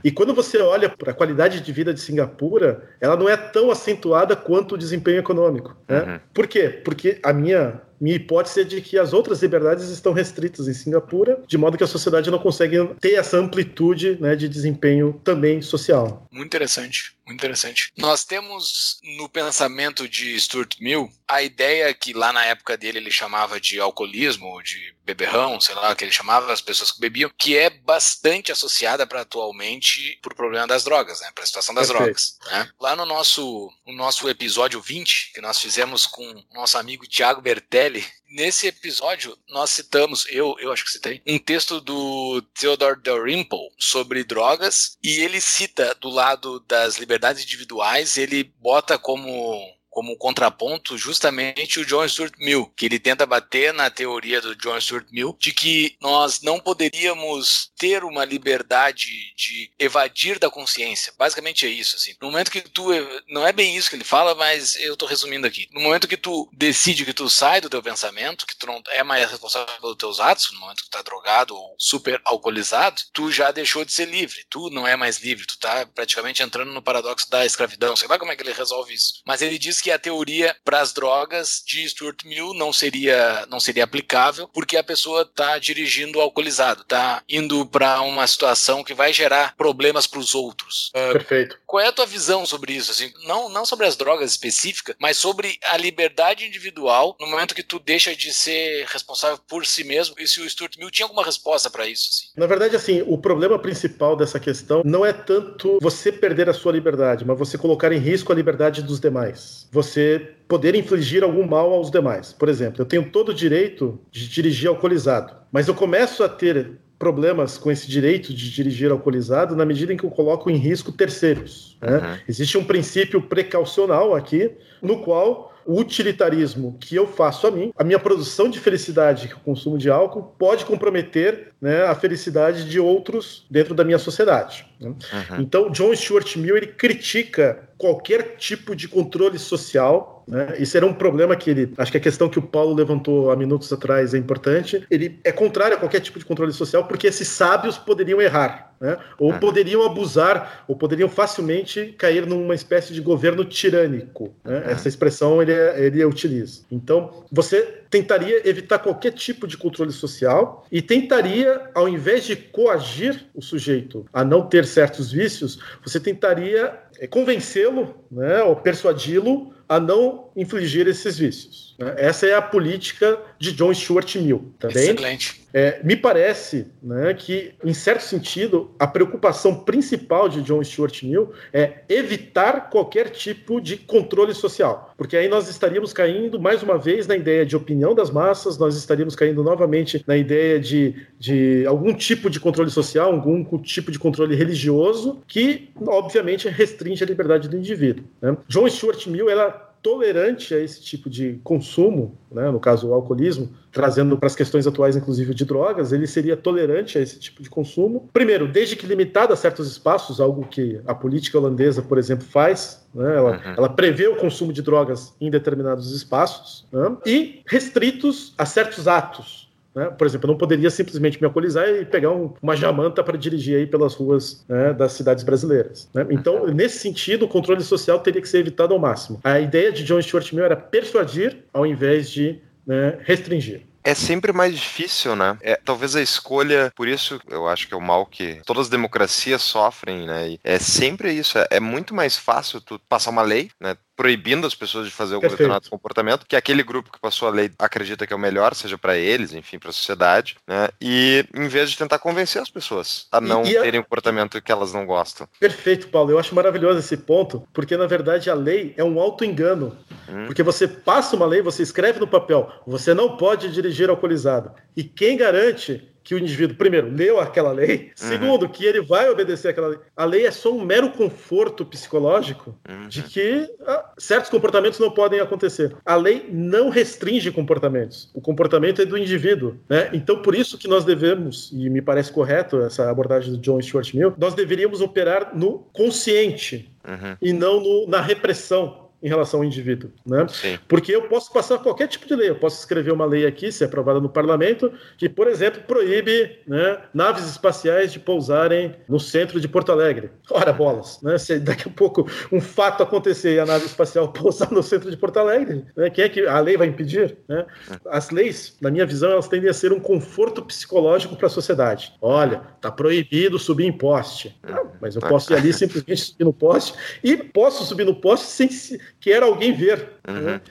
E 0.03 0.11
quando 0.11 0.33
você 0.33 0.57
olha 0.57 0.89
para 0.89 1.11
a 1.11 1.13
qualidade 1.13 1.61
de 1.61 1.71
vida 1.71 1.93
de 1.93 2.01
Singapura, 2.01 2.83
ela 2.99 3.15
não 3.15 3.29
é 3.29 3.37
tão 3.37 3.71
assim 3.71 3.82
acentuada 3.83 4.35
quanto 4.35 4.75
o 4.75 4.77
desempenho 4.77 5.19
econômico. 5.19 5.75
Né? 5.87 6.01
Uhum. 6.01 6.19
Por 6.33 6.47
quê? 6.47 6.69
Porque 6.69 7.19
a 7.21 7.33
minha 7.33 7.81
minha 8.03 8.17
hipótese 8.17 8.59
é 8.59 8.63
de 8.65 8.81
que 8.81 8.99
as 8.99 9.13
outras 9.13 9.41
liberdades 9.41 9.87
estão 9.87 10.11
restritas 10.11 10.67
em 10.67 10.73
Singapura, 10.73 11.41
de 11.47 11.57
modo 11.57 11.77
que 11.77 11.85
a 11.85 11.87
sociedade 11.87 12.29
não 12.29 12.37
consegue 12.37 12.75
ter 12.99 13.13
essa 13.13 13.37
amplitude 13.37 14.17
né, 14.19 14.35
de 14.35 14.49
desempenho 14.49 15.21
também 15.23 15.61
social. 15.61 16.27
Muito 16.29 16.47
interessante. 16.47 17.15
Muito 17.25 17.39
interessante. 17.39 17.93
Nós 17.97 18.25
temos 18.25 18.99
no 19.17 19.29
pensamento 19.29 20.09
de 20.09 20.37
Stuart 20.39 20.75
Mill 20.81 21.09
a 21.25 21.41
ideia 21.41 21.93
que 21.93 22.11
lá 22.11 22.33
na 22.33 22.45
época 22.45 22.75
dele 22.75 22.97
ele 22.97 23.11
chamava 23.11 23.61
de 23.61 23.79
alcoolismo, 23.79 24.61
de 24.61 24.93
beberrão, 25.05 25.59
sei 25.59 25.73
lá, 25.75 25.95
que 25.95 26.03
ele 26.03 26.11
chamava 26.11 26.51
as 26.51 26.61
pessoas 26.61 26.91
que 26.91 26.99
bebiam, 26.99 27.31
que 27.37 27.57
é 27.57 27.69
bastante 27.69 28.51
associada 28.51 29.07
para 29.07 29.21
atualmente 29.21 30.19
por 30.21 30.33
problema 30.33 30.67
das 30.67 30.83
drogas, 30.83 31.21
né, 31.21 31.31
para 31.33 31.43
a 31.43 31.47
situação 31.47 31.73
das 31.73 31.87
Perfeito. 31.87 32.05
drogas. 32.05 32.37
Né? 32.45 32.69
Lá 32.79 32.95
no 32.95 33.05
nosso, 33.05 33.69
no 33.85 33.93
nosso 33.93 34.29
episódio 34.29 34.81
20, 34.81 35.31
que 35.33 35.41
nós 35.41 35.59
fizemos 35.59 36.05
com 36.05 36.43
nosso 36.53 36.77
amigo 36.77 37.07
Tiago 37.07 37.41
Bertelli, 37.41 37.92
nesse 38.29 38.67
episódio 38.67 39.37
nós 39.49 39.69
citamos, 39.71 40.25
eu, 40.29 40.55
eu 40.59 40.71
acho 40.71 40.85
que 40.85 40.91
citei, 40.91 41.21
um 41.27 41.37
texto 41.37 41.81
do 41.81 42.41
Theodore 42.59 43.01
Dalrymple 43.01 43.69
sobre 43.77 44.23
drogas 44.23 44.97
e 45.03 45.19
ele 45.21 45.41
cita 45.41 45.95
do 45.99 46.09
lado 46.09 46.59
das 46.61 46.97
liberdades 46.97 47.43
individuais, 47.43 48.17
ele 48.17 48.43
bota 48.43 48.97
como 48.97 49.72
como 49.93 50.17
contraponto 50.17 50.97
justamente 50.97 51.79
o 51.79 51.85
John 51.85 52.07
Stuart 52.07 52.33
Mill, 52.39 52.65
que 52.75 52.87
ele 52.87 52.99
tenta 52.99 53.25
bater 53.25 53.73
na 53.73 53.89
teoria 53.89 54.41
do 54.41 54.55
John 54.55 54.79
Stuart 54.81 55.05
Mill 55.11 55.37
de 55.39 55.51
que 55.51 55.95
nós 56.01 56.41
não 56.41 56.59
poderíamos 56.59 57.71
ter 57.77 58.03
uma 58.03 58.25
liberdade 58.25 59.33
de 59.35 59.71
evadir 59.77 60.39
da 60.39 60.49
consciência. 60.49 61.13
Basicamente 61.17 61.65
é 61.65 61.69
isso, 61.69 61.95
assim. 61.95 62.15
No 62.19 62.31
momento 62.31 62.49
que 62.49 62.61
tu 62.61 62.87
não 63.29 63.45
é 63.45 63.53
bem 63.53 63.75
isso 63.77 63.89
que 63.89 63.95
ele 63.95 64.03
fala, 64.03 64.33
mas 64.33 64.75
eu 64.77 64.97
tô 64.97 65.05
resumindo 65.05 65.45
aqui. 65.45 65.69
No 65.71 65.81
momento 65.81 66.07
que 66.07 66.17
tu 66.17 66.49
decide 66.51 67.05
que 67.05 67.13
tu 67.13 67.29
sai 67.29 67.61
do 67.61 67.69
teu 67.69 67.83
pensamento, 67.83 68.47
que 68.47 68.55
tu 68.55 68.65
não 68.65 68.81
é 68.89 69.03
mais 69.03 69.29
responsável 69.29 69.73
pelos 69.79 69.97
teus 69.97 70.19
atos, 70.19 70.51
no 70.51 70.59
momento 70.59 70.83
que 70.83 70.89
tu 70.89 70.91
tá 70.91 71.03
drogado 71.03 71.55
ou 71.55 71.75
super 71.77 72.19
alcoolizado, 72.25 72.99
tu 73.13 73.31
já 73.31 73.51
deixou 73.51 73.85
de 73.85 73.93
ser 73.93 74.05
livre. 74.05 74.43
Tu 74.49 74.71
não 74.71 74.87
é 74.87 74.95
mais 74.95 75.19
livre, 75.19 75.45
tu 75.45 75.59
tá 75.59 75.85
praticamente 75.85 76.41
entrando 76.41 76.71
no 76.71 76.81
paradoxo 76.81 77.29
da 77.29 77.45
escravidão. 77.45 77.95
Sei 77.95 78.07
lá 78.07 78.17
como 78.17 78.31
é 78.31 78.35
que 78.35 78.41
ele 78.41 78.53
resolve 78.53 78.93
isso. 78.93 79.21
Mas 79.25 79.41
ele 79.41 79.59
diz 79.59 79.82
que 79.83 79.91
a 79.91 79.99
teoria 79.99 80.55
para 80.63 80.79
as 80.79 80.93
drogas 80.93 81.61
de 81.67 81.85
Stuart 81.89 82.23
Mill 82.23 82.53
não 82.53 82.71
seria, 82.71 83.45
não 83.49 83.59
seria 83.59 83.83
aplicável, 83.83 84.47
porque 84.47 84.77
a 84.77 84.83
pessoa 84.83 85.23
está 85.23 85.59
dirigindo 85.59 86.21
alcoolizado, 86.21 86.83
está 86.83 87.21
indo 87.27 87.65
para 87.65 88.01
uma 88.01 88.25
situação 88.25 88.81
que 88.81 88.93
vai 88.93 89.11
gerar 89.11 89.57
problemas 89.57 90.07
para 90.07 90.19
os 90.19 90.33
outros. 90.33 90.89
Uh, 90.95 91.11
Perfeito. 91.11 91.59
Qual 91.65 91.83
é 91.83 91.87
a 91.87 91.91
tua 91.91 92.05
visão 92.05 92.45
sobre 92.45 92.71
isso? 92.71 92.91
Assim, 92.91 93.11
não, 93.25 93.49
não 93.49 93.65
sobre 93.65 93.85
as 93.85 93.97
drogas 93.97 94.31
específicas, 94.31 94.95
mas 94.97 95.17
sobre 95.17 95.59
a 95.65 95.75
liberdade 95.75 96.45
individual 96.45 97.17
no 97.19 97.27
momento 97.27 97.53
que 97.53 97.61
tu 97.61 97.77
deixa 97.77 98.15
de 98.15 98.33
ser 98.33 98.85
responsável 98.85 99.37
por 99.49 99.65
si 99.65 99.83
mesmo. 99.83 100.15
E 100.17 100.25
se 100.25 100.39
o 100.39 100.49
Stuart 100.49 100.77
Mill 100.77 100.91
tinha 100.91 101.05
alguma 101.05 101.25
resposta 101.25 101.69
para 101.69 101.85
isso? 101.85 102.09
Assim? 102.09 102.27
Na 102.37 102.47
verdade, 102.47 102.77
assim, 102.77 103.03
o 103.05 103.17
problema 103.17 103.59
principal 103.59 104.15
dessa 104.15 104.39
questão 104.39 104.81
não 104.85 105.05
é 105.05 105.11
tanto 105.11 105.77
você 105.81 106.09
perder 106.09 106.47
a 106.47 106.53
sua 106.53 106.71
liberdade, 106.71 107.25
mas 107.25 107.37
você 107.37 107.57
colocar 107.57 107.91
em 107.91 107.99
risco 107.99 108.31
a 108.31 108.35
liberdade 108.35 108.81
dos 108.81 109.01
demais 109.01 109.67
você 109.73 110.35
poder 110.47 110.75
infligir 110.75 111.23
algum 111.23 111.47
mal 111.47 111.73
aos 111.73 111.89
demais. 111.89 112.31
Por 112.31 112.47
exemplo, 112.47 112.79
eu 112.79 112.85
tenho 112.85 113.09
todo 113.09 113.29
o 113.29 113.33
direito 113.33 113.99
de 114.11 114.29
dirigir 114.29 114.69
alcoolizado, 114.69 115.33
mas 115.51 115.67
eu 115.67 115.73
começo 115.73 116.23
a 116.23 116.29
ter 116.29 116.73
problemas 116.99 117.57
com 117.57 117.71
esse 117.71 117.89
direito 117.89 118.31
de 118.31 118.51
dirigir 118.51 118.91
alcoolizado 118.91 119.55
na 119.55 119.65
medida 119.65 119.91
em 119.91 119.97
que 119.97 120.03
eu 120.03 120.11
coloco 120.11 120.47
em 120.51 120.57
risco 120.57 120.91
terceiros. 120.91 121.75
Né? 121.81 121.97
Uhum. 121.97 122.17
Existe 122.29 122.55
um 122.55 122.63
princípio 122.63 123.19
precaucional 123.19 124.15
aqui, 124.15 124.51
no 124.79 124.99
qual 124.99 125.51
o 125.65 125.79
utilitarismo 125.79 126.77
que 126.79 126.95
eu 126.95 127.07
faço 127.07 127.47
a 127.47 127.51
mim, 127.51 127.73
a 127.77 127.83
minha 127.83 127.99
produção 127.99 128.49
de 128.49 128.59
felicidade 128.59 129.27
que 129.27 129.35
o 129.35 129.39
consumo 129.39 129.77
de 129.77 129.89
álcool 129.89 130.35
pode 130.37 130.65
comprometer 130.65 131.51
né, 131.59 131.83
a 131.83 131.95
felicidade 131.95 132.69
de 132.69 132.79
outros 132.79 133.45
dentro 133.49 133.73
da 133.73 133.83
minha 133.83 133.97
sociedade. 133.99 134.65
Né? 134.79 134.89
Uhum. 134.89 135.41
Então, 135.41 135.71
John 135.71 135.95
Stuart 135.95 136.35
Mill 136.35 136.57
ele 136.57 136.67
critica 136.67 137.69
qualquer 137.77 138.35
tipo 138.37 138.75
de 138.75 138.87
controle 138.87 139.37
social. 139.39 140.23
Né? 140.27 140.55
Isso 140.59 140.77
era 140.77 140.85
um 140.85 140.93
problema 140.93 141.35
que 141.35 141.49
ele. 141.49 141.73
Acho 141.77 141.91
que 141.91 141.97
a 141.97 142.01
questão 142.01 142.29
que 142.29 142.39
o 142.39 142.41
Paulo 142.41 142.73
levantou 142.73 143.29
há 143.31 143.35
minutos 143.35 143.71
atrás 143.73 144.13
é 144.13 144.17
importante. 144.17 144.85
Ele 144.89 145.19
é 145.23 145.31
contrário 145.31 145.75
a 145.75 145.79
qualquer 145.79 145.99
tipo 145.99 146.17
de 146.17 146.25
controle 146.25 146.53
social 146.53 146.85
porque 146.85 147.07
esses 147.07 147.27
sábios 147.27 147.77
poderiam 147.77 148.21
errar. 148.21 148.73
Né? 148.79 148.97
Ou 149.17 149.31
uhum. 149.31 149.39
poderiam 149.39 149.85
abusar, 149.85 150.65
ou 150.67 150.75
poderiam 150.75 151.07
facilmente 151.07 151.95
cair 151.97 152.25
numa 152.25 152.53
espécie 152.53 152.93
de 152.93 152.99
governo 152.99 153.45
tirânico. 153.45 154.33
Né? 154.43 154.57
Uhum. 154.57 154.63
Essa 154.71 154.89
expressão 154.89 155.41
ele, 155.41 155.53
ele 155.53 156.03
utiliza. 156.03 156.63
Então, 156.69 157.23
você 157.31 157.61
tentaria 157.89 158.47
evitar 158.47 158.79
qualquer 158.79 159.11
tipo 159.11 159.47
de 159.47 159.55
controle 159.55 159.91
social 159.91 160.65
e 160.71 160.81
tentaria, 160.81 161.69
ao 161.73 161.87
invés 161.87 162.25
de 162.25 162.35
coagir 162.35 163.25
o 163.33 163.41
sujeito 163.41 164.05
a 164.11 164.23
não 164.25 164.41
ter 164.47 164.65
certos 164.65 165.11
vícios, 165.11 165.59
você 165.81 165.99
tentaria 165.99 166.77
convencê-lo 167.07 167.95
né, 168.11 168.43
ou 168.43 168.55
persuadi-lo 168.55 169.53
a 169.67 169.79
não 169.79 170.29
infligir 170.35 170.87
esses 170.87 171.17
vícios. 171.17 171.75
Né? 171.77 171.93
Essa 171.97 172.27
é 172.27 172.33
a 172.33 172.41
política 172.41 173.19
de 173.39 173.51
John 173.51 173.73
Stuart 173.73 174.15
Mill. 174.15 174.53
Também. 174.59 174.89
Excelente. 174.89 175.43
É, 175.53 175.79
me 175.83 175.95
parece 175.95 176.67
né, 176.81 177.13
que, 177.13 177.53
em 177.63 177.75
certo 177.75 178.01
sentido, 178.01 178.71
a 178.79 178.87
preocupação 178.87 179.63
principal 179.63 180.27
de 180.27 180.41
John 180.41 180.63
Stuart 180.63 181.03
Mill 181.03 181.31
é 181.53 181.83
evitar 181.87 182.71
qualquer 182.71 183.11
tipo 183.11 183.61
de 183.61 183.77
controle 183.77 184.33
social, 184.33 184.95
porque 184.97 185.15
aí 185.15 185.27
nós 185.27 185.47
estaríamos 185.47 185.93
caindo 185.93 186.39
mais 186.39 186.63
uma 186.63 186.75
vez 186.79 187.05
na 187.05 187.15
ideia 187.15 187.45
de 187.45 187.55
opinião 187.55 187.93
das 187.93 188.09
massas, 188.09 188.57
nós 188.57 188.75
estaríamos 188.75 189.15
caindo 189.15 189.43
novamente 189.43 190.03
na 190.07 190.17
ideia 190.17 190.59
de, 190.59 190.95
de 191.19 191.63
algum 191.67 191.93
tipo 191.93 192.31
de 192.31 192.39
controle 192.39 192.71
social, 192.71 193.11
algum 193.11 193.43
tipo 193.59 193.91
de 193.91 193.99
controle 193.99 194.35
religioso, 194.35 195.21
que 195.27 195.69
obviamente 195.85 196.49
restringe 196.49 197.03
a 197.03 197.07
liberdade 197.07 197.47
do 197.47 197.55
indivíduo. 197.55 198.05
Né? 198.19 198.35
John 198.47 198.67
Stuart 198.67 199.05
Mill 199.05 199.29
ela 199.29 199.72
tolerante 199.83 200.55
a 200.55 200.59
esse 200.59 200.81
tipo 200.81 201.09
de 201.09 201.41
consumo, 201.43 202.17
né, 202.31 202.49
no 202.49 202.59
caso 202.59 202.87
o 202.87 202.93
alcoolismo, 202.93 203.49
trazendo 203.69 204.17
para 204.17 204.27
as 204.27 204.35
questões 204.35 204.65
atuais, 204.65 204.95
inclusive 204.95 205.33
de 205.33 205.43
drogas, 205.43 205.91
ele 205.91 206.07
seria 206.07 206.37
tolerante 206.37 206.97
a 206.97 207.01
esse 207.01 207.19
tipo 207.19 207.43
de 207.43 207.49
consumo. 207.49 208.09
Primeiro, 208.13 208.47
desde 208.47 208.77
que 208.77 208.87
limitado 208.87 209.33
a 209.33 209.35
certos 209.35 209.69
espaços, 209.69 210.21
algo 210.21 210.47
que 210.47 210.79
a 210.87 210.95
política 210.95 211.37
holandesa, 211.37 211.81
por 211.81 211.97
exemplo, 211.97 212.25
faz, 212.25 212.87
né, 212.95 213.17
ela, 213.17 213.31
uhum. 213.31 213.53
ela, 213.57 213.69
prevê 213.69 214.07
o 214.07 214.15
consumo 214.15 214.53
de 214.53 214.61
drogas 214.61 215.13
em 215.19 215.29
determinados 215.29 215.91
espaços, 215.93 216.65
né, 216.71 216.95
e 217.05 217.41
restritos 217.45 218.33
a 218.37 218.45
certos 218.45 218.87
atos, 218.87 219.42
né? 219.75 219.85
Por 219.85 220.05
exemplo, 220.05 220.27
eu 220.27 220.31
não 220.31 220.37
poderia 220.37 220.69
simplesmente 220.69 221.19
me 221.19 221.25
alcoolizar 221.25 221.67
e 221.67 221.85
pegar 221.85 222.11
um, 222.11 222.33
uma 222.41 222.55
jamanta 222.55 223.03
para 223.03 223.17
dirigir 223.17 223.57
aí 223.57 223.67
pelas 223.67 223.93
ruas 223.95 224.45
né, 224.47 224.73
das 224.73 224.93
cidades 224.93 225.23
brasileiras. 225.23 225.89
Né? 225.93 226.05
Então, 226.11 226.47
nesse 226.47 226.79
sentido, 226.79 227.25
o 227.25 227.27
controle 227.27 227.61
social 227.61 227.99
teria 227.99 228.21
que 228.21 228.29
ser 228.29 228.39
evitado 228.39 228.73
ao 228.73 228.79
máximo. 228.79 229.19
A 229.23 229.39
ideia 229.39 229.71
de 229.71 229.83
John 229.83 230.01
Stuart 230.01 230.31
Mill 230.33 230.45
era 230.45 230.55
persuadir 230.55 231.37
ao 231.53 231.65
invés 231.65 232.09
de 232.09 232.39
né, 232.65 232.97
restringir 233.01 233.63
é 233.83 233.93
sempre 233.93 234.31
mais 234.31 234.57
difícil, 234.57 235.15
né? 235.15 235.37
É, 235.41 235.59
talvez 235.63 235.95
a 235.95 236.01
escolha, 236.01 236.71
por 236.75 236.87
isso 236.87 237.19
eu 237.29 237.47
acho 237.47 237.67
que 237.67 237.73
é 237.73 237.77
o 237.77 237.81
mal 237.81 238.05
que 238.05 238.41
todas 238.45 238.63
as 238.63 238.69
democracias 238.69 239.41
sofrem, 239.41 240.07
né? 240.07 240.29
E 240.29 240.39
é 240.43 240.57
sempre 240.57 241.11
isso. 241.11 241.37
É, 241.37 241.47
é, 241.51 241.59
muito 241.59 241.93
mais 241.93 242.17
fácil 242.17 242.61
tu 242.61 242.79
passar 242.87 243.11
uma 243.11 243.21
lei, 243.21 243.51
né? 243.59 243.75
Proibindo 243.95 244.47
as 244.47 244.55
pessoas 244.55 244.85
de 244.85 244.91
fazer 244.91 245.15
algum 245.15 245.27
determinado 245.27 245.69
comportamento, 245.69 246.25
que 246.27 246.35
aquele 246.35 246.63
grupo 246.63 246.91
que 246.91 246.99
passou 246.99 247.27
a 247.27 247.31
lei 247.31 247.51
acredita 247.59 248.07
que 248.07 248.13
é 248.13 248.15
o 248.15 248.19
melhor, 248.19 248.55
seja 248.55 248.77
para 248.77 248.97
eles, 248.97 249.33
enfim, 249.33 249.59
para 249.59 249.69
a 249.69 249.73
sociedade, 249.73 250.35
né? 250.47 250.69
E 250.81 251.25
em 251.33 251.47
vez 251.47 251.69
de 251.71 251.77
tentar 251.77 251.99
convencer 251.99 252.41
as 252.41 252.49
pessoas 252.49 253.07
a 253.11 253.21
não 253.21 253.43
e, 253.43 253.51
e 253.51 253.61
terem 253.61 253.77
a... 253.77 253.81
um 253.81 253.83
comportamento 253.83 254.41
que 254.41 254.51
elas 254.51 254.73
não 254.73 254.85
gostam. 254.85 255.27
Perfeito, 255.39 255.87
Paulo. 255.87 256.11
Eu 256.11 256.19
acho 256.19 256.33
maravilhoso 256.35 256.79
esse 256.79 256.97
ponto, 256.97 257.47
porque 257.53 257.77
na 257.77 257.87
verdade 257.87 258.29
a 258.29 258.33
lei 258.33 258.73
é 258.77 258.83
um 258.83 258.99
auto-engano. 258.99 259.77
Hum. 260.09 260.25
Porque 260.25 260.43
você 260.43 260.67
passa 260.67 261.15
uma 261.15 261.25
lei, 261.25 261.41
você 261.41 261.63
escreve 261.63 261.99
no 261.99 262.07
papel, 262.07 262.51
você 262.65 262.93
não 262.93 263.17
pode 263.17 263.51
dirigir 263.51 263.89
alcoolizado. 263.89 264.51
E 264.75 264.83
quem 264.83 265.17
garante 265.17 265.92
que 266.03 266.13
o 266.13 266.19
indivíduo, 266.19 266.57
primeiro, 266.57 266.89
leu 266.89 267.19
aquela 267.19 267.51
lei, 267.51 267.77
uhum. 267.77 267.91
segundo, 267.95 268.49
que 268.49 268.65
ele 268.65 268.81
vai 268.81 269.09
obedecer 269.09 269.49
aquela 269.49 269.67
lei. 269.67 269.79
A 269.95 270.05
lei 270.05 270.25
é 270.25 270.31
só 270.31 270.51
um 270.51 270.63
mero 270.63 270.89
conforto 270.89 271.65
psicológico 271.65 272.55
uhum. 272.67 272.87
de 272.87 273.03
que 273.03 273.49
ah, 273.65 273.91
certos 273.97 274.29
comportamentos 274.29 274.79
não 274.79 274.91
podem 274.91 275.19
acontecer. 275.19 275.75
A 275.85 275.95
lei 275.95 276.27
não 276.29 276.69
restringe 276.69 277.31
comportamentos. 277.31 278.11
O 278.13 278.19
comportamento 278.19 278.81
é 278.81 278.85
do 278.85 278.97
indivíduo. 278.97 279.55
Né? 279.69 279.89
Então, 279.93 280.21
por 280.21 280.35
isso 280.35 280.57
que 280.57 280.67
nós 280.67 280.83
devemos, 280.83 281.51
e 281.53 281.69
me 281.69 281.81
parece 281.81 282.11
correto 282.11 282.61
essa 282.61 282.89
abordagem 282.89 283.31
do 283.31 283.37
John 283.37 283.61
Stuart 283.61 283.93
Mill, 283.93 284.13
nós 284.17 284.33
deveríamos 284.33 284.81
operar 284.81 285.31
no 285.33 285.59
consciente 285.71 286.69
uhum. 286.85 287.17
e 287.21 287.31
não 287.31 287.61
no, 287.61 287.87
na 287.87 288.01
repressão 288.01 288.82
em 289.03 289.09
relação 289.09 289.41
ao 289.41 289.43
indivíduo, 289.43 289.91
né? 290.05 290.25
Sim. 290.29 290.57
Porque 290.67 290.95
eu 290.95 291.03
posso 291.03 291.31
passar 291.33 291.59
qualquer 291.59 291.87
tipo 291.87 292.07
de 292.07 292.15
lei, 292.15 292.29
eu 292.29 292.35
posso 292.35 292.57
escrever 292.57 292.93
uma 292.93 293.05
lei 293.05 293.25
aqui, 293.27 293.51
se 293.51 293.63
aprovada 293.63 293.99
no 293.99 294.07
parlamento, 294.07 294.71
que, 294.97 295.09
por 295.09 295.27
exemplo, 295.27 295.61
proíbe 295.67 296.39
né, 296.47 296.79
naves 296.93 297.25
espaciais 297.29 297.91
de 297.91 297.99
pousarem 297.99 298.73
no 298.87 299.01
centro 299.01 299.41
de 299.41 299.47
Porto 299.47 299.73
Alegre. 299.73 300.09
Ora, 300.31 300.53
bolas, 300.53 301.01
né? 301.01 301.17
Se 301.17 301.37
daqui 301.37 301.67
a 301.67 301.71
pouco 301.71 302.09
um 302.31 302.39
fato 302.39 302.81
acontecer 302.81 303.35
e 303.35 303.39
a 303.39 303.45
nave 303.45 303.65
espacial 303.65 304.07
pousar 304.13 304.49
no 304.51 304.63
centro 304.63 304.89
de 304.89 304.95
Porto 304.95 305.17
Alegre, 305.17 305.65
né, 305.75 305.89
quem 305.89 306.05
é 306.05 306.09
que 306.09 306.25
a 306.25 306.39
lei 306.39 306.55
vai 306.55 306.67
impedir? 306.67 307.17
Né? 307.27 307.45
As 307.87 308.09
leis, 308.09 308.55
na 308.61 308.71
minha 308.71 308.85
visão, 308.85 309.11
elas 309.11 309.27
tendem 309.27 309.49
a 309.49 309.53
ser 309.53 309.73
um 309.73 309.79
conforto 309.81 310.41
psicológico 310.41 311.17
para 311.17 311.27
a 311.27 311.29
sociedade. 311.29 311.93
Olha, 312.01 312.41
tá 312.61 312.71
proibido 312.71 313.37
subir 313.37 313.65
em 313.65 313.71
poste. 313.71 314.39
Não, 314.47 314.71
mas 314.79 314.95
eu 314.95 315.01
posso 315.01 315.33
ir 315.33 315.35
ali 315.35 315.51
simplesmente 315.51 316.01
subir 316.01 316.23
no 316.23 316.33
poste 316.33 316.73
e 317.03 317.17
posso 317.17 317.65
subir 317.65 317.85
no 317.85 317.95
poste 317.95 318.27
sem 318.27 318.49
quer 319.03 319.21
alguém 319.21 319.53
ver. 319.53 319.99
Uhum. 320.07 320.21
Né? 320.21 320.41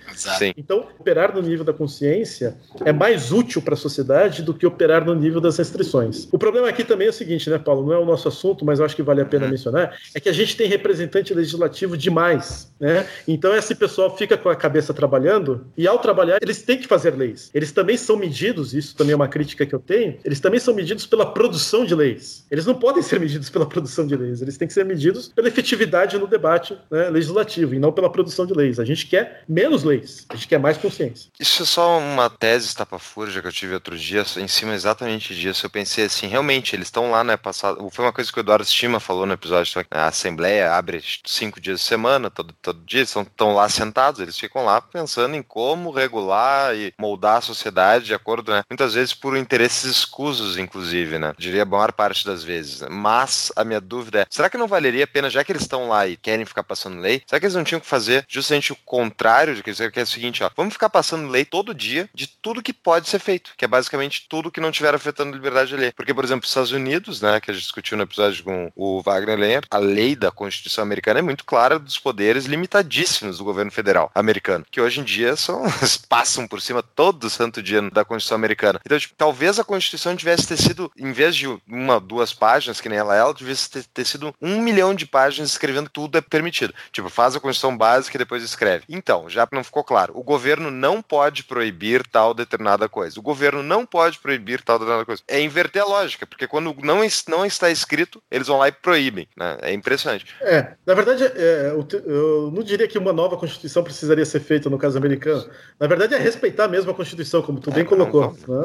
Então, 0.57 0.88
operar 0.98 1.34
no 1.34 1.42
nível 1.42 1.64
da 1.64 1.72
consciência 1.72 2.57
é 2.84 2.92
mais 2.92 3.32
útil 3.32 3.61
para 3.61 3.74
a 3.74 3.76
sociedade 3.76 4.42
do 4.42 4.55
que 4.55 4.66
operar 4.66 5.05
no 5.05 5.14
nível 5.14 5.40
das 5.40 5.59
restrições. 5.59 6.26
O 6.32 6.38
problema 6.38 6.68
aqui 6.68 6.84
também 6.84 7.07
é 7.07 7.11
o 7.11 7.12
seguinte, 7.12 7.50
né, 7.50 7.59
Paulo? 7.59 7.86
Não 7.86 7.92
é 7.92 7.98
o 7.98 8.05
nosso 8.05 8.28
assunto, 8.28 8.64
mas 8.64 8.78
eu 8.78 8.84
acho 8.84 8.96
que 8.96 9.03
vale 9.03 9.20
a 9.20 9.24
pena 9.26 9.44
uhum. 9.44 9.50
mencionar, 9.50 9.96
é 10.14 10.20
que 10.20 10.28
a 10.28 10.32
gente 10.32 10.57
tem 10.57 10.66
representante 10.66 11.34
legislativo 11.34 11.96
demais, 11.96 12.72
né? 12.80 13.07
Então 13.28 13.55
esse 13.55 13.74
pessoal 13.74 14.16
fica 14.16 14.36
com 14.36 14.48
a 14.48 14.57
cabeça 14.57 14.94
trabalhando 14.94 15.66
e 15.76 15.86
ao 15.86 15.98
trabalhar 15.98 16.38
eles 16.40 16.62
têm 16.62 16.78
que 16.78 16.86
fazer 16.86 17.14
leis. 17.14 17.50
Eles 17.53 17.72
também 17.72 17.96
são 17.96 18.16
medidos, 18.16 18.72
isso 18.72 18.96
também 18.96 19.12
é 19.12 19.16
uma 19.16 19.28
crítica 19.28 19.66
que 19.66 19.74
eu 19.74 19.78
tenho, 19.78 20.16
eles 20.24 20.40
também 20.40 20.61
são 20.61 20.74
medidos 20.74 21.07
pela 21.07 21.26
produção 21.26 21.84
de 21.84 21.94
leis. 21.94 22.46
Eles 22.50 22.64
não 22.64 22.74
podem 22.74 23.03
ser 23.03 23.20
medidos 23.20 23.50
pela 23.50 23.66
produção 23.66 24.07
de 24.07 24.16
leis, 24.16 24.40
eles 24.40 24.57
têm 24.57 24.66
que 24.66 24.74
ser 24.74 24.84
medidos 24.84 25.28
pela 25.28 25.48
efetividade 25.48 26.16
no 26.18 26.26
debate 26.26 26.76
né, 26.90 27.11
legislativo 27.11 27.74
e 27.74 27.78
não 27.78 27.92
pela 27.92 28.11
produção 28.11 28.46
de 28.46 28.55
leis. 28.55 28.80
A 28.80 28.84
gente 28.84 29.07
quer 29.07 29.41
menos 29.49 29.84
leis, 29.84 30.26
a 30.28 30.34
gente 30.34 30.49
quer 30.49 30.59
mais 30.59 30.76
consciência. 30.76 31.30
Isso 31.38 31.62
é 31.62 31.66
só 31.66 31.99
uma 31.99 32.30
tese 32.30 32.66
estapafúrdia 32.66 33.40
que 33.40 33.49
eu 33.49 33.53
tive 33.53 33.74
outro 33.74 33.97
dia, 33.99 34.24
em 34.36 34.49
cima 34.49 34.74
exatamente 34.74 35.34
disso. 35.34 35.66
Eu 35.66 35.70
pensei 35.70 36.05
assim, 36.05 36.26
realmente, 36.26 36.74
eles 36.74 36.88
estão 36.88 37.11
lá, 37.11 37.24
né, 37.24 37.36
passado. 37.36 37.88
Foi 37.90 38.05
uma 38.05 38.12
coisa 38.12 38.30
que 38.30 38.38
o 38.38 38.40
Eduardo 38.40 38.64
Stima 38.64 39.01
falou 39.01 39.26
no 39.26 39.32
episódio, 39.32 39.84
a 39.90 40.07
Assembleia 40.07 40.72
abre 40.72 41.03
cinco 41.26 41.61
dias 41.61 41.80
de 41.80 41.86
semana, 41.86 42.30
todo, 42.30 42.55
todo 42.61 42.84
dia, 42.84 43.03
estão 43.03 43.55
lá 43.55 43.68
sentados, 43.68 44.20
eles 44.20 44.38
ficam 44.38 44.64
lá 44.64 44.80
pensando 44.80 45.34
em 45.34 45.43
como 45.43 45.90
regular 45.90 46.74
e 46.74 46.93
moldar 46.99 47.38
a 47.38 47.40
sociedade 47.40 48.07
de 48.07 48.14
acordo, 48.14 48.53
né, 48.53 48.62
muitas 48.70 48.95
vezes 48.95 49.14
por 49.14 49.36
interesses 49.36 49.84
escusos, 49.84 50.59
inclusive, 50.59 51.18
né, 51.18 51.34
diria 51.38 51.62
a 51.62 51.66
maior 51.66 51.93
parte 51.93 52.24
das 52.24 52.45
vezes. 52.45 52.82
Mas 52.90 53.53
a 53.57 53.64
minha 53.64 53.80
dúvida 53.80 54.20
é, 54.20 54.26
será 54.30 54.49
que 54.49 54.59
não 54.59 54.68
valeria 54.68 55.05
a 55.05 55.07
pena, 55.07 55.30
já 55.30 55.43
que 55.43 55.53
eles 55.53 55.62
estão 55.62 55.88
lá 55.88 56.07
e 56.07 56.16
querem 56.16 56.45
ficar 56.45 56.62
passando 56.62 57.01
lei, 57.01 57.22
será 57.26 57.40
que 57.40 57.47
eles 57.47 57.57
não 57.57 57.64
tinham 57.64 57.80
que 57.80 57.86
fazer 57.86 58.24
justamente 58.28 58.72
o 58.72 58.76
contrário 58.84 59.32
de 59.55 59.62
que 59.62 59.72
que 59.91 60.01
é 60.01 60.03
o 60.03 60.07
seguinte, 60.07 60.45
ó, 60.45 60.51
vamos 60.57 60.74
ficar 60.74 60.91
passando 60.91 61.28
lei 61.28 61.45
todo 61.45 61.74
dia 61.74 62.09
de 62.14 62.26
tudo 62.26 62.62
que 62.62 62.72
pode 62.72 63.09
ser 63.09 63.18
feito, 63.18 63.53
que 63.57 63.64
é 63.64 63.68
basicamente 63.68 64.26
tudo 64.28 64.51
que 64.51 64.61
não 64.61 64.70
estiver 64.70 64.95
afetando 64.95 65.33
a 65.33 65.35
liberdade 65.35 65.70
de 65.70 65.76
ler. 65.76 65.93
Porque, 65.95 66.14
por 66.14 66.24
exemplo, 66.24 66.45
os 66.45 66.51
Estados 66.51 66.72
Unidos, 66.72 67.20
né, 67.20 67.41
que 67.41 67.51
a 67.51 67.55
gente 67.55 67.62
discutiu 67.62 67.97
no 67.97 68.05
episódio 68.05 68.45
com 68.45 68.70
o 68.76 69.03
Wagner 69.03 69.39
Lenher, 69.39 69.64
a 69.70 69.78
lei 69.78 70.14
da 70.14 70.30
Constituição 70.30 70.83
americana 70.83 71.20
é 71.20 71.22
muito 71.22 71.45
clara 71.45 71.78
dos 71.78 71.99
poderes 71.99 72.45
limitadíssimos 72.45 73.39
do 73.39 73.45
governo 73.45 73.70
federal 73.70 74.11
americano, 74.14 74.66
que 74.70 74.80
hoje 74.80 75.01
em 75.01 75.05
dia 75.05 75.37
são 75.37 75.62
passam 76.09 76.47
por 76.47 76.61
cima 76.61 76.83
todo 76.83 77.30
santo 77.30 77.62
dia 77.62 77.83
da 77.91 78.05
Constituição 78.05 78.37
americana. 78.37 78.80
Então, 78.85 78.99
tipo, 78.99 79.14
talvez 79.16 79.59
a 79.59 79.64
Constituição 79.64 80.16
tivesse 80.16 80.47
ter 80.47 80.57
sido, 80.57 80.91
em 80.97 81.12
vez 81.12 81.35
de 81.35 81.47
uma, 81.66 81.99
duas 81.99 82.33
páginas, 82.33 82.80
que 82.80 82.89
nem 82.89 82.99
ela 82.99 83.16
é, 83.16 83.20
ela 83.20 83.35
tivesse 83.35 83.70
ter, 83.70 83.85
ter 83.85 84.05
sido 84.05 84.35
um 84.41 84.61
milhão 84.61 84.95
de 84.95 85.07
páginas 85.07 85.51
escrevendo 85.51 85.89
tudo 85.89 86.18
é 86.18 86.20
permitido. 86.20 86.74
Tipo, 86.91 87.09
faz 87.09 87.35
a 87.35 87.41
Constituição 87.41 87.76
básica 87.76 88.16
e 88.16 88.18
depois 88.18 88.43
escreve. 88.43 88.85
Então, 88.89 89.22
já 89.29 89.47
não 89.53 89.64
ficou 89.64 89.85
claro, 89.85 90.12
o 90.16 90.23
governo 90.23 90.70
não 90.70 91.03
pode 91.03 91.45
proibir 91.45 92.07
tal 92.07 92.35
determinada 92.35 92.89
coisa. 92.89 93.18
O 93.18 93.23
governo 93.23 93.62
não 93.62 93.85
pode 93.85 94.18
proibir 94.18 94.62
tal 94.62 94.79
determinada 94.79 95.05
coisa. 95.05 95.23
É 95.29 95.41
inverter 95.41 95.83
a 95.83 95.87
lógica, 95.87 96.27
porque 96.27 96.47
quando 96.47 96.75
não, 96.83 97.01
não 97.29 97.45
está 97.45 97.70
escrito, 97.70 98.23
eles 98.31 98.47
vão 98.47 98.59
lá 98.59 98.68
e 98.68 98.73
proíbem. 98.73 99.29
Né? 99.37 99.59
É 99.62 99.73
impressionante. 99.73 100.27
É, 100.41 100.75
na 100.87 100.95
verdade, 100.95 101.25
é, 101.25 101.73
eu 102.07 102.51
não 102.53 102.62
diria 102.62 102.89
que 102.89 102.99
uma 102.99 103.12
nova 103.12 103.37
Constituição 103.37 103.83
precisaria 103.83 104.25
ser 104.25 104.41
feita 104.41 104.70
no 104.70 104.79
caso 104.79 104.99
americano. 104.99 105.45
Na 105.79 105.87
verdade, 105.87 106.14
é 106.14 106.18
respeitar 106.18 106.68
mesmo 106.68 106.91
a 106.91 106.95
Constituição, 106.95 107.43
como 107.43 107.61
tu 107.61 107.70
bem 107.70 107.83
é, 107.83 107.87
colocou. 107.87 108.37
Né? 108.47 108.62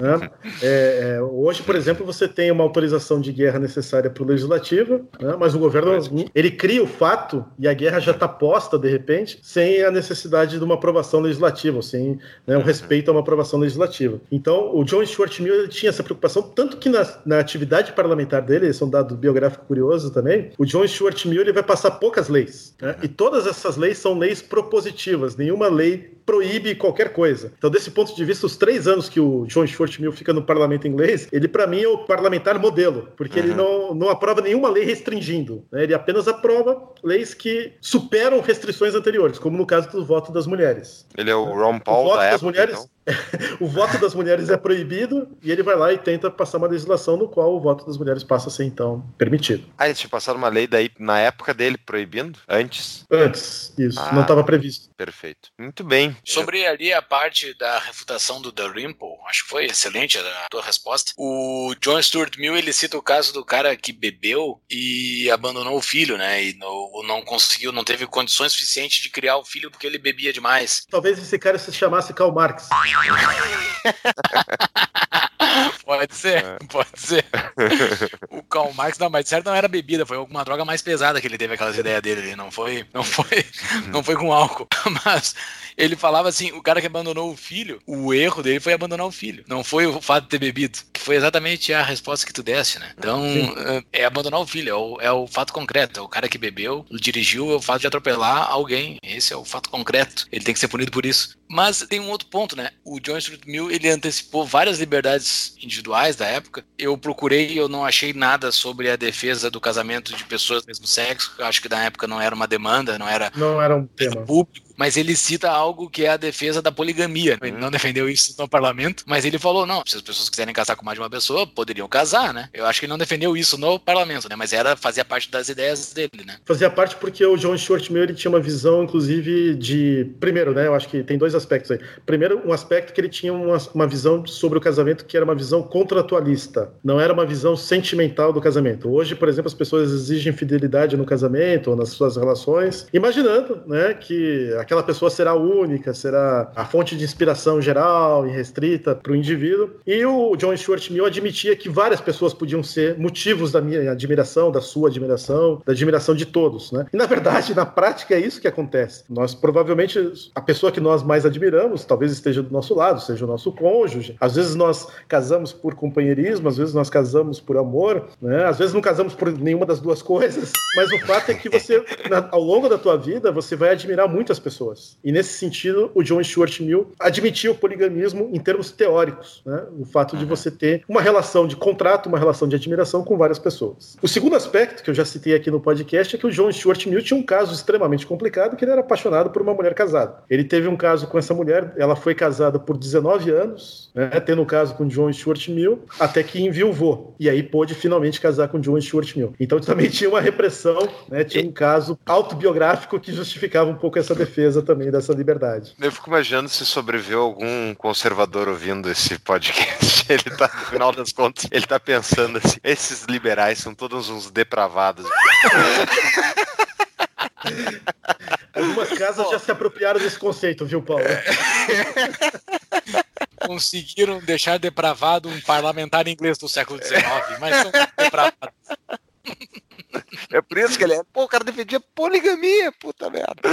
né? 0.00 0.30
É, 0.62 1.16
é, 1.16 1.22
hoje, 1.22 1.62
por 1.62 1.74
exemplo, 1.74 2.04
você 2.04 2.28
tem 2.28 2.50
uma 2.50 2.64
autorização 2.64 3.20
de 3.20 3.32
guerra 3.32 3.58
necessária 3.58 4.10
para 4.10 4.22
o 4.22 4.26
legislativo, 4.26 5.08
né? 5.20 5.36
mas 5.38 5.54
o 5.54 5.58
governo 5.58 5.90
ele 6.34 6.50
cria 6.50 6.82
o 6.82 6.86
fato 6.86 7.44
e 7.58 7.68
a 7.68 7.74
guerra 7.74 8.00
já 8.00 8.12
está 8.12 8.28
posta 8.28 8.78
de 8.78 8.88
repente, 8.88 9.38
sem 9.42 9.82
a 9.82 9.89
necessidade 9.92 10.58
de 10.58 10.64
uma 10.64 10.74
aprovação 10.74 11.20
legislativa, 11.20 11.82
sem 11.82 12.18
né, 12.46 12.56
um 12.56 12.60
uhum. 12.60 12.64
respeito 12.64 13.08
a 13.08 13.12
uma 13.12 13.20
aprovação 13.20 13.58
legislativa. 13.58 14.20
Então, 14.30 14.76
o 14.76 14.84
John 14.84 15.04
Stuart 15.04 15.40
Mill 15.40 15.68
tinha 15.68 15.90
essa 15.90 16.02
preocupação, 16.02 16.42
tanto 16.42 16.76
que 16.76 16.88
na, 16.88 17.06
na 17.24 17.38
atividade 17.38 17.92
parlamentar 17.92 18.42
dele, 18.42 18.66
esse 18.66 18.82
é 18.82 18.86
um 18.86 18.90
dado 18.90 19.16
biográfico 19.16 19.64
curioso 19.66 20.10
também, 20.10 20.50
o 20.58 20.64
John 20.64 20.86
Stuart 20.86 21.24
Mill 21.26 21.42
ele 21.42 21.52
vai 21.52 21.62
passar 21.62 21.92
poucas 21.92 22.28
leis. 22.28 22.74
Né? 22.80 22.96
E 23.02 23.08
todas 23.08 23.46
essas 23.46 23.76
leis 23.76 23.98
são 23.98 24.18
leis 24.18 24.42
propositivas, 24.42 25.36
nenhuma 25.36 25.68
lei 25.68 26.19
proíbe 26.30 26.76
qualquer 26.76 27.12
coisa. 27.12 27.52
Então, 27.58 27.68
desse 27.68 27.90
ponto 27.90 28.14
de 28.14 28.24
vista, 28.24 28.46
os 28.46 28.56
três 28.56 28.86
anos 28.86 29.08
que 29.08 29.18
o 29.18 29.44
John 29.46 29.66
Stuart 29.66 29.98
Mill 29.98 30.12
fica 30.12 30.32
no 30.32 30.44
parlamento 30.44 30.86
inglês, 30.86 31.26
ele 31.32 31.48
para 31.48 31.66
mim 31.66 31.82
é 31.82 31.88
o 31.88 31.98
parlamentar 31.98 32.56
modelo, 32.56 33.08
porque 33.16 33.40
uhum. 33.40 33.46
ele 33.46 33.54
não, 33.54 33.94
não 33.96 34.08
aprova 34.08 34.40
nenhuma 34.40 34.68
lei 34.68 34.84
restringindo, 34.84 35.64
né? 35.72 35.82
ele 35.82 35.92
apenas 35.92 36.28
aprova 36.28 36.80
leis 37.02 37.34
que 37.34 37.72
superam 37.80 38.40
restrições 38.40 38.94
anteriores, 38.94 39.40
como 39.40 39.58
no 39.58 39.66
caso 39.66 39.90
do 39.90 40.04
voto 40.04 40.30
das 40.30 40.46
mulheres. 40.46 41.04
Ele 41.18 41.30
é 41.30 41.34
o 41.34 41.46
Ron 41.46 41.80
Paul 41.80 42.04
o 42.04 42.08
voto 42.10 42.16
da 42.16 42.22
das 42.22 42.34
época, 42.34 42.46
mulheres, 42.46 42.74
então? 42.74 42.90
o 43.60 43.66
voto 43.66 43.98
das 43.98 44.14
mulheres 44.14 44.48
é 44.48 44.56
proibido 44.56 45.28
e 45.42 45.50
ele 45.50 45.62
vai 45.62 45.76
lá 45.76 45.92
e 45.92 45.98
tenta 45.98 46.30
passar 46.30 46.58
uma 46.58 46.66
legislação 46.66 47.16
no 47.16 47.28
qual 47.28 47.54
o 47.54 47.60
voto 47.60 47.86
das 47.86 47.96
mulheres 47.96 48.24
passa 48.24 48.48
a 48.48 48.50
ser 48.50 48.64
então 48.64 49.04
permitido. 49.18 49.64
Ah, 49.76 49.86
eles 49.86 49.98
tinham 49.98 50.10
passado 50.10 50.36
uma 50.36 50.48
lei 50.48 50.66
daí 50.66 50.90
na 50.98 51.18
época 51.18 51.52
dele 51.54 51.76
proibindo? 51.78 52.38
Antes? 52.48 53.04
Antes, 53.10 53.72
isso. 53.78 53.98
Ah, 54.00 54.12
não 54.12 54.22
estava 54.22 54.44
previsto. 54.44 54.90
Perfeito. 54.96 55.50
Muito 55.58 55.82
bem. 55.84 56.16
Sobre 56.24 56.66
ali 56.66 56.92
a 56.92 57.02
parte 57.02 57.54
da 57.54 57.78
refutação 57.78 58.40
do 58.40 58.52
Dalrymple, 58.52 59.08
acho 59.28 59.44
que 59.44 59.50
foi 59.50 59.66
excelente 59.66 60.18
a 60.18 60.46
tua 60.50 60.62
resposta. 60.62 61.12
O 61.16 61.74
John 61.80 62.00
Stuart 62.02 62.36
Mill 62.36 62.56
ele 62.56 62.72
cita 62.72 62.96
o 62.96 63.02
caso 63.02 63.32
do 63.32 63.44
cara 63.44 63.76
que 63.76 63.92
bebeu 63.92 64.60
e 64.70 65.30
abandonou 65.30 65.76
o 65.76 65.82
filho, 65.82 66.16
né? 66.16 66.44
E 66.44 66.54
não, 66.54 66.90
não 67.06 67.22
conseguiu, 67.22 67.72
não 67.72 67.84
teve 67.84 68.06
condições 68.06 68.52
suficientes 68.52 69.02
de 69.02 69.10
criar 69.10 69.36
o 69.36 69.44
filho 69.44 69.70
porque 69.70 69.86
ele 69.86 69.98
bebia 69.98 70.32
demais. 70.32 70.86
Talvez 70.90 71.18
esse 71.18 71.38
cara 71.38 71.58
se 71.58 71.72
chamasse 71.72 72.12
Karl 72.12 72.32
Marx. 72.32 72.68
pode 75.84 76.14
ser, 76.14 76.44
é. 76.44 76.58
pode 76.68 76.88
ser. 76.96 77.24
O 78.30 78.42
Karl 78.42 78.72
Marx, 78.72 78.98
não, 78.98 79.10
mas 79.10 79.28
certo 79.28 79.46
não 79.46 79.54
era 79.54 79.68
bebida, 79.68 80.06
foi 80.06 80.16
alguma 80.16 80.44
droga 80.44 80.64
mais 80.64 80.82
pesada 80.82 81.20
que 81.20 81.26
ele 81.26 81.38
teve 81.38 81.54
aquelas 81.54 81.76
ideias 81.76 82.02
dele 82.02 82.20
ali, 82.20 82.36
não 82.36 82.50
foi, 82.50 82.86
não 82.92 83.02
foi, 83.02 83.44
não 83.88 84.02
foi 84.02 84.16
com 84.16 84.32
álcool. 84.32 84.66
Mas 85.04 85.34
ele 85.76 85.96
falava 85.96 86.28
assim, 86.28 86.52
o 86.52 86.62
cara 86.62 86.80
que 86.80 86.86
abandonou 86.86 87.32
o 87.32 87.36
filho, 87.36 87.80
o 87.86 88.12
erro 88.12 88.42
dele 88.42 88.60
foi 88.60 88.72
abandonar 88.72 89.06
o 89.06 89.12
filho, 89.12 89.44
não 89.46 89.62
foi 89.62 89.86
o 89.86 90.00
fato 90.00 90.24
de 90.24 90.30
ter 90.30 90.38
bebido, 90.38 90.78
que 90.92 91.00
foi 91.00 91.16
exatamente 91.16 91.72
a 91.72 91.82
resposta 91.82 92.26
que 92.26 92.32
tu 92.32 92.42
desse, 92.42 92.78
né? 92.78 92.92
Então, 92.98 93.24
é, 93.92 94.00
é 94.00 94.04
abandonar 94.04 94.40
o 94.40 94.46
filho, 94.46 94.70
é 94.70 94.74
o, 94.74 95.00
é 95.00 95.12
o 95.12 95.26
fato 95.26 95.52
concreto, 95.52 96.00
é 96.00 96.02
o 96.02 96.08
cara 96.08 96.28
que 96.28 96.38
bebeu, 96.38 96.84
dirigiu, 96.90 97.52
é 97.52 97.56
o 97.56 97.62
fato 97.62 97.80
de 97.80 97.86
atropelar 97.86 98.50
alguém, 98.50 98.96
esse 99.02 99.32
é 99.32 99.36
o 99.36 99.44
fato 99.44 99.70
concreto, 99.70 100.26
ele 100.32 100.44
tem 100.44 100.54
que 100.54 100.60
ser 100.60 100.68
punido 100.68 100.90
por 100.90 101.06
isso. 101.06 101.38
Mas 101.52 101.84
tem 101.88 101.98
um 101.98 102.10
outro 102.10 102.28
ponto, 102.28 102.54
né? 102.54 102.70
O 102.84 103.00
John 103.00 103.20
Stuart 103.20 103.40
Mill, 103.44 103.72
ele 103.72 103.88
antecipou 103.88 104.46
várias 104.46 104.78
liberdades 104.78 105.52
individuais 105.60 106.14
da 106.14 106.24
época. 106.24 106.64
Eu 106.78 106.96
procurei, 106.96 107.58
eu 107.58 107.68
não 107.68 107.84
achei 107.84 108.12
nada 108.12 108.52
sobre 108.52 108.88
a 108.88 108.94
defesa 108.94 109.50
do 109.50 109.60
casamento 109.60 110.14
de 110.14 110.24
pessoas 110.24 110.62
do 110.62 110.68
mesmo 110.68 110.86
sexo. 110.86 111.34
Eu 111.36 111.46
acho 111.46 111.60
que 111.60 111.68
na 111.68 111.84
época 111.84 112.06
não 112.06 112.20
era 112.20 112.32
uma 112.32 112.46
demanda, 112.46 112.96
não 112.96 113.08
era, 113.08 113.32
não 113.34 113.60
era 113.60 113.76
um 113.76 113.84
tema 113.84 114.22
público 114.24 114.69
mas 114.80 114.96
ele 114.96 115.14
cita 115.14 115.50
algo 115.50 115.90
que 115.90 116.06
é 116.06 116.08
a 116.08 116.16
defesa 116.16 116.62
da 116.62 116.72
poligamia. 116.72 117.36
Ele 117.42 117.58
não 117.58 117.70
defendeu 117.70 118.08
isso 118.08 118.34
no 118.38 118.48
parlamento, 118.48 119.04
mas 119.06 119.26
ele 119.26 119.38
falou: 119.38 119.66
não, 119.66 119.82
se 119.84 119.96
as 119.96 120.00
pessoas 120.00 120.30
quiserem 120.30 120.54
casar 120.54 120.74
com 120.74 120.86
mais 120.86 120.96
de 120.96 121.02
uma 121.02 121.10
pessoa, 121.10 121.46
poderiam 121.46 121.86
casar, 121.86 122.32
né? 122.32 122.48
Eu 122.54 122.64
acho 122.64 122.80
que 122.80 122.86
ele 122.86 122.90
não 122.90 122.96
defendeu 122.96 123.36
isso 123.36 123.58
no 123.58 123.78
parlamento, 123.78 124.26
né? 124.26 124.36
Mas 124.36 124.54
era 124.54 124.74
fazia 124.76 125.04
parte 125.04 125.30
das 125.30 125.50
ideias 125.50 125.92
dele, 125.92 126.24
né? 126.24 126.38
Fazia 126.46 126.70
parte 126.70 126.96
porque 126.96 127.22
o 127.26 127.36
John 127.36 127.58
Stuart 127.58 127.90
Mill 127.90 128.04
ele 128.04 128.14
tinha 128.14 128.30
uma 128.30 128.40
visão, 128.40 128.82
inclusive, 128.84 129.54
de. 129.54 130.10
Primeiro, 130.18 130.54
né? 130.54 130.66
Eu 130.66 130.74
acho 130.74 130.88
que 130.88 131.02
tem 131.02 131.18
dois 131.18 131.34
aspectos 131.34 131.72
aí. 131.72 131.80
Primeiro, 132.06 132.40
um 132.48 132.52
aspecto 132.54 132.94
que 132.94 133.00
ele 133.02 133.10
tinha 133.10 133.34
uma, 133.34 133.58
uma 133.74 133.86
visão 133.86 134.24
sobre 134.24 134.56
o 134.56 134.62
casamento 134.62 135.04
que 135.04 135.14
era 135.14 135.26
uma 135.26 135.34
visão 135.34 135.62
contratualista, 135.62 136.72
não 136.82 136.98
era 136.98 137.12
uma 137.12 137.26
visão 137.26 137.54
sentimental 137.54 138.32
do 138.32 138.40
casamento. 138.40 138.90
Hoje, 138.90 139.14
por 139.14 139.28
exemplo, 139.28 139.48
as 139.48 139.54
pessoas 139.54 139.92
exigem 139.92 140.32
fidelidade 140.32 140.96
no 140.96 141.04
casamento 141.04 141.68
ou 141.68 141.76
nas 141.76 141.90
suas 141.90 142.16
relações, 142.16 142.86
imaginando, 142.94 143.60
né, 143.66 143.92
que 143.92 144.54
aquela 144.70 144.82
pessoa 144.84 145.10
será 145.10 145.34
única, 145.34 145.92
será 145.92 146.52
a 146.54 146.64
fonte 146.64 146.96
de 146.96 147.02
inspiração 147.02 147.60
geral 147.60 148.24
e 148.24 148.30
restrita 148.30 148.94
para 148.94 149.10
o 149.10 149.16
indivíduo. 149.16 149.70
E 149.84 150.06
o 150.06 150.36
John 150.36 150.56
Stuart 150.56 150.90
Mill 150.90 151.04
admitia 151.04 151.56
que 151.56 151.68
várias 151.68 152.00
pessoas 152.00 152.32
podiam 152.32 152.62
ser 152.62 152.96
motivos 152.96 153.50
da 153.50 153.60
minha 153.60 153.90
admiração, 153.90 154.52
da 154.52 154.60
sua 154.60 154.88
admiração, 154.88 155.60
da 155.66 155.72
admiração 155.72 156.14
de 156.14 156.24
todos, 156.24 156.70
né? 156.70 156.86
E 156.92 156.96
na 156.96 157.06
verdade, 157.06 157.52
na 157.52 157.66
prática 157.66 158.14
é 158.14 158.20
isso 158.20 158.40
que 158.40 158.46
acontece. 158.46 159.02
Nós 159.10 159.34
provavelmente 159.34 159.98
a 160.36 160.40
pessoa 160.40 160.70
que 160.70 160.80
nós 160.80 161.02
mais 161.02 161.26
admiramos, 161.26 161.84
talvez 161.84 162.12
esteja 162.12 162.40
do 162.40 162.52
nosso 162.52 162.72
lado, 162.72 163.00
seja 163.00 163.24
o 163.24 163.28
nosso 163.28 163.50
cônjuge. 163.50 164.16
Às 164.20 164.36
vezes 164.36 164.54
nós 164.54 164.86
casamos 165.08 165.52
por 165.52 165.74
companheirismo, 165.74 166.48
às 166.48 166.56
vezes 166.56 166.74
nós 166.74 166.88
casamos 166.88 167.40
por 167.40 167.56
amor, 167.56 168.06
né? 168.22 168.44
Às 168.44 168.58
vezes 168.58 168.72
não 168.72 168.80
casamos 168.80 169.14
por 169.14 169.32
nenhuma 169.32 169.66
das 169.66 169.80
duas 169.80 170.00
coisas, 170.00 170.52
mas 170.76 170.92
o 170.92 170.98
fato 171.00 171.32
é 171.32 171.34
que 171.34 171.48
você, 171.48 171.84
na, 172.08 172.28
ao 172.30 172.40
longo 172.40 172.68
da 172.68 172.78
tua 172.78 172.96
vida, 172.96 173.32
você 173.32 173.56
vai 173.56 173.70
admirar 173.70 174.08
muitas 174.08 174.38
pessoas. 174.38 174.59
E 175.02 175.10
nesse 175.12 175.32
sentido, 175.34 175.90
o 175.94 176.02
John 176.02 176.22
Stuart 176.22 176.60
Mill 176.60 176.92
admitiu 176.98 177.52
o 177.52 177.54
poliganismo 177.54 178.30
em 178.32 178.38
termos 178.38 178.70
teóricos, 178.70 179.42
né? 179.44 179.64
O 179.78 179.84
fato 179.84 180.16
de 180.16 180.24
você 180.24 180.50
ter 180.50 180.82
uma 180.88 181.00
relação 181.00 181.46
de 181.46 181.56
contrato, 181.56 182.08
uma 182.08 182.18
relação 182.18 182.48
de 182.48 182.56
admiração 182.56 183.02
com 183.02 183.16
várias 183.16 183.38
pessoas. 183.38 183.96
O 184.02 184.08
segundo 184.08 184.36
aspecto 184.36 184.82
que 184.82 184.90
eu 184.90 184.94
já 184.94 185.04
citei 185.04 185.34
aqui 185.34 185.50
no 185.50 185.60
podcast 185.60 186.14
é 186.14 186.18
que 186.18 186.26
o 186.26 186.30
John 186.30 186.50
Stuart 186.52 186.86
Mill 186.86 187.02
tinha 187.02 187.18
um 187.18 187.22
caso 187.22 187.54
extremamente 187.54 188.06
complicado, 188.06 188.56
que 188.56 188.64
ele 188.64 188.72
era 188.72 188.80
apaixonado 188.80 189.30
por 189.30 189.42
uma 189.42 189.54
mulher 189.54 189.74
casada. 189.74 190.22
Ele 190.28 190.44
teve 190.44 190.68
um 190.68 190.76
caso 190.76 191.06
com 191.06 191.18
essa 191.18 191.34
mulher, 191.34 191.72
ela 191.76 191.96
foi 191.96 192.14
casada 192.14 192.58
por 192.58 192.76
19 192.76 193.30
anos, 193.30 193.90
né, 193.94 194.08
tendo 194.20 194.42
um 194.42 194.46
caso 194.46 194.74
com 194.74 194.86
John 194.86 195.12
Stuart 195.12 195.48
Mill, 195.48 195.84
até 195.98 196.22
que 196.22 196.40
enviuvou. 196.40 197.14
E 197.18 197.28
aí 197.28 197.42
pôde 197.42 197.74
finalmente 197.74 198.20
casar 198.20 198.48
com 198.48 198.60
John 198.60 198.80
Stuart 198.80 199.16
Mill. 199.16 199.32
Então 199.38 199.60
também 199.60 199.88
tinha 199.88 200.10
uma 200.10 200.20
repressão, 200.20 200.88
né, 201.08 201.24
tinha 201.24 201.44
um 201.44 201.52
caso 201.52 201.98
autobiográfico 202.06 202.98
que 202.98 203.12
justificava 203.12 203.70
um 203.70 203.74
pouco 203.74 203.98
essa 203.98 204.14
defesa 204.14 204.39
também 204.62 204.90
dessa 204.90 205.12
liberdade. 205.12 205.74
Eu 205.80 205.92
fico 205.92 206.08
imaginando 206.08 206.48
se 206.48 206.64
sobreviveu 206.64 207.22
algum 207.22 207.74
conservador 207.74 208.48
ouvindo 208.48 208.90
esse 208.90 209.18
podcast. 209.18 210.06
Ele 210.10 210.36
tá, 210.36 210.50
no 210.52 210.66
final 210.66 210.92
das 210.92 211.12
contas, 211.12 211.46
ele 211.52 211.66
tá 211.66 211.78
pensando 211.78 212.38
assim: 212.38 212.58
esses 212.64 213.04
liberais 213.04 213.58
são 213.58 213.74
todos 213.74 214.08
uns 214.08 214.28
depravados. 214.28 215.06
Algumas 218.52 218.88
casas 218.90 219.30
já 219.30 219.38
se 219.38 219.50
apropriaram 219.50 220.00
desse 220.00 220.18
conceito, 220.18 220.66
viu, 220.66 220.82
Paulo? 220.82 221.04
Conseguiram 223.46 224.18
deixar 224.20 224.58
depravado 224.58 225.28
um 225.28 225.40
parlamentar 225.42 226.08
inglês 226.08 226.36
do 226.36 226.48
século 226.48 226.82
XIX, 226.82 227.04
mas 227.38 227.56
são 227.56 227.70
depravados. 227.96 228.59
É 230.32 230.40
por 230.40 230.58
isso 230.58 230.78
que 230.78 230.84
ele 230.84 230.94
é. 230.94 231.02
Pô, 231.12 231.24
o 231.24 231.28
cara 231.28 231.42
defendia 231.42 231.80
poligamia, 231.94 232.70
puta 232.72 233.10
merda. 233.10 233.34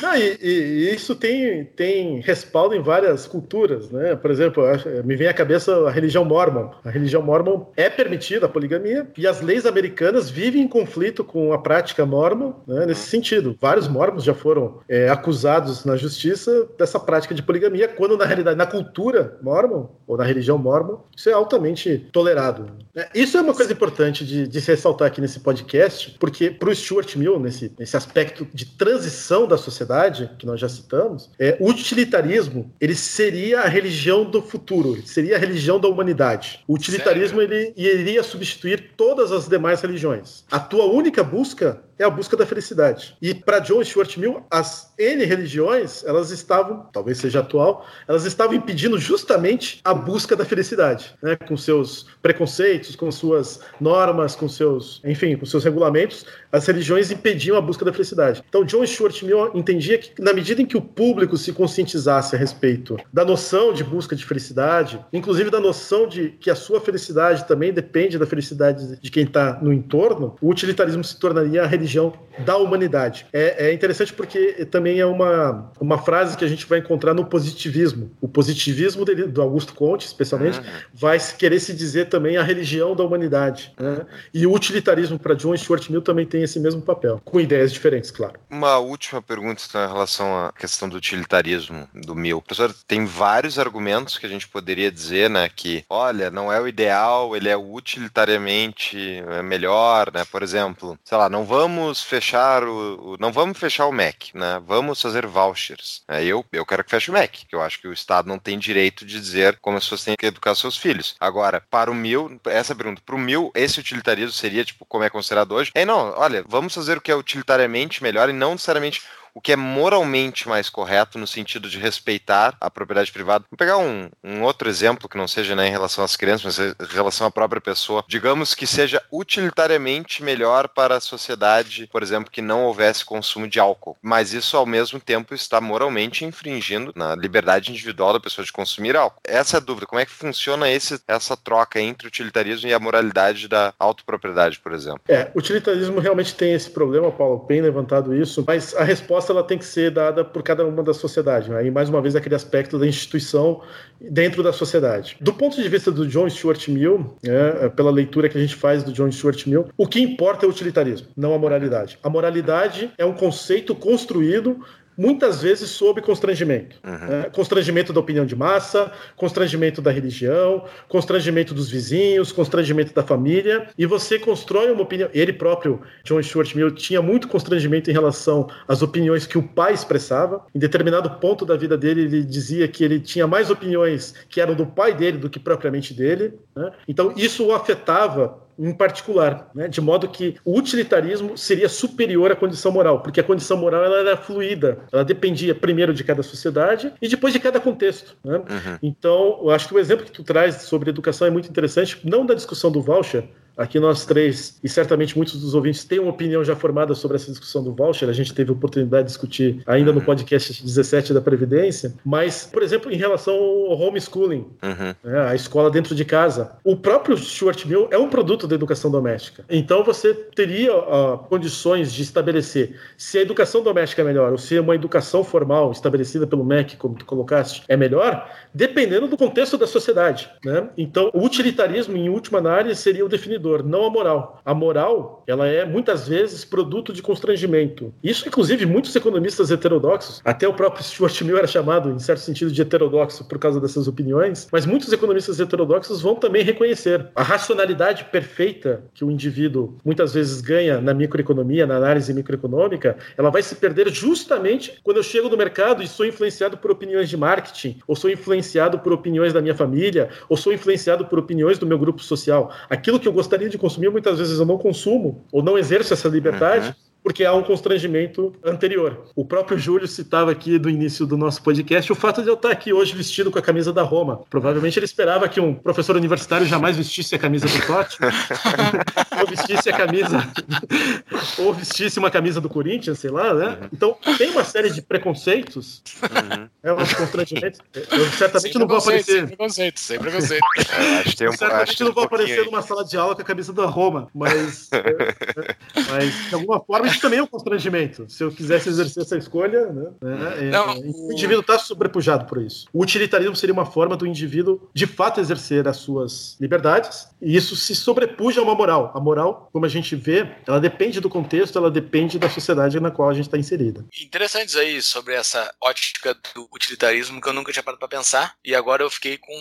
Não, 0.00 0.16
e, 0.16 0.38
e, 0.40 0.94
isso 0.94 1.14
tem, 1.14 1.64
tem 1.64 2.20
respaldo 2.20 2.74
em 2.74 2.82
várias 2.82 3.26
culturas, 3.26 3.90
né? 3.90 4.16
Por 4.16 4.30
exemplo, 4.30 4.64
me 5.04 5.14
vem 5.14 5.28
à 5.28 5.34
cabeça 5.34 5.86
a 5.86 5.90
religião 5.90 6.24
mormon. 6.24 6.70
A 6.84 6.90
religião 6.90 7.22
mormon 7.22 7.66
é 7.76 7.90
permitida 7.90 8.46
a 8.46 8.48
poligamia 8.48 9.06
e 9.16 9.26
as 9.26 9.42
leis 9.42 9.66
americanas 9.66 10.30
vivem 10.30 10.62
em 10.62 10.68
conflito 10.68 11.22
com 11.22 11.52
a 11.52 11.58
prática 11.58 12.06
mormon 12.06 12.54
né, 12.66 12.86
nesse 12.86 13.10
sentido. 13.10 13.56
Vários 13.60 13.88
mormons 13.88 14.24
já 14.24 14.34
foram 14.34 14.80
é, 14.88 15.10
acusados 15.10 15.84
na 15.84 15.96
justiça 15.96 16.66
dessa 16.78 16.98
prática 16.98 17.34
de 17.34 17.42
poligamia, 17.42 17.88
quando 17.88 18.16
na 18.16 18.24
realidade, 18.24 18.56
na 18.56 18.66
cultura 18.66 19.36
mormon, 19.42 19.88
ou 20.06 20.16
na 20.16 20.24
religião 20.24 20.56
mormon, 20.56 20.98
isso 21.14 21.28
é 21.28 21.32
altamente 21.32 22.08
tolerado. 22.12 22.70
É, 22.94 23.08
isso 23.14 23.36
é 23.36 23.40
uma 23.40 23.54
coisa 23.54 23.72
importante 23.72 24.24
de, 24.24 24.46
de 24.46 24.61
se 24.62 24.70
ressaltar 24.70 25.08
aqui 25.08 25.20
nesse 25.20 25.40
podcast, 25.40 26.16
porque 26.18 26.50
para 26.50 26.70
o 26.70 26.74
Stuart 26.74 27.16
Mill, 27.16 27.38
nesse, 27.38 27.72
nesse 27.78 27.96
aspecto 27.96 28.46
de 28.52 28.64
transição 28.64 29.46
da 29.46 29.58
sociedade, 29.58 30.30
que 30.38 30.46
nós 30.46 30.58
já 30.60 30.68
citamos, 30.68 31.30
é, 31.38 31.56
o 31.60 31.68
utilitarismo 31.68 32.72
ele 32.80 32.94
seria 32.94 33.60
a 33.60 33.68
religião 33.68 34.24
do 34.24 34.40
futuro, 34.40 34.96
seria 35.06 35.36
a 35.36 35.38
religião 35.38 35.78
da 35.78 35.88
humanidade. 35.88 36.60
O 36.66 36.74
utilitarismo 36.74 37.40
ele 37.40 37.72
iria 37.76 38.22
substituir 38.22 38.92
todas 38.96 39.32
as 39.32 39.48
demais 39.48 39.80
religiões. 39.80 40.44
A 40.50 40.58
tua 40.58 40.86
única 40.86 41.22
busca 41.22 41.82
é 42.02 42.04
a 42.04 42.10
busca 42.10 42.36
da 42.36 42.44
felicidade. 42.44 43.16
E 43.22 43.32
para 43.32 43.60
John 43.60 43.82
Stuart 43.84 44.16
Mill, 44.16 44.42
as 44.50 44.92
N 44.98 45.24
religiões, 45.24 46.04
elas 46.04 46.30
estavam, 46.30 46.86
talvez 46.92 47.18
seja 47.18 47.40
atual, 47.40 47.86
elas 48.08 48.24
estavam 48.24 48.54
impedindo 48.54 48.98
justamente 48.98 49.80
a 49.84 49.94
busca 49.94 50.34
da 50.34 50.44
felicidade, 50.44 51.14
né? 51.22 51.36
com 51.36 51.56
seus 51.56 52.06
preconceitos, 52.20 52.96
com 52.96 53.10
suas 53.10 53.60
normas, 53.80 54.34
com 54.34 54.48
seus, 54.48 55.00
enfim, 55.04 55.36
com 55.36 55.46
seus 55.46 55.64
regulamentos, 55.64 56.26
as 56.50 56.66
religiões 56.66 57.10
impediam 57.10 57.56
a 57.56 57.60
busca 57.60 57.84
da 57.84 57.92
felicidade. 57.92 58.42
Então 58.48 58.64
John 58.64 58.84
Stuart 58.84 59.22
Mill 59.22 59.50
entendia 59.54 59.98
que 59.98 60.20
na 60.20 60.32
medida 60.32 60.60
em 60.60 60.66
que 60.66 60.76
o 60.76 60.82
público 60.82 61.36
se 61.36 61.52
conscientizasse 61.52 62.34
a 62.34 62.38
respeito 62.38 62.96
da 63.12 63.24
noção 63.24 63.72
de 63.72 63.84
busca 63.84 64.16
de 64.16 64.24
felicidade, 64.24 65.00
inclusive 65.12 65.50
da 65.50 65.60
noção 65.60 66.08
de 66.08 66.30
que 66.30 66.50
a 66.50 66.54
sua 66.54 66.80
felicidade 66.80 67.46
também 67.46 67.72
depende 67.72 68.18
da 68.18 68.26
felicidade 68.26 68.98
de 69.00 69.10
quem 69.10 69.24
está 69.24 69.60
no 69.62 69.72
entorno, 69.72 70.36
o 70.40 70.50
utilitarismo 70.50 71.04
se 71.04 71.18
tornaria 71.18 71.62
a 71.62 71.66
religião 71.66 71.91
religião 71.92 72.12
da 72.38 72.56
humanidade. 72.56 73.26
É, 73.32 73.68
é, 73.68 73.72
interessante 73.72 74.12
porque 74.12 74.64
também 74.70 74.98
é 74.98 75.06
uma, 75.06 75.70
uma 75.78 75.98
frase 75.98 76.36
que 76.36 76.44
a 76.44 76.48
gente 76.48 76.64
vai 76.66 76.78
encontrar 76.78 77.12
no 77.12 77.26
positivismo. 77.26 78.10
O 78.20 78.28
positivismo 78.28 79.04
dele, 79.04 79.26
do 79.26 79.42
Augusto 79.42 79.74
Conte, 79.74 80.06
especialmente, 80.06 80.58
uhum. 80.58 80.64
vai 80.94 81.18
querer 81.18 81.60
se 81.60 81.74
dizer 81.74 82.08
também 82.08 82.38
a 82.38 82.42
religião 82.42 82.96
da 82.96 83.04
humanidade. 83.04 83.74
Né? 83.78 84.06
E 84.32 84.46
o 84.46 84.54
utilitarismo 84.54 85.18
para 85.18 85.34
John 85.34 85.56
Stuart 85.56 85.90
Mill 85.90 86.00
também 86.00 86.24
tem 86.24 86.42
esse 86.42 86.58
mesmo 86.58 86.80
papel, 86.80 87.20
com 87.22 87.38
ideias 87.38 87.70
diferentes, 87.70 88.10
claro. 88.10 88.34
Uma 88.50 88.78
última 88.78 89.20
pergunta 89.20 89.62
em 89.74 89.92
relação 89.92 90.46
à 90.46 90.52
questão 90.52 90.88
do 90.88 90.96
utilitarismo 90.96 91.86
do 91.94 92.14
Mill. 92.14 92.40
Professor, 92.40 92.74
tem 92.86 93.04
vários 93.04 93.58
argumentos 93.58 94.16
que 94.16 94.24
a 94.26 94.28
gente 94.28 94.48
poderia 94.48 94.90
dizer, 94.90 95.28
né, 95.28 95.50
que, 95.54 95.84
olha, 95.88 96.30
não 96.30 96.50
é 96.50 96.60
o 96.60 96.66
ideal, 96.66 97.36
ele 97.36 97.48
é 97.48 97.56
utilitariamente 97.56 99.22
é 99.28 99.42
melhor, 99.42 100.10
né? 100.12 100.24
Por 100.30 100.42
exemplo, 100.42 100.98
sei 101.04 101.18
lá, 101.18 101.28
não 101.28 101.44
vamos 101.44 101.71
vamos 101.72 102.02
fechar 102.02 102.64
o, 102.64 103.12
o, 103.12 103.16
não 103.18 103.32
vamos 103.32 103.58
fechar 103.58 103.86
o 103.86 103.92
MEC, 103.92 104.36
né? 104.36 104.60
Vamos 104.66 105.00
fazer 105.00 105.26
vouchers. 105.26 106.02
É, 106.06 106.22
eu, 106.22 106.44
eu 106.52 106.66
quero 106.66 106.84
que 106.84 106.90
feche 106.90 107.10
o 107.10 107.14
MEC, 107.14 107.46
que 107.46 107.54
eu 107.54 107.62
acho 107.62 107.80
que 107.80 107.88
o 107.88 107.92
Estado 107.92 108.28
não 108.28 108.38
tem 108.38 108.58
direito 108.58 109.06
de 109.06 109.18
dizer 109.18 109.58
como 109.60 109.78
as 109.78 109.84
pessoas 109.84 110.04
têm 110.04 110.14
que 110.18 110.26
educar 110.26 110.54
seus 110.54 110.76
filhos. 110.76 111.16
Agora, 111.18 111.62
para 111.70 111.90
o 111.90 111.94
mil, 111.94 112.38
essa 112.44 112.74
pergunta, 112.74 113.00
para 113.04 113.14
o 113.14 113.18
mil, 113.18 113.50
esse 113.54 113.80
utilitarismo 113.80 114.32
seria 114.32 114.64
tipo 114.64 114.84
como 114.84 115.04
é 115.04 115.08
considerado 115.08 115.52
hoje? 115.52 115.70
É 115.74 115.84
não, 115.86 116.12
olha, 116.16 116.44
vamos 116.46 116.74
fazer 116.74 116.98
o 116.98 117.00
que 117.00 117.10
é 117.10 117.16
utilitariamente 117.16 118.02
melhor 118.02 118.28
e 118.28 118.34
não 118.34 118.52
necessariamente 118.52 119.02
o 119.34 119.40
que 119.40 119.52
é 119.52 119.56
moralmente 119.56 120.48
mais 120.48 120.68
correto 120.68 121.18
no 121.18 121.26
sentido 121.26 121.68
de 121.68 121.78
respeitar 121.78 122.56
a 122.60 122.70
propriedade 122.70 123.12
privada. 123.12 123.44
Vou 123.50 123.56
pegar 123.56 123.78
um, 123.78 124.08
um 124.22 124.42
outro 124.42 124.68
exemplo 124.68 125.08
que 125.08 125.16
não 125.16 125.26
seja 125.26 125.56
né, 125.56 125.68
em 125.68 125.70
relação 125.70 126.04
às 126.04 126.16
crianças, 126.16 126.58
mas 126.58 126.90
em 126.90 126.94
relação 126.94 127.26
à 127.26 127.30
própria 127.30 127.60
pessoa. 127.60 128.04
Digamos 128.06 128.54
que 128.54 128.66
seja 128.66 129.02
utilitariamente 129.10 130.22
melhor 130.22 130.68
para 130.68 130.96
a 130.96 131.00
sociedade, 131.00 131.88
por 131.90 132.02
exemplo, 132.02 132.30
que 132.30 132.42
não 132.42 132.64
houvesse 132.64 133.04
consumo 133.04 133.48
de 133.48 133.58
álcool, 133.58 133.96
mas 134.02 134.32
isso 134.32 134.56
ao 134.56 134.66
mesmo 134.66 135.00
tempo 135.00 135.34
está 135.34 135.60
moralmente 135.60 136.24
infringindo 136.24 136.92
na 136.94 137.14
liberdade 137.14 137.70
individual 137.70 138.12
da 138.12 138.20
pessoa 138.20 138.44
de 138.44 138.52
consumir 138.52 138.96
álcool. 138.96 139.20
Essa 139.24 139.56
é 139.56 139.58
a 139.58 139.60
dúvida, 139.60 139.86
como 139.86 140.00
é 140.00 140.04
que 140.04 140.12
funciona 140.12 140.70
esse, 140.70 141.00
essa 141.08 141.36
troca 141.36 141.80
entre 141.80 142.06
o 142.06 142.08
utilitarismo 142.08 142.68
e 142.68 142.74
a 142.74 142.78
moralidade 142.78 143.48
da 143.48 143.72
autopropriedade, 143.78 144.58
por 144.60 144.72
exemplo? 144.72 145.00
É, 145.08 145.30
utilitarismo 145.34 146.00
realmente 146.00 146.34
tem 146.34 146.52
esse 146.52 146.70
problema, 146.70 147.10
Paulo, 147.10 147.38
bem 147.38 147.60
levantado 147.60 148.14
isso, 148.14 148.44
mas 148.46 148.74
a 148.74 148.84
resposta 148.84 149.21
resposta 149.22 149.32
ela 149.32 149.42
tem 149.42 149.56
que 149.56 149.64
ser 149.64 149.90
dada 149.90 150.24
por 150.24 150.42
cada 150.42 150.64
uma 150.66 150.82
da 150.82 150.92
sociedade. 150.92 151.50
E 151.64 151.70
mais 151.70 151.88
uma 151.88 152.00
vez 152.02 152.16
aquele 152.16 152.34
aspecto 152.34 152.78
da 152.78 152.86
instituição 152.86 153.60
dentro 154.00 154.42
da 154.42 154.52
sociedade. 154.52 155.16
Do 155.20 155.32
ponto 155.32 155.60
de 155.60 155.68
vista 155.68 155.90
do 155.90 156.06
John 156.06 156.28
Stuart 156.28 156.68
Mill, 156.68 157.14
né, 157.22 157.68
pela 157.70 157.90
leitura 157.90 158.28
que 158.28 158.36
a 158.36 158.40
gente 158.40 158.54
faz 158.54 158.82
do 158.82 158.92
John 158.92 159.10
Stuart 159.10 159.46
Mill, 159.46 159.66
o 159.76 159.86
que 159.86 160.00
importa 160.00 160.44
é 160.44 160.48
o 160.48 160.50
utilitarismo, 160.50 161.08
não 161.16 161.34
a 161.34 161.38
moralidade. 161.38 161.98
A 162.02 162.10
moralidade 162.10 162.90
é 162.98 163.04
um 163.04 163.12
conceito 163.12 163.74
construído 163.74 164.60
muitas 164.96 165.42
vezes 165.42 165.70
sob 165.70 166.00
constrangimento. 166.00 166.76
Uhum. 166.84 167.06
Né? 167.08 167.30
Constrangimento 167.32 167.92
da 167.92 168.00
opinião 168.00 168.26
de 168.26 168.36
massa, 168.36 168.92
constrangimento 169.16 169.80
da 169.80 169.90
religião, 169.90 170.64
constrangimento 170.88 171.54
dos 171.54 171.70
vizinhos, 171.70 172.32
constrangimento 172.32 172.92
da 172.94 173.02
família, 173.02 173.68
e 173.76 173.86
você 173.86 174.18
constrói 174.18 174.70
uma 174.70 174.82
opinião. 174.82 175.08
Ele 175.12 175.32
próprio, 175.32 175.80
John 176.04 176.22
Stuart 176.22 176.54
Mill, 176.54 176.70
tinha 176.70 177.00
muito 177.00 177.28
constrangimento 177.28 177.90
em 177.90 177.92
relação 177.92 178.48
às 178.68 178.82
opiniões 178.82 179.26
que 179.26 179.38
o 179.38 179.42
pai 179.42 179.72
expressava. 179.74 180.44
Em 180.54 180.58
determinado 180.58 181.10
ponto 181.18 181.44
da 181.44 181.56
vida 181.56 181.76
dele, 181.76 182.02
ele 182.02 182.24
dizia 182.24 182.68
que 182.68 182.84
ele 182.84 183.00
tinha 183.00 183.26
mais 183.26 183.50
opiniões 183.50 184.14
que 184.28 184.40
eram 184.40 184.54
do 184.54 184.66
pai 184.66 184.94
dele 184.94 185.18
do 185.18 185.30
que 185.30 185.38
propriamente 185.38 185.94
dele. 185.94 186.34
Né? 186.54 186.70
Então, 186.86 187.12
isso 187.16 187.46
o 187.46 187.54
afetava 187.54 188.41
em 188.58 188.72
particular, 188.72 189.50
né? 189.54 189.68
de 189.68 189.80
modo 189.80 190.08
que 190.08 190.36
o 190.44 190.56
utilitarismo 190.56 191.36
seria 191.36 191.68
superior 191.68 192.30
à 192.30 192.36
condição 192.36 192.70
moral, 192.70 193.00
porque 193.00 193.20
a 193.20 193.24
condição 193.24 193.56
moral 193.56 193.84
ela 193.84 193.98
era 193.98 194.16
fluida, 194.16 194.78
ela 194.92 195.04
dependia 195.04 195.54
primeiro 195.54 195.94
de 195.94 196.04
cada 196.04 196.22
sociedade 196.22 196.92
e 197.00 197.08
depois 197.08 197.32
de 197.32 197.40
cada 197.40 197.58
contexto. 197.60 198.16
Né? 198.24 198.36
Uhum. 198.36 198.78
Então, 198.82 199.40
eu 199.42 199.50
acho 199.50 199.68
que 199.68 199.74
o 199.74 199.78
exemplo 199.78 200.04
que 200.04 200.12
tu 200.12 200.22
traz 200.22 200.56
sobre 200.62 200.90
educação 200.90 201.26
é 201.26 201.30
muito 201.30 201.48
interessante, 201.48 202.00
não 202.04 202.26
da 202.26 202.34
discussão 202.34 202.70
do 202.70 202.82
voucher, 202.82 203.24
Aqui 203.56 203.78
nós 203.78 204.04
três, 204.04 204.58
e 204.62 204.68
certamente 204.68 205.16
muitos 205.16 205.40
dos 205.40 205.54
ouvintes 205.54 205.84
têm 205.84 205.98
uma 205.98 206.10
opinião 206.10 206.42
já 206.44 206.56
formada 206.56 206.94
sobre 206.94 207.16
essa 207.16 207.30
discussão 207.30 207.62
do 207.62 207.72
voucher. 207.72 208.08
A 208.08 208.12
gente 208.12 208.34
teve 208.34 208.50
a 208.50 208.52
oportunidade 208.52 209.04
de 209.04 209.08
discutir 209.08 209.62
ainda 209.66 209.92
no 209.92 209.98
uhum. 209.98 210.04
podcast 210.04 210.62
17 210.62 211.12
da 211.12 211.20
Previdência. 211.20 211.94
Mas, 212.04 212.48
por 212.50 212.62
exemplo, 212.62 212.90
em 212.90 212.96
relação 212.96 213.34
ao 213.34 213.78
homeschooling, 213.78 214.46
uhum. 214.62 214.94
né, 215.04 215.20
a 215.28 215.34
escola 215.34 215.70
dentro 215.70 215.94
de 215.94 216.04
casa, 216.04 216.52
o 216.64 216.76
próprio 216.76 217.16
Stuart 217.16 217.64
Mill 217.66 217.88
é 217.90 217.98
um 217.98 218.08
produto 218.08 218.46
da 218.46 218.54
educação 218.54 218.90
doméstica. 218.90 219.44
Então 219.48 219.84
você 219.84 220.14
teria 220.14 220.76
uh, 220.76 221.18
condições 221.28 221.92
de 221.92 222.02
estabelecer 222.02 222.76
se 222.96 223.18
a 223.18 223.22
educação 223.22 223.62
doméstica 223.62 224.02
é 224.02 224.04
melhor 224.04 224.32
ou 224.32 224.38
se 224.38 224.58
uma 224.58 224.74
educação 224.74 225.24
formal 225.24 225.72
estabelecida 225.72 226.26
pelo 226.26 226.44
MEC, 226.44 226.76
como 226.76 226.94
tu 226.94 227.04
colocaste, 227.04 227.62
é 227.68 227.76
melhor, 227.76 228.30
dependendo 228.54 229.08
do 229.08 229.16
contexto 229.16 229.58
da 229.58 229.66
sociedade. 229.66 230.30
Né? 230.44 230.68
Então, 230.76 231.10
o 231.12 231.24
utilitarismo, 231.24 231.96
em 231.96 232.08
última 232.08 232.38
análise, 232.38 232.80
seria 232.80 233.04
o 233.04 233.08
definidor, 233.08 233.41
não 233.64 233.84
a 233.84 233.90
moral. 233.90 234.40
A 234.44 234.54
moral, 234.54 235.22
ela 235.26 235.46
é 235.46 235.64
muitas 235.64 236.08
vezes 236.08 236.44
produto 236.44 236.92
de 236.92 237.02
constrangimento. 237.02 237.92
Isso, 238.02 238.26
inclusive, 238.26 238.66
muitos 238.66 238.94
economistas 238.94 239.50
heterodoxos, 239.50 240.20
até 240.24 240.46
o 240.46 240.54
próprio 240.54 240.84
Stuart 240.84 241.20
Mill 241.22 241.38
era 241.38 241.46
chamado, 241.46 241.90
em 241.90 241.98
certo 241.98 242.20
sentido, 242.20 242.50
de 242.50 242.62
heterodoxo 242.62 243.24
por 243.24 243.38
causa 243.38 243.60
dessas 243.60 243.88
opiniões, 243.88 244.48
mas 244.52 244.66
muitos 244.66 244.92
economistas 244.92 245.40
heterodoxos 245.40 246.02
vão 246.02 246.14
também 246.14 246.42
reconhecer 246.42 247.08
a 247.14 247.22
racionalidade 247.22 248.04
perfeita 248.04 248.84
que 248.94 249.04
o 249.04 249.10
indivíduo 249.10 249.76
muitas 249.84 250.12
vezes 250.14 250.40
ganha 250.40 250.80
na 250.80 250.94
microeconomia, 250.94 251.66
na 251.66 251.76
análise 251.76 252.12
microeconômica, 252.12 252.96
ela 253.16 253.30
vai 253.30 253.42
se 253.42 253.56
perder 253.56 253.88
justamente 253.90 254.78
quando 254.82 254.98
eu 254.98 255.02
chego 255.02 255.28
no 255.28 255.36
mercado 255.36 255.82
e 255.82 255.88
sou 255.88 256.06
influenciado 256.06 256.56
por 256.56 256.70
opiniões 256.70 257.08
de 257.08 257.16
marketing, 257.16 257.78
ou 257.86 257.96
sou 257.96 258.10
influenciado 258.10 258.78
por 258.78 258.92
opiniões 258.92 259.32
da 259.32 259.40
minha 259.40 259.54
família, 259.54 260.08
ou 260.28 260.36
sou 260.36 260.52
influenciado 260.52 261.06
por 261.06 261.18
opiniões 261.18 261.58
do 261.58 261.66
meu 261.66 261.78
grupo 261.78 262.02
social. 262.02 262.52
Aquilo 262.68 263.00
que 263.00 263.08
eu 263.08 263.12
gostaria 263.12 263.31
de 263.38 263.58
consumir, 263.58 263.90
muitas 263.90 264.18
vezes 264.18 264.38
eu 264.38 264.46
não 264.46 264.58
consumo, 264.58 265.22
ou 265.30 265.42
não 265.42 265.58
exerço 265.58 265.92
essa 265.92 266.08
liberdade. 266.08 266.68
Uhum 266.68 266.92
porque 267.02 267.24
há 267.24 267.34
um 267.34 267.42
constrangimento 267.42 268.32
anterior. 268.44 269.06
O 269.16 269.24
próprio 269.24 269.58
Júlio 269.58 269.88
citava 269.88 270.30
aqui 270.30 270.58
do 270.58 270.70
início 270.70 271.04
do 271.04 271.16
nosso 271.16 271.42
podcast 271.42 271.90
o 271.90 271.96
fato 271.96 272.22
de 272.22 272.28
eu 272.28 272.34
estar 272.34 272.50
aqui 272.50 272.72
hoje 272.72 272.94
vestido 272.94 273.30
com 273.30 273.38
a 273.38 273.42
camisa 273.42 273.72
da 273.72 273.82
Roma. 273.82 274.22
Provavelmente 274.30 274.78
ele 274.78 274.86
esperava 274.86 275.28
que 275.28 275.40
um 275.40 275.52
professor 275.52 275.96
universitário 275.96 276.46
jamais 276.46 276.76
vestisse 276.76 277.14
a 277.14 277.18
camisa 277.18 277.46
do 277.46 277.66
Totti, 277.66 277.98
ou 279.20 279.26
vestisse 279.26 279.70
a 279.70 279.76
camisa, 279.76 280.28
ou 281.38 281.52
vestisse 281.52 281.98
uma 281.98 282.10
camisa 282.10 282.40
do 282.40 282.48
Corinthians, 282.48 282.98
sei 282.98 283.10
lá, 283.10 283.34
né? 283.34 283.46
Uhum. 283.48 283.68
Então 283.72 283.96
tem 284.16 284.30
uma 284.30 284.44
série 284.44 284.70
de 284.70 284.82
preconceitos, 284.82 285.82
uhum. 286.02 286.48
é 286.62 286.72
um 286.72 286.76
constrangimento. 286.76 287.60
Eu 287.74 288.06
certamente 288.10 288.52
sem 288.52 288.60
não 288.60 288.68
vou 288.68 288.78
aparecer. 288.78 289.18
Sem 289.18 289.26
preconceito, 289.26 289.80
sem 289.80 289.98
preconceito. 289.98 290.42
É, 290.72 291.00
acho 291.00 291.10
que 291.10 291.16
tem 291.16 291.28
um, 291.28 291.32
certamente 291.32 291.84
não 291.84 291.92
vou 291.92 292.02
um 292.02 292.06
aparecer 292.06 292.44
numa 292.46 292.62
sala 292.62 292.84
de 292.84 292.96
aula 292.96 293.14
com 293.14 293.22
a 293.22 293.24
camisa 293.24 293.52
da 293.52 293.66
Roma, 293.66 294.08
mas, 294.14 294.70
é, 294.72 295.54
mas 295.90 296.28
de 296.28 296.34
alguma 296.34 296.60
forma 296.60 296.86
isso 296.86 297.00
também 297.00 297.18
é 297.18 297.22
um 297.22 297.26
constrangimento. 297.26 298.06
Se 298.08 298.24
eu 298.24 298.30
quisesse 298.30 298.68
exercer 298.68 299.02
essa 299.02 299.16
escolha, 299.16 299.66
né? 299.66 299.90
É, 300.38 300.50
não, 300.50 300.70
é, 300.70 300.74
o 300.76 301.12
indivíduo 301.12 301.40
está 301.40 301.58
sobrepujado 301.58 302.24
por 302.24 302.40
isso. 302.40 302.66
O 302.72 302.82
utilitarismo 302.82 303.36
seria 303.36 303.52
uma 303.52 303.66
forma 303.66 303.96
do 303.96 304.06
indivíduo, 304.06 304.68
de 304.72 304.86
fato, 304.86 305.20
exercer 305.20 305.68
as 305.68 305.76
suas 305.76 306.36
liberdades, 306.40 307.08
e 307.20 307.36
isso 307.36 307.54
se 307.56 307.74
sobrepuja 307.74 308.40
a 308.40 308.44
uma 308.44 308.54
moral. 308.54 308.92
A 308.94 309.00
moral, 309.02 309.48
como 309.52 309.66
a 309.66 309.68
gente 309.68 309.94
vê, 309.96 310.26
ela 310.46 310.60
depende 310.60 311.00
do 311.00 311.10
contexto, 311.10 311.58
ela 311.58 311.70
depende 311.70 312.18
da 312.18 312.30
sociedade 312.30 312.80
na 312.80 312.90
qual 312.90 313.10
a 313.10 313.14
gente 313.14 313.26
está 313.26 313.38
inserida. 313.38 313.84
Interessantes 314.00 314.56
aí 314.56 314.80
sobre 314.80 315.14
essa 315.14 315.52
ótica 315.60 316.14
do 316.34 316.48
utilitarismo 316.52 317.20
que 317.20 317.28
eu 317.28 317.32
nunca 317.32 317.52
tinha 317.52 317.62
parado 317.62 317.78
para 317.78 317.88
pensar, 317.88 318.34
e 318.44 318.54
agora 318.54 318.82
eu 318.82 318.90
fiquei 318.90 319.18
com 319.18 319.32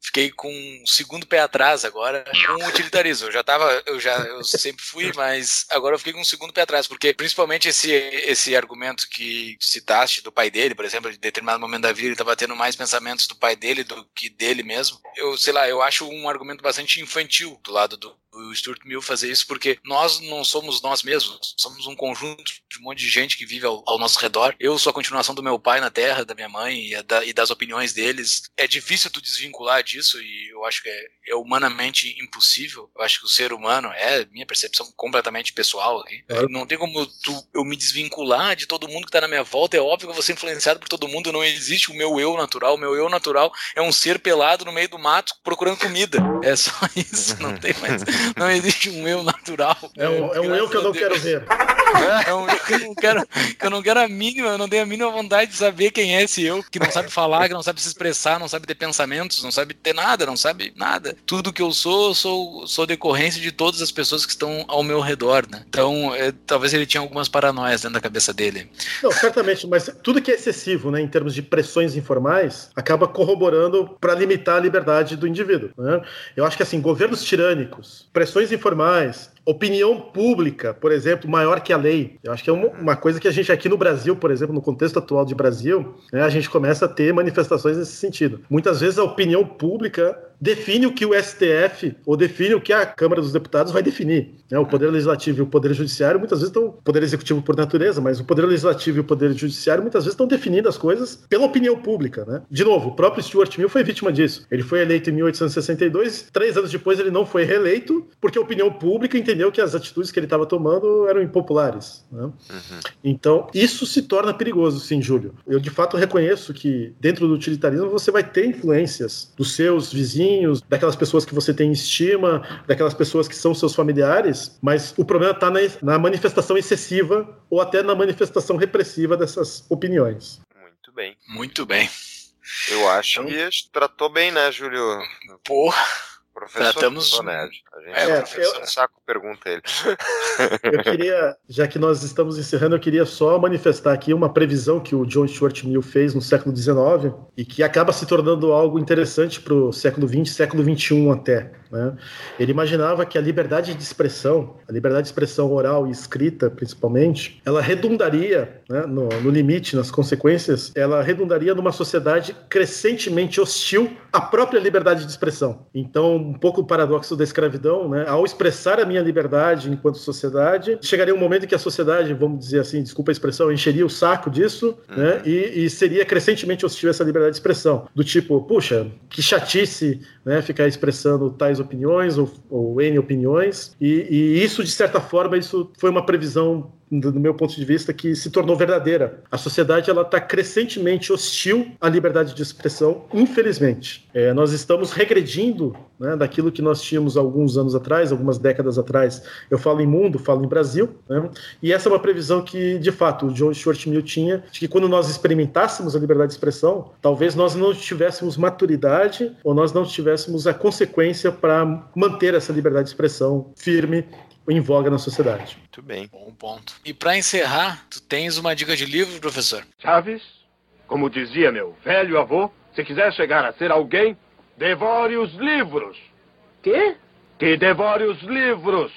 fiquei 0.00 0.30
com 0.30 0.50
um 0.50 0.86
segundo 0.86 1.26
pé 1.26 1.40
atrás 1.40 1.84
agora 1.84 2.24
com 2.46 2.64
o 2.64 2.68
utilitarismo. 2.68 3.28
Eu 3.28 3.32
já 3.32 3.42
tava, 3.42 3.82
eu 3.86 3.98
já 4.00 4.18
eu 4.18 4.44
sempre 4.44 4.84
fui, 4.84 5.12
mas 5.14 5.64
agora 5.70 5.94
eu 5.94 5.98
fiquei 5.98 6.12
com 6.12 6.20
um 6.20 6.24
segundo 6.24 6.52
pé 6.52 6.62
atrás, 6.62 6.86
porque 6.86 7.14
principalmente 7.14 7.68
esse, 7.68 7.90
esse 7.90 8.54
argumento 8.56 9.08
que 9.08 9.56
citaste 9.60 10.22
do 10.22 10.32
pai 10.32 10.50
dele, 10.50 10.74
por 10.74 10.84
exemplo, 10.84 11.10
em 11.10 11.18
determinado 11.18 11.60
momento 11.60 11.82
da 11.82 11.92
vida 11.92 12.08
ele 12.08 12.14
estava 12.14 12.36
tendo 12.36 12.56
mais 12.56 12.76
pensamentos 12.76 13.26
do 13.26 13.36
pai 13.36 13.56
dele 13.56 13.84
do 13.84 14.04
que 14.14 14.28
dele 14.28 14.62
mesmo. 14.62 14.98
Eu 15.16 15.36
sei 15.38 15.52
lá, 15.52 15.68
eu 15.68 15.80
acho 15.80 16.08
um 16.08 16.28
argumento 16.28 16.62
bastante 16.62 17.00
infantil 17.00 17.58
do 17.62 17.72
lado 17.72 17.96
do, 17.96 18.14
o 18.32 18.54
Stuart 18.54 18.80
Mill 18.84 19.02
fazer 19.02 19.30
isso, 19.30 19.46
porque 19.46 19.78
nós 19.84 20.20
não 20.20 20.44
somos 20.44 20.80
nós 20.80 21.02
mesmos, 21.02 21.54
somos 21.56 21.86
um 21.86 21.94
conjunto 21.94 22.52
de 22.70 22.78
um 22.78 22.82
monte 22.82 22.98
de 22.98 23.08
gente 23.08 23.36
que 23.36 23.44
vive 23.44 23.66
ao, 23.66 23.82
ao 23.86 23.98
nosso 23.98 24.18
redor. 24.18 24.54
Eu 24.58 24.78
sou 24.78 24.90
a 24.90 24.94
continuação 24.94 25.34
do 25.34 25.42
meu 25.42 25.58
pai 25.58 25.80
na 25.80 25.90
Terra, 25.90 26.24
da 26.24 26.34
minha 26.34 26.48
mãe 26.48 26.92
e, 26.92 27.02
da, 27.02 27.24
e, 27.24 27.32
das 27.32 27.50
opiniões 27.50 27.92
deles. 27.92 28.42
É 28.56 28.66
difícil 28.66 29.10
tu 29.10 29.20
desvincular 29.20 29.82
disso 29.82 30.20
e 30.20 30.50
eu 30.50 30.64
acho 30.64 30.82
que 30.82 30.88
é, 30.88 31.06
é, 31.28 31.34
humanamente 31.34 32.16
impossível. 32.22 32.90
Eu 32.96 33.02
acho 33.02 33.20
que 33.20 33.26
o 33.26 33.28
ser 33.28 33.52
humano 33.52 33.88
é 33.92 34.24
minha 34.26 34.46
percepção 34.46 34.90
completamente 34.96 35.52
pessoal. 35.52 36.00
Aqui. 36.00 36.24
É. 36.28 36.48
Não 36.48 36.66
tem 36.66 36.78
como 36.78 37.06
tu, 37.06 37.48
eu 37.54 37.64
me 37.64 37.76
desvincular 37.76 38.56
de 38.56 38.66
todo 38.66 38.88
mundo 38.88 39.04
que 39.04 39.08
está 39.08 39.20
na 39.20 39.28
minha 39.28 39.42
volta. 39.42 39.76
É 39.76 39.80
óbvio 39.80 40.08
que 40.08 40.10
eu 40.10 40.14
vou 40.14 40.22
ser 40.22 40.32
influenciado 40.32 40.80
por 40.80 40.88
todo 40.88 41.08
mundo. 41.08 41.32
Não 41.32 41.44
existe 41.44 41.90
o 41.90 41.94
meu 41.94 42.18
eu 42.18 42.36
natural. 42.36 42.74
O 42.74 42.78
meu 42.78 42.94
eu 42.96 43.08
natural 43.08 43.52
é 43.74 43.82
um 43.82 43.92
ser 43.92 44.18
pelado 44.18 44.64
no 44.64 44.72
meio 44.72 44.88
do 44.88 44.98
mato 44.98 45.34
procurando 45.42 45.78
comida. 45.78 46.18
É 46.42 46.56
só 46.56 46.72
isso. 46.96 47.40
Não 47.42 47.56
tem 47.56 47.74
mais. 47.74 48.02
Não 48.36 48.50
existe 48.50 48.90
um 48.90 49.06
eu 49.06 49.22
natural. 49.22 49.76
É 49.96 50.08
um, 50.08 50.34
é 50.34 50.40
um 50.40 50.54
eu 50.54 50.68
que 50.68 50.76
eu 50.76 50.82
não 50.82 50.92
quero 50.92 51.18
ver. 51.18 51.44
É 52.26 52.34
um 52.34 52.46
eu 52.70 52.78
não 52.78 52.94
quero, 52.94 53.26
que 53.58 53.66
eu 53.66 53.70
não 53.70 53.82
quero 53.82 54.00
a 54.00 54.08
mínima, 54.08 54.48
eu 54.48 54.58
não 54.58 54.68
tenho 54.68 54.82
a 54.82 54.86
mínima 54.86 55.10
vontade 55.10 55.50
de 55.50 55.56
saber 55.56 55.90
quem 55.90 56.16
é 56.16 56.22
esse 56.22 56.44
eu, 56.44 56.62
que 56.62 56.78
não 56.78 56.90
sabe 56.90 57.10
falar, 57.10 57.48
que 57.48 57.54
não 57.54 57.62
sabe 57.62 57.80
se 57.80 57.88
expressar, 57.88 58.38
não 58.38 58.48
sabe 58.48 58.66
ter 58.66 58.74
pensamentos, 58.74 59.42
não 59.42 59.50
sabe 59.50 59.74
ter 59.74 59.94
nada, 59.94 60.26
não 60.26 60.36
sabe 60.36 60.72
nada. 60.76 61.16
Tudo 61.26 61.52
que 61.52 61.62
eu 61.62 61.72
sou, 61.72 62.14
sou, 62.14 62.66
sou 62.66 62.86
decorrência 62.86 63.40
de 63.40 63.52
todas 63.52 63.82
as 63.82 63.90
pessoas 63.90 64.24
que 64.24 64.32
estão 64.32 64.64
ao 64.68 64.82
meu 64.82 65.00
redor, 65.00 65.46
né? 65.50 65.64
Então, 65.68 66.14
é, 66.14 66.32
talvez 66.46 66.72
ele 66.72 66.86
tinha 66.86 67.00
algumas 67.00 67.28
paranoias 67.28 67.82
dentro 67.82 67.94
da 67.94 68.00
cabeça 68.00 68.32
dele. 68.32 68.70
Não, 69.02 69.10
certamente, 69.10 69.66
mas 69.66 69.90
tudo 70.02 70.22
que 70.22 70.30
é 70.30 70.34
excessivo, 70.34 70.90
né, 70.90 71.00
em 71.00 71.08
termos 71.08 71.34
de 71.34 71.42
pressões 71.42 71.96
informais, 71.96 72.70
acaba 72.74 73.06
corroborando 73.06 73.96
para 74.00 74.14
limitar 74.14 74.56
a 74.56 74.60
liberdade 74.60 75.16
do 75.16 75.26
indivíduo. 75.26 75.70
Né? 75.76 76.00
Eu 76.36 76.44
acho 76.44 76.56
que 76.56 76.62
assim, 76.62 76.80
governos 76.80 77.22
tirânicos, 77.22 78.08
pressões 78.12 78.52
informais, 78.52 79.30
opinião 79.44 80.00
pública, 80.00 80.72
por 80.72 80.92
exemplo, 80.92 81.28
maior 81.28 81.60
que 81.60 81.72
a 81.72 81.76
lei. 81.76 82.18
Eu 82.22 82.32
acho 82.32 82.44
que 82.44 82.50
é 82.50 82.52
uma, 82.52 82.96
coisa 82.96 83.20
que 83.20 83.26
a 83.26 83.30
gente 83.30 83.50
aqui 83.50 83.68
no 83.68 83.76
Brasil, 83.76 84.14
por 84.14 84.30
exemplo, 84.30 84.54
no 84.54 84.62
contexto 84.62 84.98
atual 84.98 85.24
de 85.24 85.34
Brasil, 85.34 85.94
né, 86.12 86.22
a 86.22 86.28
gente 86.28 86.48
começa 86.48 86.84
a 86.84 86.88
ter 86.88 87.12
manifestações 87.12 87.76
nesse 87.76 87.92
sentido. 87.92 88.40
Muitas 88.48 88.80
vezes 88.80 88.98
a 88.98 89.04
opinião 89.04 89.44
pública 89.44 90.16
define 90.42 90.86
o 90.86 90.92
que 90.92 91.06
o 91.06 91.14
STF 91.14 91.94
ou 92.04 92.16
define 92.16 92.54
o 92.54 92.60
que 92.60 92.72
a 92.72 92.84
Câmara 92.84 93.22
dos 93.22 93.32
Deputados 93.32 93.72
vai 93.72 93.80
definir. 93.80 94.34
Né? 94.50 94.58
O 94.58 94.66
Poder 94.66 94.90
Legislativo 94.90 95.38
e 95.38 95.42
o 95.42 95.46
Poder 95.46 95.72
Judiciário 95.72 96.18
muitas 96.18 96.40
vezes 96.40 96.48
estão, 96.48 96.72
Poder 96.82 97.00
Executivo 97.00 97.40
por 97.40 97.54
natureza, 97.54 98.00
mas 98.00 98.18
o 98.18 98.24
Poder 98.24 98.44
Legislativo 98.44 98.98
e 98.98 99.00
o 99.00 99.04
Poder 99.04 99.32
Judiciário 99.34 99.82
muitas 99.82 100.02
vezes 100.02 100.14
estão 100.14 100.26
definindo 100.26 100.68
as 100.68 100.76
coisas 100.76 101.24
pela 101.28 101.44
opinião 101.44 101.76
pública. 101.76 102.24
Né? 102.24 102.42
De 102.50 102.64
novo, 102.64 102.88
o 102.88 102.96
próprio 102.96 103.22
Stuart 103.22 103.56
Mill 103.56 103.68
foi 103.68 103.84
vítima 103.84 104.12
disso. 104.12 104.44
Ele 104.50 104.64
foi 104.64 104.80
eleito 104.80 105.10
em 105.10 105.12
1862, 105.12 106.30
três 106.32 106.56
anos 106.56 106.72
depois 106.72 106.98
ele 106.98 107.12
não 107.12 107.24
foi 107.24 107.44
reeleito, 107.44 108.04
porque 108.20 108.36
a 108.36 108.42
opinião 108.42 108.68
pública 108.72 109.16
entendeu 109.16 109.52
que 109.52 109.60
as 109.60 109.76
atitudes 109.76 110.10
que 110.10 110.18
ele 110.18 110.26
estava 110.26 110.44
tomando 110.44 111.06
eram 111.08 111.22
impopulares. 111.22 112.04
Né? 112.10 112.22
Uhum. 112.22 112.32
Então, 113.04 113.46
isso 113.54 113.86
se 113.86 114.02
torna 114.02 114.34
perigoso, 114.34 114.80
sim, 114.80 115.00
Júlio. 115.00 115.34
Eu 115.46 115.60
de 115.60 115.70
fato 115.70 115.96
reconheço 115.96 116.52
que 116.52 116.92
dentro 116.98 117.28
do 117.28 117.34
utilitarismo 117.34 117.88
você 117.88 118.10
vai 118.10 118.24
ter 118.24 118.44
influências 118.44 119.32
dos 119.36 119.54
seus 119.54 119.92
vizinhos 119.92 120.31
vizinhos, 120.32 120.62
daquelas 120.62 120.96
pessoas 120.96 121.24
que 121.24 121.34
você 121.34 121.52
tem 121.52 121.72
estima, 121.72 122.62
daquelas 122.66 122.94
pessoas 122.94 123.28
que 123.28 123.34
são 123.34 123.54
seus 123.54 123.74
familiares, 123.74 124.58
mas 124.62 124.94
o 124.96 125.04
problema 125.04 125.34
está 125.34 125.50
na, 125.50 125.60
na 125.82 125.98
manifestação 125.98 126.56
excessiva 126.56 127.38
ou 127.50 127.60
até 127.60 127.82
na 127.82 127.94
manifestação 127.94 128.56
repressiva 128.56 129.16
dessas 129.16 129.64
opiniões. 129.68 130.40
Muito 130.60 130.92
bem. 130.92 131.16
Muito 131.28 131.66
bem. 131.66 131.88
Eu 132.70 132.88
acho 132.90 133.22
então... 133.22 133.50
que 133.50 133.70
tratou 133.72 134.08
bem, 134.08 134.30
né, 134.30 134.50
Júlio? 134.50 135.00
Porra. 135.44 135.82
Professor 136.34 136.72
Tratamos... 136.72 137.20
Nerd. 137.22 137.62
A 137.72 137.80
gente 137.80 138.10
é, 138.10 138.20
professor 138.20 138.60
eu... 138.60 138.66
saco 138.66 138.94
pergunta 139.06 139.48
ele. 139.48 139.62
Eu 140.62 140.82
queria, 140.82 141.36
já 141.48 141.68
que 141.68 141.78
nós 141.78 142.02
estamos 142.02 142.38
encerrando, 142.38 142.74
eu 142.74 142.80
queria 142.80 143.04
só 143.04 143.38
manifestar 143.38 143.92
aqui 143.92 144.14
uma 144.14 144.32
previsão 144.32 144.80
que 144.80 144.94
o 144.94 145.04
John 145.04 145.26
Stuart 145.28 145.62
Mill 145.64 145.82
fez 145.82 146.14
no 146.14 146.22
século 146.22 146.56
XIX 146.56 147.14
e 147.36 147.44
que 147.44 147.62
acaba 147.62 147.92
se 147.92 148.06
tornando 148.06 148.52
algo 148.52 148.78
interessante 148.78 149.40
para 149.40 149.54
o 149.54 149.72
século 149.72 150.08
XX, 150.08 150.30
século 150.34 150.62
XXI 150.62 151.10
até. 151.10 151.61
Né? 151.72 151.94
Ele 152.38 152.52
imaginava 152.52 153.06
que 153.06 153.16
a 153.16 153.20
liberdade 153.20 153.74
de 153.74 153.82
expressão, 153.82 154.56
a 154.68 154.72
liberdade 154.72 155.04
de 155.04 155.08
expressão 155.08 155.50
oral 155.50 155.86
e 155.86 155.90
escrita, 155.90 156.50
principalmente, 156.50 157.40
ela 157.46 157.62
redundaria, 157.62 158.60
né, 158.68 158.82
no, 158.86 159.08
no 159.08 159.30
limite, 159.30 159.74
nas 159.74 159.90
consequências, 159.90 160.70
ela 160.74 161.02
redundaria 161.02 161.54
numa 161.54 161.72
sociedade 161.72 162.36
crescentemente 162.48 163.40
hostil 163.40 163.96
à 164.12 164.20
própria 164.20 164.60
liberdade 164.60 165.04
de 165.04 165.10
expressão. 165.10 165.66
Então, 165.74 166.16
um 166.16 166.34
pouco 166.34 166.60
o 166.60 166.66
paradoxo 166.66 167.16
da 167.16 167.24
escravidão, 167.24 167.88
né? 167.88 168.04
Ao 168.06 168.24
expressar 168.24 168.78
a 168.78 168.84
minha 168.84 169.00
liberdade 169.00 169.70
enquanto 169.70 169.96
sociedade, 169.96 170.78
chegaria 170.82 171.14
um 171.14 171.18
momento 171.18 171.44
em 171.44 171.48
que 171.48 171.54
a 171.54 171.58
sociedade, 171.58 172.12
vamos 172.12 172.40
dizer 172.40 172.60
assim, 172.60 172.82
desculpa 172.82 173.10
a 173.10 173.12
expressão, 173.12 173.50
encheria 173.50 173.86
o 173.86 173.90
saco 173.90 174.28
disso, 174.28 174.76
uhum. 174.90 174.96
né? 175.02 175.22
E, 175.24 175.64
e, 175.64 175.70
seria 175.70 176.04
crescentemente 176.04 176.66
hostil 176.66 176.88
a 176.88 176.90
essa 176.90 177.04
liberdade 177.04 177.32
de 177.32 177.36
expressão. 177.38 177.88
Do 177.94 178.04
tipo, 178.04 178.42
puxa, 178.42 178.86
que 179.08 179.22
chatice 179.22 180.00
né, 180.24 180.40
ficar 180.42 180.66
expressando 180.66 181.30
tais 181.30 181.58
opiniões 181.58 182.18
ou, 182.18 182.30
ou 182.48 182.80
N 182.80 182.98
opiniões, 182.98 183.76
e, 183.80 184.06
e 184.10 184.44
isso, 184.44 184.62
de 184.62 184.70
certa 184.70 185.00
forma, 185.00 185.36
isso 185.36 185.70
foi 185.78 185.90
uma 185.90 186.04
previsão 186.04 186.72
do 187.00 187.18
meu 187.18 187.34
ponto 187.34 187.54
de 187.54 187.64
vista, 187.64 187.92
que 187.92 188.14
se 188.14 188.30
tornou 188.30 188.56
verdadeira. 188.56 189.22
A 189.30 189.38
sociedade 189.38 189.90
ela 189.90 190.02
está 190.02 190.20
crescentemente 190.20 191.12
hostil 191.12 191.72
à 191.80 191.88
liberdade 191.88 192.34
de 192.34 192.42
expressão, 192.42 193.04
infelizmente. 193.12 194.08
É, 194.12 194.32
nós 194.32 194.52
estamos 194.52 194.92
regredindo 194.92 195.74
né, 195.98 196.16
daquilo 196.16 196.52
que 196.52 196.60
nós 196.60 196.82
tínhamos 196.82 197.16
alguns 197.16 197.56
anos 197.56 197.74
atrás, 197.74 198.12
algumas 198.12 198.38
décadas 198.38 198.78
atrás. 198.78 199.22
Eu 199.50 199.58
falo 199.58 199.80
em 199.80 199.86
mundo, 199.86 200.18
falo 200.18 200.44
em 200.44 200.48
Brasil, 200.48 200.90
né, 201.08 201.30
e 201.62 201.72
essa 201.72 201.88
é 201.88 201.92
uma 201.92 201.98
previsão 201.98 202.42
que, 202.42 202.78
de 202.78 202.92
fato, 202.92 203.26
o 203.26 203.32
John 203.32 203.54
Stuart 203.54 203.86
Mill 203.86 204.02
tinha, 204.02 204.44
de 204.50 204.60
que 204.60 204.68
quando 204.68 204.88
nós 204.88 205.08
experimentássemos 205.08 205.96
a 205.96 205.98
liberdade 205.98 206.28
de 206.28 206.34
expressão, 206.34 206.90
talvez 207.00 207.34
nós 207.34 207.54
não 207.54 207.72
tivéssemos 207.72 208.36
maturidade 208.36 209.32
ou 209.42 209.54
nós 209.54 209.72
não 209.72 209.84
tivéssemos 209.84 210.46
a 210.46 210.52
consequência 210.52 211.32
para 211.32 211.88
manter 211.94 212.34
essa 212.34 212.52
liberdade 212.52 212.84
de 212.84 212.90
expressão 212.90 213.52
firme 213.56 214.04
em 214.48 214.60
voga 214.60 214.90
na 214.90 214.98
sociedade. 214.98 215.56
Muito 215.58 215.82
bem. 215.82 216.08
Bom 216.10 216.32
ponto. 216.38 216.74
E 216.84 216.92
para 216.92 217.16
encerrar, 217.16 217.86
tu 217.90 218.00
tens 218.02 218.38
uma 218.38 218.54
dica 218.54 218.76
de 218.76 218.84
livro, 218.84 219.20
professor? 219.20 219.64
Chaves, 219.78 220.22
como 220.86 221.08
dizia 221.08 221.52
meu 221.52 221.76
velho 221.84 222.18
avô, 222.18 222.50
se 222.74 222.84
quiser 222.84 223.12
chegar 223.12 223.44
a 223.44 223.52
ser 223.52 223.70
alguém, 223.70 224.16
devore 224.56 225.16
os 225.16 225.32
livros. 225.34 225.96
Quê? 226.62 226.96
Que 227.38 227.56
devore 227.56 228.04
os 228.04 228.20
livros. 228.22 228.92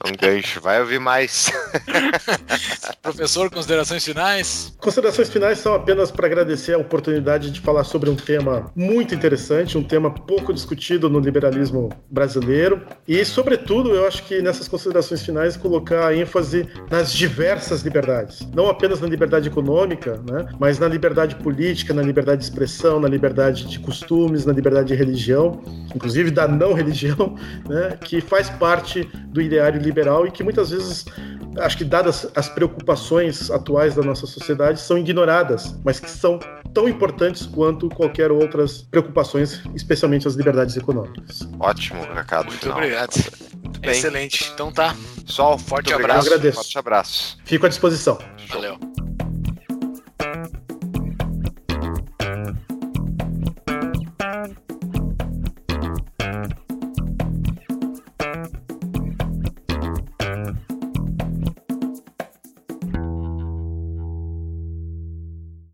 Um 0.06 0.16
gancho, 0.16 0.62
vai 0.62 0.80
ouvir 0.82 1.00
mais. 1.00 1.52
professor, 3.02 3.50
considerações 3.50 4.04
finais? 4.04 4.76
Considerações 4.80 5.30
finais 5.30 5.60
são 5.60 5.74
apenas 5.74 6.12
para 6.12 6.28
agradecer 6.28 6.74
a 6.74 6.78
oportunidade 6.78 7.50
de 7.50 7.60
falar 7.60 7.84
sobre 7.84 8.10
um 8.10 8.16
tema 8.16 8.72
muito 8.76 9.16
interessante, 9.16 9.78
um 9.78 9.84
tema 9.84 10.12
pouco 10.12 10.54
discutido 10.54 11.10
no 11.10 11.20
liberalismo 11.20 11.90
brasileiro. 12.10 12.86
E, 13.08 13.24
sobretudo, 13.26 13.96
eu 13.96 14.08
acho 14.08 14.24
que 14.24 14.42
nessas 14.42 14.68
considerações 14.68 15.24
finais 15.24 15.56
colocar 15.56 16.16
ênfase 16.16 16.68
nas 16.90 17.14
diversas 17.14 17.82
liberdades. 17.82 18.42
Não 18.54 18.70
apenas 18.70 19.00
na 19.00 19.08
liberdade 19.08 19.48
econômica, 19.48 20.22
né, 20.30 20.48
mas 20.60 20.78
na 20.78 20.88
liberdade 20.88 21.36
política, 21.36 21.94
na 21.94 22.02
liberdade 22.02 22.11
de 22.14 22.44
expressão, 22.44 23.00
na 23.00 23.08
liberdade 23.08 23.66
de 23.66 23.80
costumes, 23.80 24.46
na 24.46 24.54
liberdade 24.54 24.90
de 24.90 24.96
religião, 24.96 25.62
inclusive 25.96 26.32
da 26.32 26.48
não 26.48 26.74
religião, 26.74 27.36
né, 27.68 27.98
que 28.04 28.22
faz 28.22 28.50
parte 28.50 29.04
do 29.28 29.42
ideário 29.42 29.82
liberal 29.82 30.28
e 30.28 30.32
que 30.32 30.44
muitas 30.44 30.72
vezes, 30.72 31.06
acho 31.60 31.78
que 31.78 31.84
dadas 31.84 32.30
as 32.36 32.50
preocupações 32.50 33.50
atuais 33.50 33.96
da 33.96 34.02
nossa 34.02 34.26
sociedade, 34.26 34.80
são 34.80 34.98
ignoradas, 34.98 35.76
mas 35.84 36.00
que 36.00 36.10
são 36.10 36.40
tão 36.74 36.88
importantes 36.88 37.46
quanto 37.46 37.90
qualquer 37.90 38.32
outras 38.32 38.82
preocupações, 38.82 39.62
especialmente 39.76 40.28
as 40.28 40.36
liberdades 40.36 40.78
econômicas. 40.78 41.48
Ótimo 41.60 42.02
recado. 42.14 42.46
Muito 42.46 42.60
final. 42.60 42.78
obrigado. 42.78 43.14
Muito 43.64 43.80
bem. 43.82 43.92
Excelente. 43.92 44.52
Então 44.54 44.72
tá. 44.72 44.96
Só 45.26 45.56
um 45.56 45.58
forte 45.58 45.94
abraço. 45.94 46.28
Eu 46.28 46.34
agradeço. 46.34 46.58
Forte 46.58 46.78
abraço. 46.78 47.38
Fico 47.46 47.66
à 47.66 47.70
disposição. 47.70 48.18
Valeu. 48.50 48.78